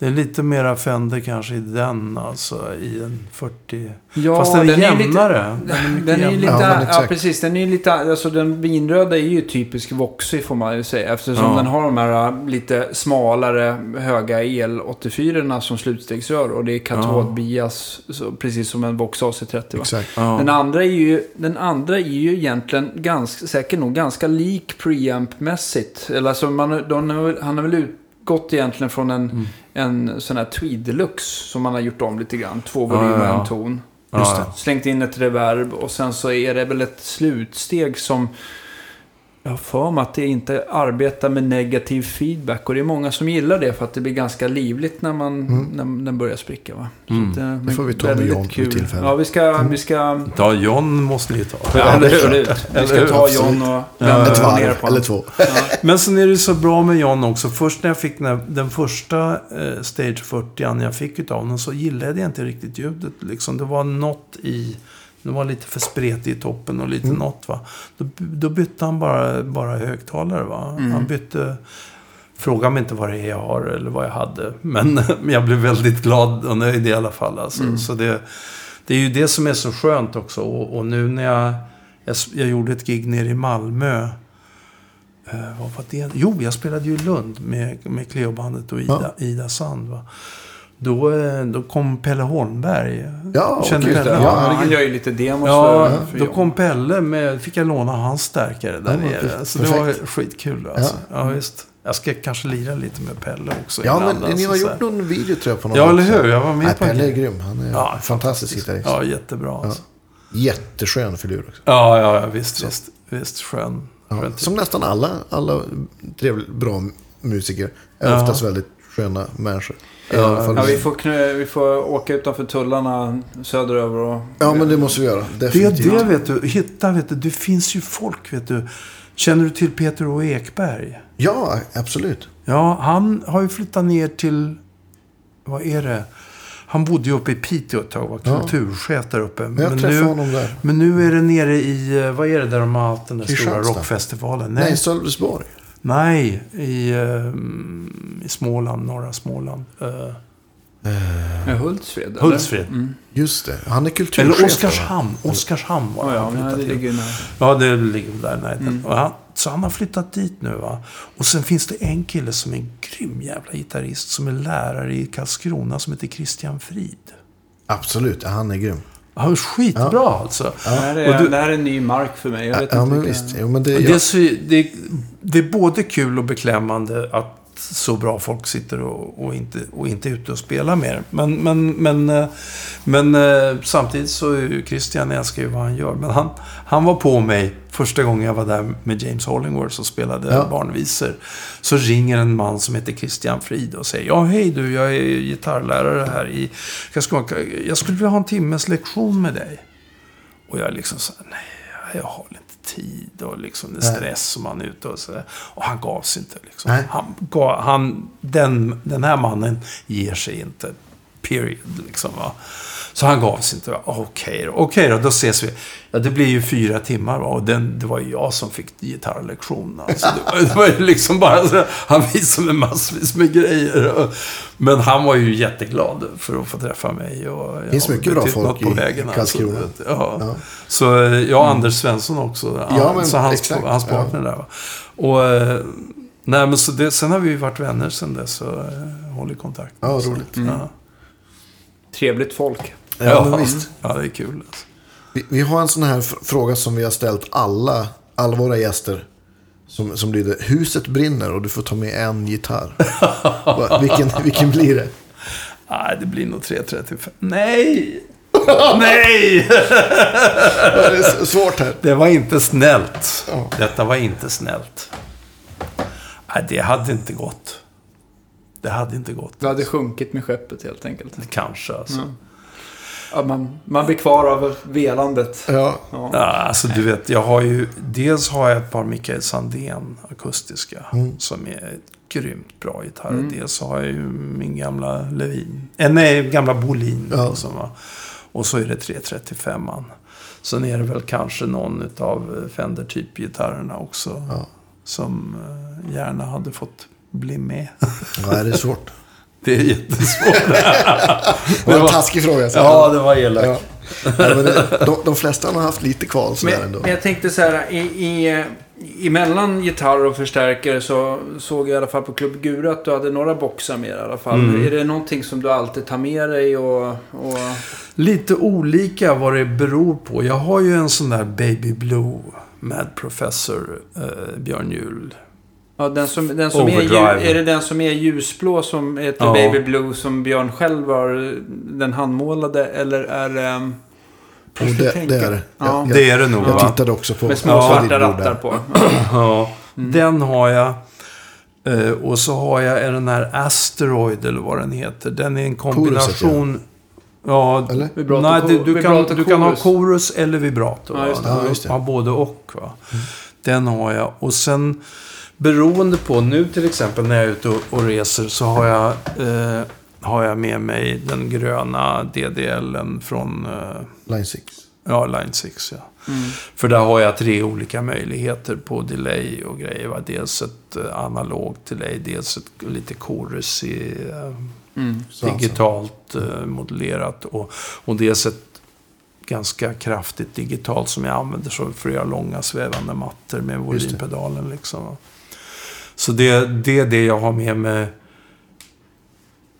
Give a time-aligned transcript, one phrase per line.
[0.00, 3.90] Det är lite mera Fender kanske i den, alltså i en 40.
[4.14, 5.56] Ja, Fast den är den är lite- jämnare.
[5.66, 7.40] Den är mycket Den är ju lite, Ja, ja, precis.
[7.40, 11.14] Den är ju lite, alltså den vinröda är ju typisk voxig får man ju säga.
[11.14, 11.56] Eftersom Ja.
[11.56, 16.48] den har de här äh, lite smalare höga el 84 som slutstegsrör.
[16.50, 19.80] Och det är katodbias, så, precis som en Vox AC30 va?
[19.80, 20.08] Exakt.
[20.16, 20.36] Ja.
[20.38, 26.10] Den andra är ju, den andra är ju egentligen ganska, säkert nog ganska lik preamp-mässigt.
[26.10, 29.46] Eller alltså man, de, har väl- han har väl utgått egentligen från en, Mm.
[29.78, 32.62] En sån här Tweed Deluxe som man har gjort om lite grann.
[32.62, 33.40] Två volymer och ja, ja.
[33.40, 33.82] en ton.
[34.56, 38.28] Slängt in ett reverb och sen så är det väl ett slutsteg som...
[39.48, 42.68] Jag har för mig att det inte arbetar med negativ feedback.
[42.68, 45.46] Och det är många som gillar det för att det blir ganska livligt när, man,
[45.72, 46.74] när den börjar spricka.
[46.74, 46.88] Va?
[47.08, 47.30] Så Mm.
[47.32, 48.72] att, eh, Det får vi ta med John kul.
[48.72, 49.02] tillfälle.
[49.06, 49.62] Ja, vi ska...
[49.62, 51.58] Vi ska Ja, John måste ni ta.
[51.74, 52.50] Ja, absolut.
[52.74, 53.28] Vi ska ta.
[53.28, 55.24] John och Ja, vända och ner på eller två.
[55.38, 55.44] Ja.
[55.82, 57.48] Men sen är det så bra med John också.
[57.48, 61.72] Först när jag fick den, den första eh, Stage 40 jag fick utav honom så
[61.72, 63.12] gillade jag inte riktigt ljudet.
[63.20, 63.56] Liksom.
[63.58, 64.76] Det var något i...
[65.22, 67.18] Det var lite för spretigt i toppen och lite Mm.
[67.18, 67.60] något va.
[67.98, 70.76] Då, då bytte han bara, bara högtalare va.
[70.78, 70.92] Mm.
[70.92, 71.56] Han bytte...
[72.36, 74.52] Fråga mig inte vad det är jag har eller vad jag hade.
[74.62, 77.38] Men, jag blev väldigt glad och nöjd i alla fall.
[77.38, 77.62] Alltså.
[77.62, 77.78] Mm.
[77.78, 78.20] Så det,
[78.86, 80.40] det är ju det som är så skönt också.
[80.40, 81.54] Och, och nu när jag,
[82.04, 82.16] jag...
[82.34, 84.08] Jag gjorde ett gig nere i Malmö.
[85.30, 86.10] Eh, vad var det?
[86.14, 89.88] Jo, jag spelade ju i Lund med, med Cleo-bandet och Ida, Ida Sand.
[89.88, 90.06] Va?
[90.78, 93.04] Då, eh, då kom Pelle Holmberg.
[93.34, 93.94] Ja, Känner okej.
[93.94, 94.10] Pelle?
[94.10, 97.56] Ja, Ja, han gör ju lite demos Ja, för, för då kom Pelle med, fick
[97.56, 99.20] jag låna hans stärkare där Ja, nere.
[99.20, 99.48] perfekt.
[99.48, 100.94] Så det var skitkul alltså.
[101.10, 101.16] Ja.
[101.18, 101.24] Ja.
[101.24, 101.66] visst.
[101.82, 103.84] Jag ska kanske lira lite med Pelle också.
[103.84, 106.02] Ja, men ni alltså, har så gjort någon video tror jag på någon Ja, eller
[106.02, 106.28] hur?
[106.28, 107.40] Jag var med Nej, på Pelle är grym.
[107.40, 108.86] Han är Ja, fantastisk gitarrist.
[108.88, 109.82] Ja, jättebra alltså.
[110.34, 111.62] Jätteskön filur också.
[111.64, 112.84] Ja, ja, ja visst, visst.
[113.08, 113.88] Visst, skön.
[114.08, 114.20] Ja.
[114.20, 114.40] skön typ.
[114.40, 115.60] Som nästan alla, alla
[116.20, 116.82] trevligt, bra
[117.20, 118.20] musiker är Ja.
[118.22, 119.76] oftast väldigt sköna människor.
[120.10, 120.54] Ja.
[120.56, 124.20] Ja, vi får, knö, vi får åka utanför tullarna söderöver och...
[124.38, 125.24] ja, men det måste vi göra.
[125.38, 125.98] Det är Definitivt.
[125.98, 126.48] det, vet du.
[126.48, 127.14] Hitta, vet du.
[127.14, 128.66] Det finns ju folk, vet du.
[129.14, 130.22] Känner du till Peter O.
[130.22, 131.00] Ekberg?
[131.16, 132.28] Ja, absolut.
[132.44, 134.54] Ja, han har ju flyttat ner till...
[135.44, 136.04] Vad är det?
[136.66, 138.40] Han bodde ju uppe i Piteå ett tag, var Ja.
[138.40, 139.42] kulturchef där uppe.
[139.48, 140.54] Men jag Men träffade nu, honom där.
[140.62, 141.98] men nu är det nere i...
[142.04, 144.54] eh, Vad är det där de har haft den där stora rockfestivalen?
[144.54, 145.46] Nej, Nej, Sölvesborg.
[145.88, 147.32] Nej i, eh,
[148.24, 149.64] i Småland, norra Småland.
[149.80, 150.14] Eh,
[151.46, 152.20] Ja, Hultsfred, eller?
[152.20, 152.66] Hultsfred.
[152.68, 152.94] Mm.
[153.12, 153.58] Just det.
[153.66, 154.18] Han är kulturchef.
[154.24, 154.46] Eller va?
[154.46, 155.16] Oskarshamn.
[155.22, 156.76] Oskarshamn var Ja, ja, han men flyttade det till.
[156.80, 157.06] ligger nära.
[157.38, 158.68] Ja, det ligger väl där i närheten.
[158.68, 158.86] Mm.
[158.86, 160.78] Och han, så han har flyttat dit nu va.
[161.16, 164.10] Och sen finns det en kille som är en grym jävla gitarrist.
[164.10, 166.96] Som är lärare i Karlskrona som heter Christian Frid.
[167.66, 168.80] Absolut, ja, han är grym.
[169.18, 170.20] Är skitbra Ja.
[170.22, 170.52] alltså.
[170.64, 172.48] Det, här är, du- det här är en ny mark för mig.
[172.48, 173.36] Jag vet Ja, inte men visst.
[173.40, 174.66] Jo, men det, Det, ja, är
[175.20, 179.88] det är både kul och beklämmande att så bra folk sitter och, och, inte, och
[179.88, 181.02] inte är ute och spelar mer.
[181.10, 182.26] Men, men, men, eh,
[182.84, 185.94] men eh, samtidigt så är ju Christian älskar ju vad han gör.
[185.94, 186.30] Men han,
[186.66, 190.46] han var på mig första gången jag var där med James Hollingworth och spelade Ja.
[190.50, 191.16] barnvisor.
[191.60, 195.20] Så ringer en man som heter Christian Frid och säger Ja, hej du, jag är
[195.20, 196.50] gitarrlärare här i...
[196.94, 197.24] Jag skulle,
[197.66, 199.58] jag skulle vilja ha en timmes lektion med dig.
[200.48, 201.40] Och jag liksom så här, nej,
[201.94, 203.82] jag har inte tid och liksom Nej.
[203.82, 205.24] stress och man är ute och så där.
[205.30, 206.70] Och han gav sig inte liksom.
[206.88, 210.72] Han, gav, han, den, den här mannen ger sig inte.
[211.22, 212.32] Period, liksom va.
[212.98, 213.78] Så han gav sig inte.
[213.84, 215.50] Okej då, okej då, då ses vi.
[215.90, 217.26] Ja, det blir ju fyra timmar va.
[217.26, 219.80] Och den, det var ju jag som fick gitarrlektionen.
[219.88, 223.92] Alltså, det, var, det var ju liksom bara så, Han visade mig massvis med grejer.
[223.92, 224.14] Och,
[224.56, 227.28] men han var ju jätteglad för att få träffa mig.
[227.28, 229.58] Och, ja, Finns mycket det bra folk på i vägen, Karlskrona.
[229.58, 230.16] Alltså, ja.
[230.20, 230.34] Ja.
[230.68, 232.66] Så eh, jag och Anders Svensson också.
[232.70, 233.96] Ja, men så hans, exakt, hans ja.
[233.96, 234.36] partner där.
[234.36, 234.46] va.
[234.96, 235.60] Och, eh,
[236.24, 239.38] nej, men så det, sen har vi ju varit vänner sen dess och eh, hållit
[239.38, 239.74] kontakt.
[239.80, 240.36] Ja, Så, roligt.
[240.36, 240.68] Ja.
[241.98, 242.74] Trevligt folk.
[242.98, 243.68] Ja, men visst.
[243.80, 244.42] ja, det är kul.
[244.46, 244.64] Alltså.
[245.14, 249.04] Vi, vi har en sån här fråga som vi har ställt alla, alla våra gäster.
[249.66, 252.74] Som, som lyder, huset brinner och du får ta med en gitarr.
[253.80, 254.88] Vilken, vilken blir det?
[255.70, 257.08] Nej, det blir nog 3.35.
[257.18, 258.04] Nej!
[258.78, 259.46] Nej!
[259.48, 261.74] Ja, det är svårt här.
[261.80, 263.24] Det var inte snällt.
[263.30, 263.50] Ja.
[263.58, 264.90] Detta var inte snällt.
[266.34, 267.60] Nej, det hade inte gått.
[268.62, 269.40] Det hade inte gått.
[269.40, 271.30] Du hade sjunkit med skeppet helt enkelt.
[271.30, 271.98] Kanske alltså.
[271.98, 272.16] Mm.
[273.12, 275.44] Ja, man, man blir kvar av velandet.
[275.48, 276.16] Ja, Ja.
[276.18, 277.68] Alltså du vet, jag har ju...
[277.80, 280.86] Dels har jag ett par Mikael Sandén akustiska.
[281.18, 281.74] Som är
[282.08, 283.22] grymt bra gitarrer.
[283.30, 285.68] Dels så har jag ju min gamla Levin.
[285.76, 287.12] Eh, nej, gamla Bolin.
[287.16, 287.34] Ja.
[287.34, 287.70] Som var,
[288.32, 289.84] och så är det 335an.
[290.42, 294.22] Sen är det väl kanske någon av Fender typgitarrerna också.
[294.30, 294.46] Ja.
[294.84, 295.36] Som
[295.88, 297.68] eh, gärna hade fått bli med.
[298.30, 298.90] ja det är svårt.
[299.48, 300.56] Det är jättesvårt.
[301.64, 302.50] Det var en taskig fråga.
[302.50, 302.58] Så.
[302.58, 303.46] ja, det var elakt.
[303.46, 303.58] Ja.
[304.18, 306.78] Nej, men det, de, de flesta har haft lite kval sådär Men, ändå.
[306.80, 308.44] men jag tänkte så här, i, i,
[309.06, 312.90] emellan gitarr och förstärkare så såg jag i alla fall på Klubb Gura att du
[312.92, 314.40] hade några boxar med i alla fall.
[314.40, 314.66] Mm.
[314.66, 316.88] Är det någonting som du alltid tar med dig och...
[317.10, 317.38] och...
[317.94, 320.24] Lite olika vad det beror på.
[320.24, 322.18] Jag har ju en sån där Baby Blue
[322.60, 325.14] Mad Professor eh, Björn Juhl.
[325.80, 327.30] Ja, den som, den som är, Overdrive.
[327.30, 329.32] är det den som är ljusblå som heter Ja.
[329.32, 331.34] Baby Blue som Björn själv har
[331.78, 333.42] den handmålade eller är det...
[333.48, 333.74] ehm,
[334.60, 335.40] Och det, det är det.
[335.58, 335.66] Ja.
[335.66, 336.68] Jag, Det är det nog jag va?
[336.70, 338.54] tittade också på med små Ja, svarta rattar på.
[339.12, 339.92] Ja, Mm.
[339.92, 340.74] den har jag.
[341.64, 345.10] Eh, och så har jag den här Asteroid eller vad den heter.
[345.10, 346.60] Den är en kombination.
[347.26, 347.88] Ja, Eller?
[347.94, 349.62] Vibrato- nej, du, du, kan, du kan ha chorus.
[349.62, 350.94] chorus eller vibrato.
[350.96, 351.28] Ja, just det.
[351.28, 351.68] Ja, just det.
[351.68, 352.50] Ja, både och.
[352.54, 352.70] Va?
[353.44, 354.12] Den har jag.
[354.18, 354.80] Och sen
[355.38, 358.92] beroende på, nu till exempel när jag är ute och, och reser så har jag,
[359.18, 359.62] eh,
[360.00, 363.80] har jag med mig den gröna DDLen från eh,
[364.14, 364.44] Line 6.
[364.84, 365.72] ja, Line 6.
[365.72, 366.12] Ja.
[366.12, 366.30] Mm.
[366.54, 369.88] För där har jag tre olika möjligheter på delay och grejer.
[369.88, 370.00] Va?
[370.06, 374.34] Dels ett eh, analogt delay, dels ett lite chorus i eh,
[374.78, 375.02] Mm.
[375.22, 377.52] digitalt eh, modellerat och,
[377.84, 378.60] och dels ett
[379.26, 384.50] ganska kraftigt digitalt som jag använder för att göra långa svävande mattor med volympedalen.
[384.50, 384.96] Liksom.
[385.98, 387.86] Så det, det är det jag har med mig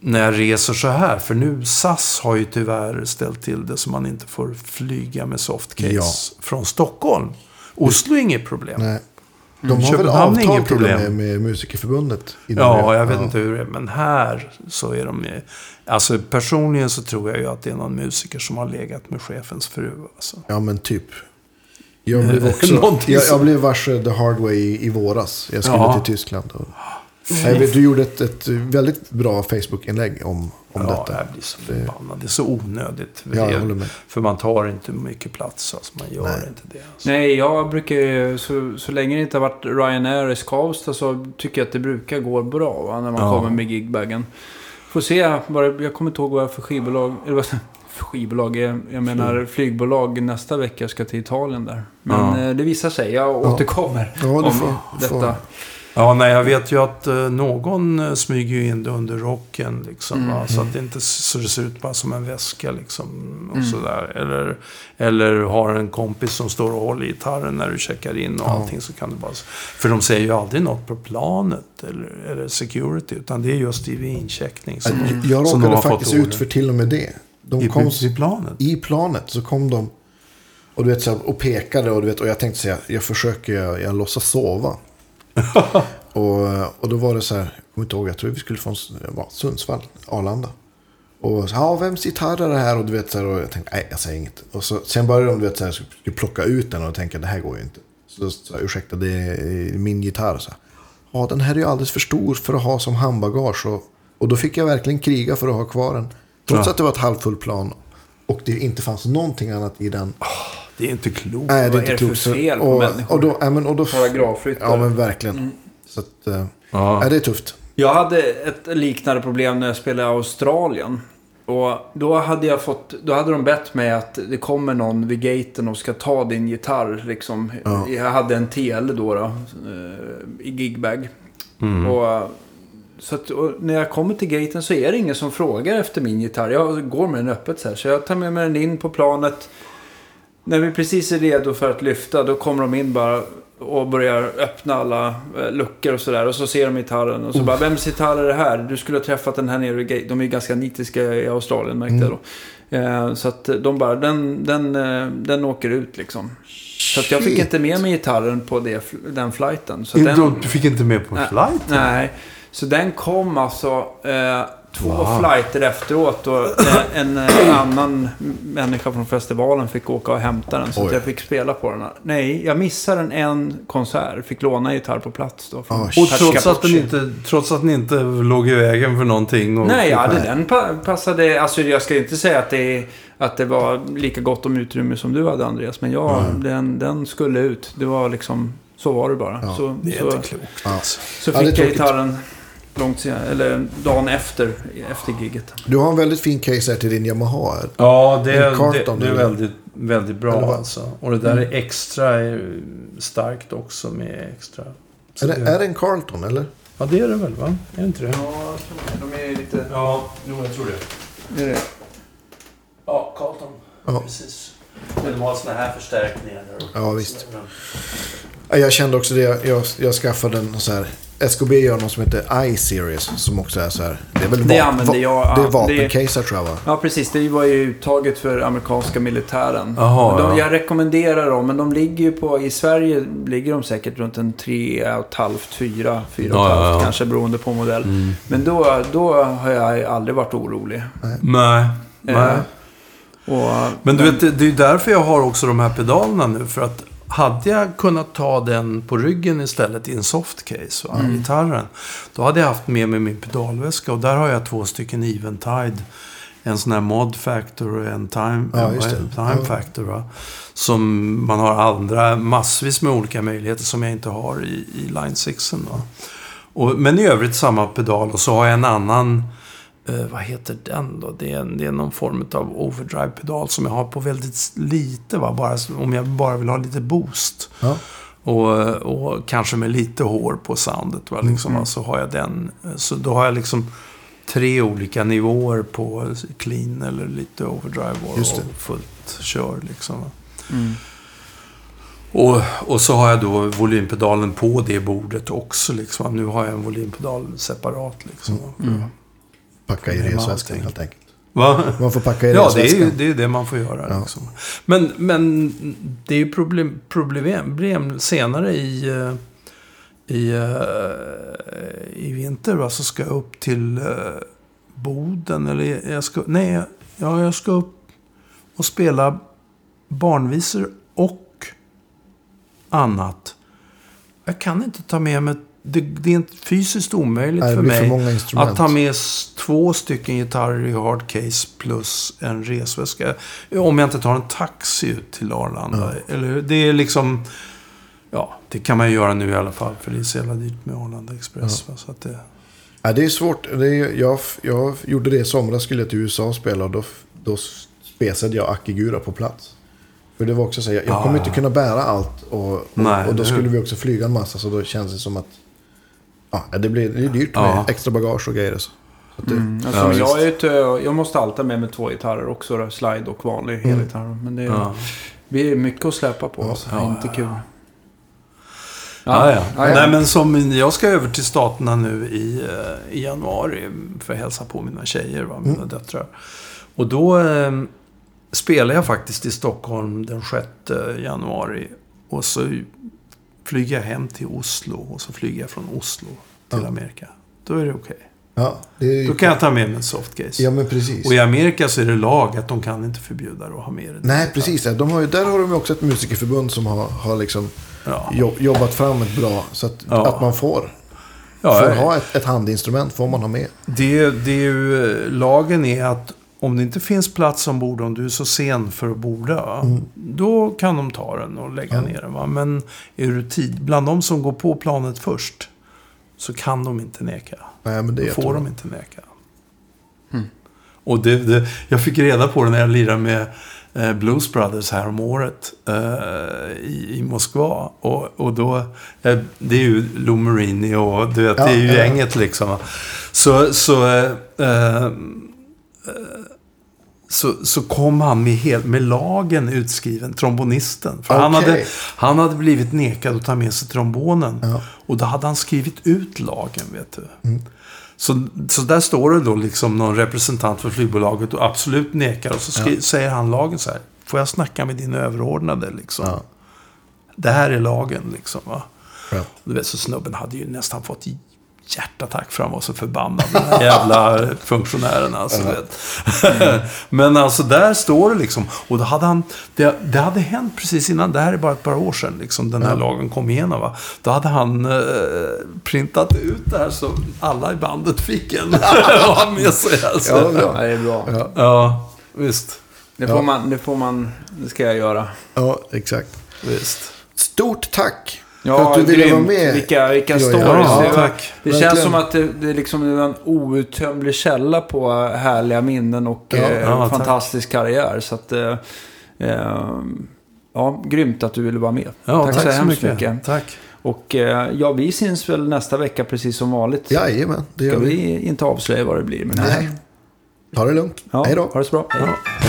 [0.00, 1.18] när jag reser så här.
[1.18, 5.40] För nu SAS har ju tyvärr ställt till det så man inte får flyga med
[5.40, 6.02] softcase Ja.
[6.40, 7.32] från Stockholm.
[7.74, 8.80] Oslo är inget problem.
[8.80, 9.00] Nej.
[9.60, 11.00] De har väl Köpenhamn är avtal till och problem.
[11.00, 12.36] med med Musikerförbundet?
[12.46, 13.64] Ja, jag vet inte hur det är.
[13.64, 15.40] Men här så är de ju...
[15.86, 19.22] Alltså personligen så tror jag ju att det är någon musiker som har legat med
[19.22, 19.92] chefens fru.
[20.16, 20.42] Alltså.
[20.46, 21.04] Ja, men typ.
[22.10, 22.74] Jag blev också...
[22.74, 25.50] Någonting jag, jag blev varse the hard way i, i våras.
[25.52, 25.92] Jag skulle Ja.
[26.00, 26.52] till Tyskland.
[26.54, 26.68] Och,
[27.44, 31.18] Nej, men du gjorde ett, ett väldigt bra Facebook-inlägg om, om ja, detta.
[31.18, 32.18] jag blir så förbannad.
[32.20, 33.24] Det är så onödigt.
[33.32, 33.88] Ja, jag håller med.
[34.08, 35.74] För man tar inte mycket plats.
[35.74, 36.48] Alltså, man gör Nej.
[36.48, 36.78] inte det.
[36.94, 37.08] Alltså.
[37.10, 41.60] Nej, jag brukar så, så länge det inte har varit Ryanair i Skavsta så tycker
[41.60, 43.36] jag att det brukar gå bra va, när man Ja.
[43.38, 44.26] kommer med gigbagen.
[44.88, 45.44] Får se, jag
[45.94, 47.58] kommer inte ihåg vad jag för skivbolag, eller vad för
[48.00, 51.82] skivbolag, jag, jag menar flygbolag nästa vecka ska till Italien där.
[52.02, 52.48] Men Ja.
[52.48, 55.08] eh, det visar sig, jag återkommer Ja, du om får, detta.
[55.08, 55.34] får.
[55.94, 59.86] Ja, nej, jag vet ju att eh, någon eh, smyger ju in det under rocken.
[59.88, 60.34] Liksom, Mm.
[60.34, 60.46] va?
[60.46, 62.70] Så att det inte så det ser ut bara som en väska.
[62.70, 63.06] Liksom,
[63.50, 63.68] och Mm.
[63.68, 64.12] sådär.
[64.16, 64.56] Eller,
[64.96, 68.50] eller har en kompis som står och håller gitarren när du checkar in och Ja.
[68.50, 68.80] allting.
[68.80, 69.32] Så kan du bara...
[69.76, 73.14] För de säger ju aldrig något på planet eller, eller security.
[73.14, 74.80] Utan det är just i incheckning.
[74.80, 77.12] Som, Jag, jag som de råkade faktiskt ut för till och med det.
[77.48, 78.52] De I, kom I planet?
[78.58, 79.90] i planet så kom de
[80.78, 83.02] och, du vet, så här, och pekade och, du vet, och jag tänkte säga, jag
[83.02, 84.76] försöker, jag, jag låtsas sova.
[86.12, 86.48] och,
[86.80, 88.74] och då var det så här, kommer inte ihåg, jag tror vi skulle från
[89.16, 90.48] ja, Sundsvall, Arlanda.
[91.20, 92.78] Och så, ja, vems gitarr är det här?
[92.78, 94.44] Och du vet så här, och jag tänkte, nej, jag säger inget.
[94.52, 97.18] Och så, sen började de, du vet så här, skulle plocka ut den och tänka,
[97.18, 97.80] det här går ju inte.
[98.06, 100.38] Så sa jag, ursäkta, det är min gitarr.
[100.38, 100.58] Så, här,
[101.12, 103.66] ja, den här är ju alldeles för stor för att ha som handbagage.
[103.66, 103.82] Och,
[104.18, 106.08] och då fick jag verkligen kriga för att ha kvar den.
[106.48, 106.70] Trots Ja.
[106.70, 107.74] att det var ett halvfullt plan.
[108.26, 110.14] Och det inte fanns någonting annat i den.
[110.76, 111.46] Det är inte klokt.
[111.48, 113.14] Nej, det vad är inte är det för fel på och, människor?
[113.14, 114.70] och då, ja, men, och då, Paragrafryttare.
[114.70, 115.52] Ja, men verkligen.
[115.86, 117.00] Så att, eh, Ja.
[117.04, 117.54] ja, det är tufft.
[117.74, 121.00] Jag hade ett liknande problem när jag spelade i Australien.
[121.44, 125.20] Och då hade jag fått, då hade de bett mig att det kommer någon vid
[125.20, 127.04] gaten och ska ta din gitarr.
[127.06, 127.52] Liksom.
[127.64, 127.88] Ja.
[127.88, 131.08] Jag hade en TL då, då eh, i gigbag.
[131.60, 131.86] Mm.
[131.86, 132.30] Och,
[132.98, 136.20] så att, när jag kommer till gaten så är det ingen som frågar efter min
[136.20, 136.50] gitarr.
[136.50, 137.76] Jag går med den öppet så här.
[137.76, 139.48] Så jag tar med mig den in på planet.
[140.44, 143.22] När vi precis är redo för att lyfta då kommer de in bara
[143.58, 146.26] och börjar öppna alla eh, luckor och sådär.
[146.26, 148.58] Och så ser de gitarren och så bara, vems gitarr är det här?
[148.58, 150.04] Du skulle ha träffat den här nere i gate.
[150.08, 152.18] De är ju ganska nitiska i Australien märkte jag då.
[152.76, 156.30] Eh, så att de bara, den, den, eh, den åker ut liksom.
[156.78, 157.44] Så att jag fick Shit.
[157.44, 159.86] inte med mig gitarren på det, den flighten.
[159.86, 161.28] Så den, Du fick inte med på Nej.
[161.28, 161.62] flight?
[161.68, 162.12] Nej,
[162.58, 164.40] så den kom alltså eh,
[164.78, 165.18] två Wow.
[165.18, 168.08] flighter efteråt och eh, en eh, annan
[168.42, 170.94] människa från festivalen fick åka och hämta den så att Oj.
[170.94, 171.80] jag fick spela på den.
[171.80, 171.90] här.
[172.02, 174.26] Nej, jag missade en, en konsert.
[174.26, 175.62] Fick låna gitarr på plats då.
[175.62, 179.04] från Ah, Och trots att, den inte, trots att den inte låg i vägen för
[179.04, 179.58] någonting?
[179.58, 180.22] Och, Nej, ja, det, Nej.
[180.26, 181.42] den pa passade.
[181.42, 182.84] Alltså jag ska inte säga att det,
[183.18, 185.80] att det var lika gott om utrymme som du hade Andreas.
[185.80, 187.72] Men ja, den, den skulle ut.
[187.74, 189.40] Det var liksom, så var det bara.
[189.42, 190.44] Ja, så, Det är så, inte klokt.
[190.64, 190.70] Ja.
[190.74, 191.00] alltså.
[191.20, 191.76] så Ja, fick jag tråkigt.
[192.78, 194.52] Långt senare, eller dagen efter,
[194.90, 195.54] efter giget.
[195.66, 197.56] Du har en väldigt fin case här till din Yamaha.
[197.76, 200.90] Ja, det, En det, Carlton, det är väldigt, väldigt bra alltså.
[201.00, 202.60] Och det där är extra är
[202.98, 204.64] starkt också med extra...
[205.14, 206.44] Så Är det, är det en Carlton eller?
[206.78, 207.46] Ja, det är det väl va?
[207.46, 208.14] Är det inte det?
[208.22, 208.54] Ja,
[209.00, 209.64] de är lite...
[209.70, 211.42] Ja, jo, jag tror det.
[211.42, 211.58] Är det?
[212.86, 213.48] Ja, Carlton.
[213.86, 214.00] Ja.
[214.00, 214.52] Precis.
[215.04, 216.42] Men de har såna här förstärkningar.
[216.74, 217.26] Ja, visst.
[218.48, 219.46] Ja, Jag kände också det.
[219.46, 220.86] Jag, jag skaffade en så här.
[221.20, 223.10] SKB gör något som heter I-series.
[223.16, 223.96] Som också är så här.
[224.12, 226.56] Det är väl Det va- använder va- jag, Det är ja, vapencaser tror jag va?
[226.66, 227.10] Ja, precis.
[227.10, 229.74] Det var ju uttaget för amerikanska militären.
[229.78, 230.44] Jaha, de, ja.
[230.44, 232.40] Jag rekommenderar dem, men de ligger ju på...
[232.42, 236.80] I Sverige ligger de säkert runt en 3,5, 4, 4,5 Ja, ja, ja.
[236.82, 237.82] kanske beroende på modell.
[237.82, 238.12] Mm.
[238.28, 240.82] Men då, då har jag aldrig varit orolig.
[241.20, 241.66] Nej.
[242.02, 242.14] Nej.
[242.16, 242.34] Eh,
[243.34, 246.26] och, Men du vet, det det är ju därför jag har också de här pedalerna
[246.26, 246.46] nu.
[246.46, 251.66] För att hade jag kunnat ta den på ryggen istället i en softcase, va, gitarren.
[252.14, 253.92] Då hade jag haft med mig min pedalväska.
[253.92, 255.76] Och där har jag två stycken Eventide.
[256.42, 258.70] En sån här Mod Factor och en Time, Ja,
[259.14, 259.44] time.
[259.44, 259.82] Factor.
[259.82, 260.04] Va?
[260.54, 265.16] Som man har andra, massvis med olika möjligheter som jag inte har i, i Line
[265.16, 265.52] 6.
[265.52, 265.82] Va?
[266.52, 268.10] Och, men i övrigt samma pedal.
[268.10, 269.22] Och så har jag en annan
[269.88, 271.14] Eh, vad heter den då?
[271.18, 275.18] Det är, det är någon form av overdrive-pedal som jag har på väldigt lite.
[275.18, 275.32] Va?
[275.32, 277.50] Bara, om jag bara vill ha lite boost.
[277.60, 277.76] Ja.
[278.22, 281.10] Och, och kanske med lite hår på soundet.
[281.10, 281.20] Va?
[281.20, 281.60] Liksom, Mm.
[281.60, 281.66] va?
[281.66, 282.50] Så har jag den.
[282.76, 283.66] Så då har jag liksom
[284.32, 288.18] tre olika nivåer på clean eller lite overdrive och,
[288.56, 289.58] fullt kör.
[289.62, 290.06] Liksom, va?
[290.52, 290.72] mm.
[292.12, 295.72] Och, och så har jag då volympedalen på det bordet också.
[295.72, 296.16] Liksom.
[296.16, 297.96] Nu har jag en volympedal separat.
[298.04, 298.82] Liksom, Mm.
[299.68, 301.02] Packa i resväskan helt enkelt.
[301.32, 301.62] Va?
[301.80, 302.88] Man får packa i Ja, det är resväskan.
[302.88, 303.86] ju det, är det man får göra.
[303.88, 304.00] Ja.
[304.00, 304.22] Liksom.
[304.64, 305.52] Men, men
[306.06, 309.14] det är ju problem, problem, problem senare i, eh,
[310.16, 312.54] i, eh, i vinter.
[312.54, 313.84] Va, så ska jag upp till eh,
[314.74, 315.46] Boden.
[315.46, 316.62] Eller jag ska, nej,
[316.96, 317.74] ja, jag ska upp
[318.56, 319.18] och spela
[319.88, 321.46] barnvisor och
[322.70, 323.34] annat.
[324.24, 325.34] Jag kan inte ta med mig...
[325.70, 328.18] Det, det är inte fysiskt omöjligt Nej, för mig.
[328.18, 328.40] för.
[328.40, 328.94] Att ta med
[329.36, 333.14] två stycken gitarrer i hardcase plus en resväska.
[333.50, 335.94] Om jag inte tar en taxi ut till Arlanda.
[336.08, 337.24] Eller, det är liksom...
[338.10, 339.74] Ja, det kan man ju göra nu i alla fall.
[339.80, 341.68] För det är så jävla dyrt med Arlanda Express.
[341.68, 341.76] Va?
[341.76, 342.18] Så att det,
[342.82, 343.48] Ja, det är svårt.
[343.58, 346.64] Det är, jag, jag gjorde det i somras, skulle jag till USA och spela.
[346.64, 346.82] Och då,
[347.24, 347.36] då
[347.96, 349.54] spesade jag Akigura på plats.
[350.16, 351.24] För det var också så här, jag, jag Ah, kommer ja.
[351.24, 352.22] inte kunna bära allt.
[352.30, 354.38] Och, och, Nej, och då skulle vi också flyga en massa.
[354.38, 355.26] Så då känns det som att
[356.30, 357.64] ja, det, blir, det är dyrt med Ja.
[357.68, 358.54] extra bagage och grejer.
[358.54, 358.70] och Så.
[359.16, 359.60] Så det, Mm.
[359.66, 360.46] Alltså, Ja, jag, är ute,
[360.84, 362.56] jag måste alltid med mig två gitarrer också.
[362.56, 363.78] Då, slide och vanlig Mm.
[363.80, 364.16] elgitarr.
[364.24, 364.74] Men det är, ja.
[365.28, 366.42] det är mycket att släppa på.
[366.42, 366.50] Ja.
[366.50, 366.68] Alltså.
[366.72, 367.24] Ja, inte ja, kul.
[369.04, 369.42] Ja, ja.
[369.56, 369.74] Ja, ja.
[369.74, 373.68] Nej, men som jag ska över till Staterna nu i, eh, i januari
[374.00, 375.68] för att hälsa på mina tjejer, va, mina Mm.
[375.68, 376.06] döttrar.
[376.74, 377.52] Och då eh,
[378.32, 380.46] spelar jag faktiskt i Stockholm den 6
[380.98, 381.68] januari.
[382.08, 382.40] Och så
[383.48, 386.08] flyger jag hem till Oslo och så flyger jag från Oslo
[386.48, 386.68] till Ja.
[386.68, 387.08] Amerika.
[387.46, 387.96] då är det okej.
[388.34, 389.06] Ja, det är ju...
[389.08, 390.42] Då kan jag ta med mig en softcase.
[390.42, 391.06] Ja, men precis.
[391.06, 393.72] Och i Amerika så är det lag att de kan inte förbjuda dig att ha
[393.72, 394.00] med det.
[394.02, 394.66] Nej, precis.
[394.66, 394.72] ja.
[394.72, 397.48] De har ju, där har de ju också ett musikerförbund som har, har liksom
[397.86, 398.10] Ja.
[398.14, 399.44] jo- jobbat fram ett bra...
[399.52, 400.06] Så att, Ja.
[400.08, 400.72] att man får,
[401.40, 403.46] Ja, får ha ett, ett handinstrument får man ha med.
[403.66, 407.94] Det, det är ju, eh, lagen är att om det inte finns plats ombord, om
[407.94, 409.62] du är så sen för att borda,
[409.94, 411.84] då kan de ta den och lägga Mm.
[411.90, 411.92] Ja.
[411.94, 412.12] ner den.
[412.12, 412.26] Va?
[412.26, 412.62] Men
[412.96, 415.48] är du tid, bland de som går på planet först,
[416.16, 417.36] så kan de inte neka.
[417.62, 419.00] Nej, men det Då får de inte neka.
[420.84, 423.26] Och det, det, jag fick reda på det när jag lirade med
[423.74, 427.70] eh, Blues Brothers här om året eh, i, i Moskva.
[427.80, 428.56] Och, och då,
[429.02, 431.74] eh, det är ju Lou Marini och du vet, Ja, det är ju ja.
[431.74, 432.56] gänget liksom.
[433.12, 434.04] Så, så, eh,
[434.38, 434.90] eh,
[437.10, 441.02] så, så kom han med, helt, med lagen utskriven, trombonisten.
[441.02, 441.50] För han, Okej.
[441.50, 441.64] hade,
[441.96, 444.38] han hade blivit nekad att ta med sig trombonen.
[444.42, 444.62] Ja.
[444.86, 447.08] Och då hade han skrivit ut lagen, vet du.
[447.96, 452.32] Så, så där står det då liksom någon representant för flygbolaget och absolut nekar.
[452.32, 453.80] Och så skri- säger han lagen så här.
[454.04, 456.04] Får jag snacka med din överordnade liksom?
[456.06, 456.22] Ja.
[457.16, 458.40] Det här är lagen liksom.
[458.44, 458.62] Va?
[459.12, 459.20] Ja.
[459.44, 461.06] Du vet, så snubben hade ju nästan fått
[461.76, 463.24] hjärtattack för han var så förbannad.
[463.32, 465.42] Den jävla funktionären alltså.
[465.42, 465.78] Vet.
[466.88, 468.46] Men alltså där står det liksom.
[468.68, 469.22] Och då hade han,
[469.56, 472.50] det, det hade hänt precis innan, det här är bara ett par år sedan, liksom,
[472.50, 473.60] den här lagen kom igenom.
[473.60, 473.76] Va?
[474.02, 474.80] Då hade han eh,
[475.64, 476.90] printat ut det här så
[477.20, 478.60] alla i bandet fick en och
[479.14, 479.84] ha med sig.
[479.84, 480.12] Alltså.
[480.12, 480.52] Ja, Ja, bra.
[480.56, 481.30] Ja, det är bra.
[481.34, 481.90] Ja.
[482.12, 482.60] visst.
[482.96, 484.10] Det får, man, det får man...
[484.30, 485.08] Det ska jag göra.
[485.34, 486.16] ja, exakt.
[486.42, 486.78] visst.
[487.14, 489.54] Stort tack Ja, för att du ville vara med.
[489.54, 490.44] Vilka, vilka Ja, stories.
[490.46, 491.32] Ja, det var- tack.
[491.42, 496.24] det känns som att det, det är liksom en outtömlig källa på härliga minnen och
[496.28, 496.98] Ja, eh, ja, tack.
[496.98, 498.00] fantastisk karriär.
[498.00, 498.32] Så att...
[498.32, 498.56] Eh,
[499.18, 499.70] eh,
[500.54, 501.88] ja, grymt att du ville vara med.
[502.04, 503.24] Ja, tack, så, hemskt mycket.
[503.24, 503.56] Tack.
[503.82, 506.90] Och eh, ja, vi syns väl nästa vecka precis som vanligt.
[506.90, 507.86] Jajamän, det gör Ska vi.
[507.96, 509.24] vi inte avslöja vad det blir.
[509.24, 509.68] Men Nej.
[510.56, 511.04] Ta det lugnt.
[511.10, 511.42] Ja, Hej då.
[511.42, 511.86] Ha det så bra.
[511.90, 512.02] Hej.
[512.06, 512.47] Ja.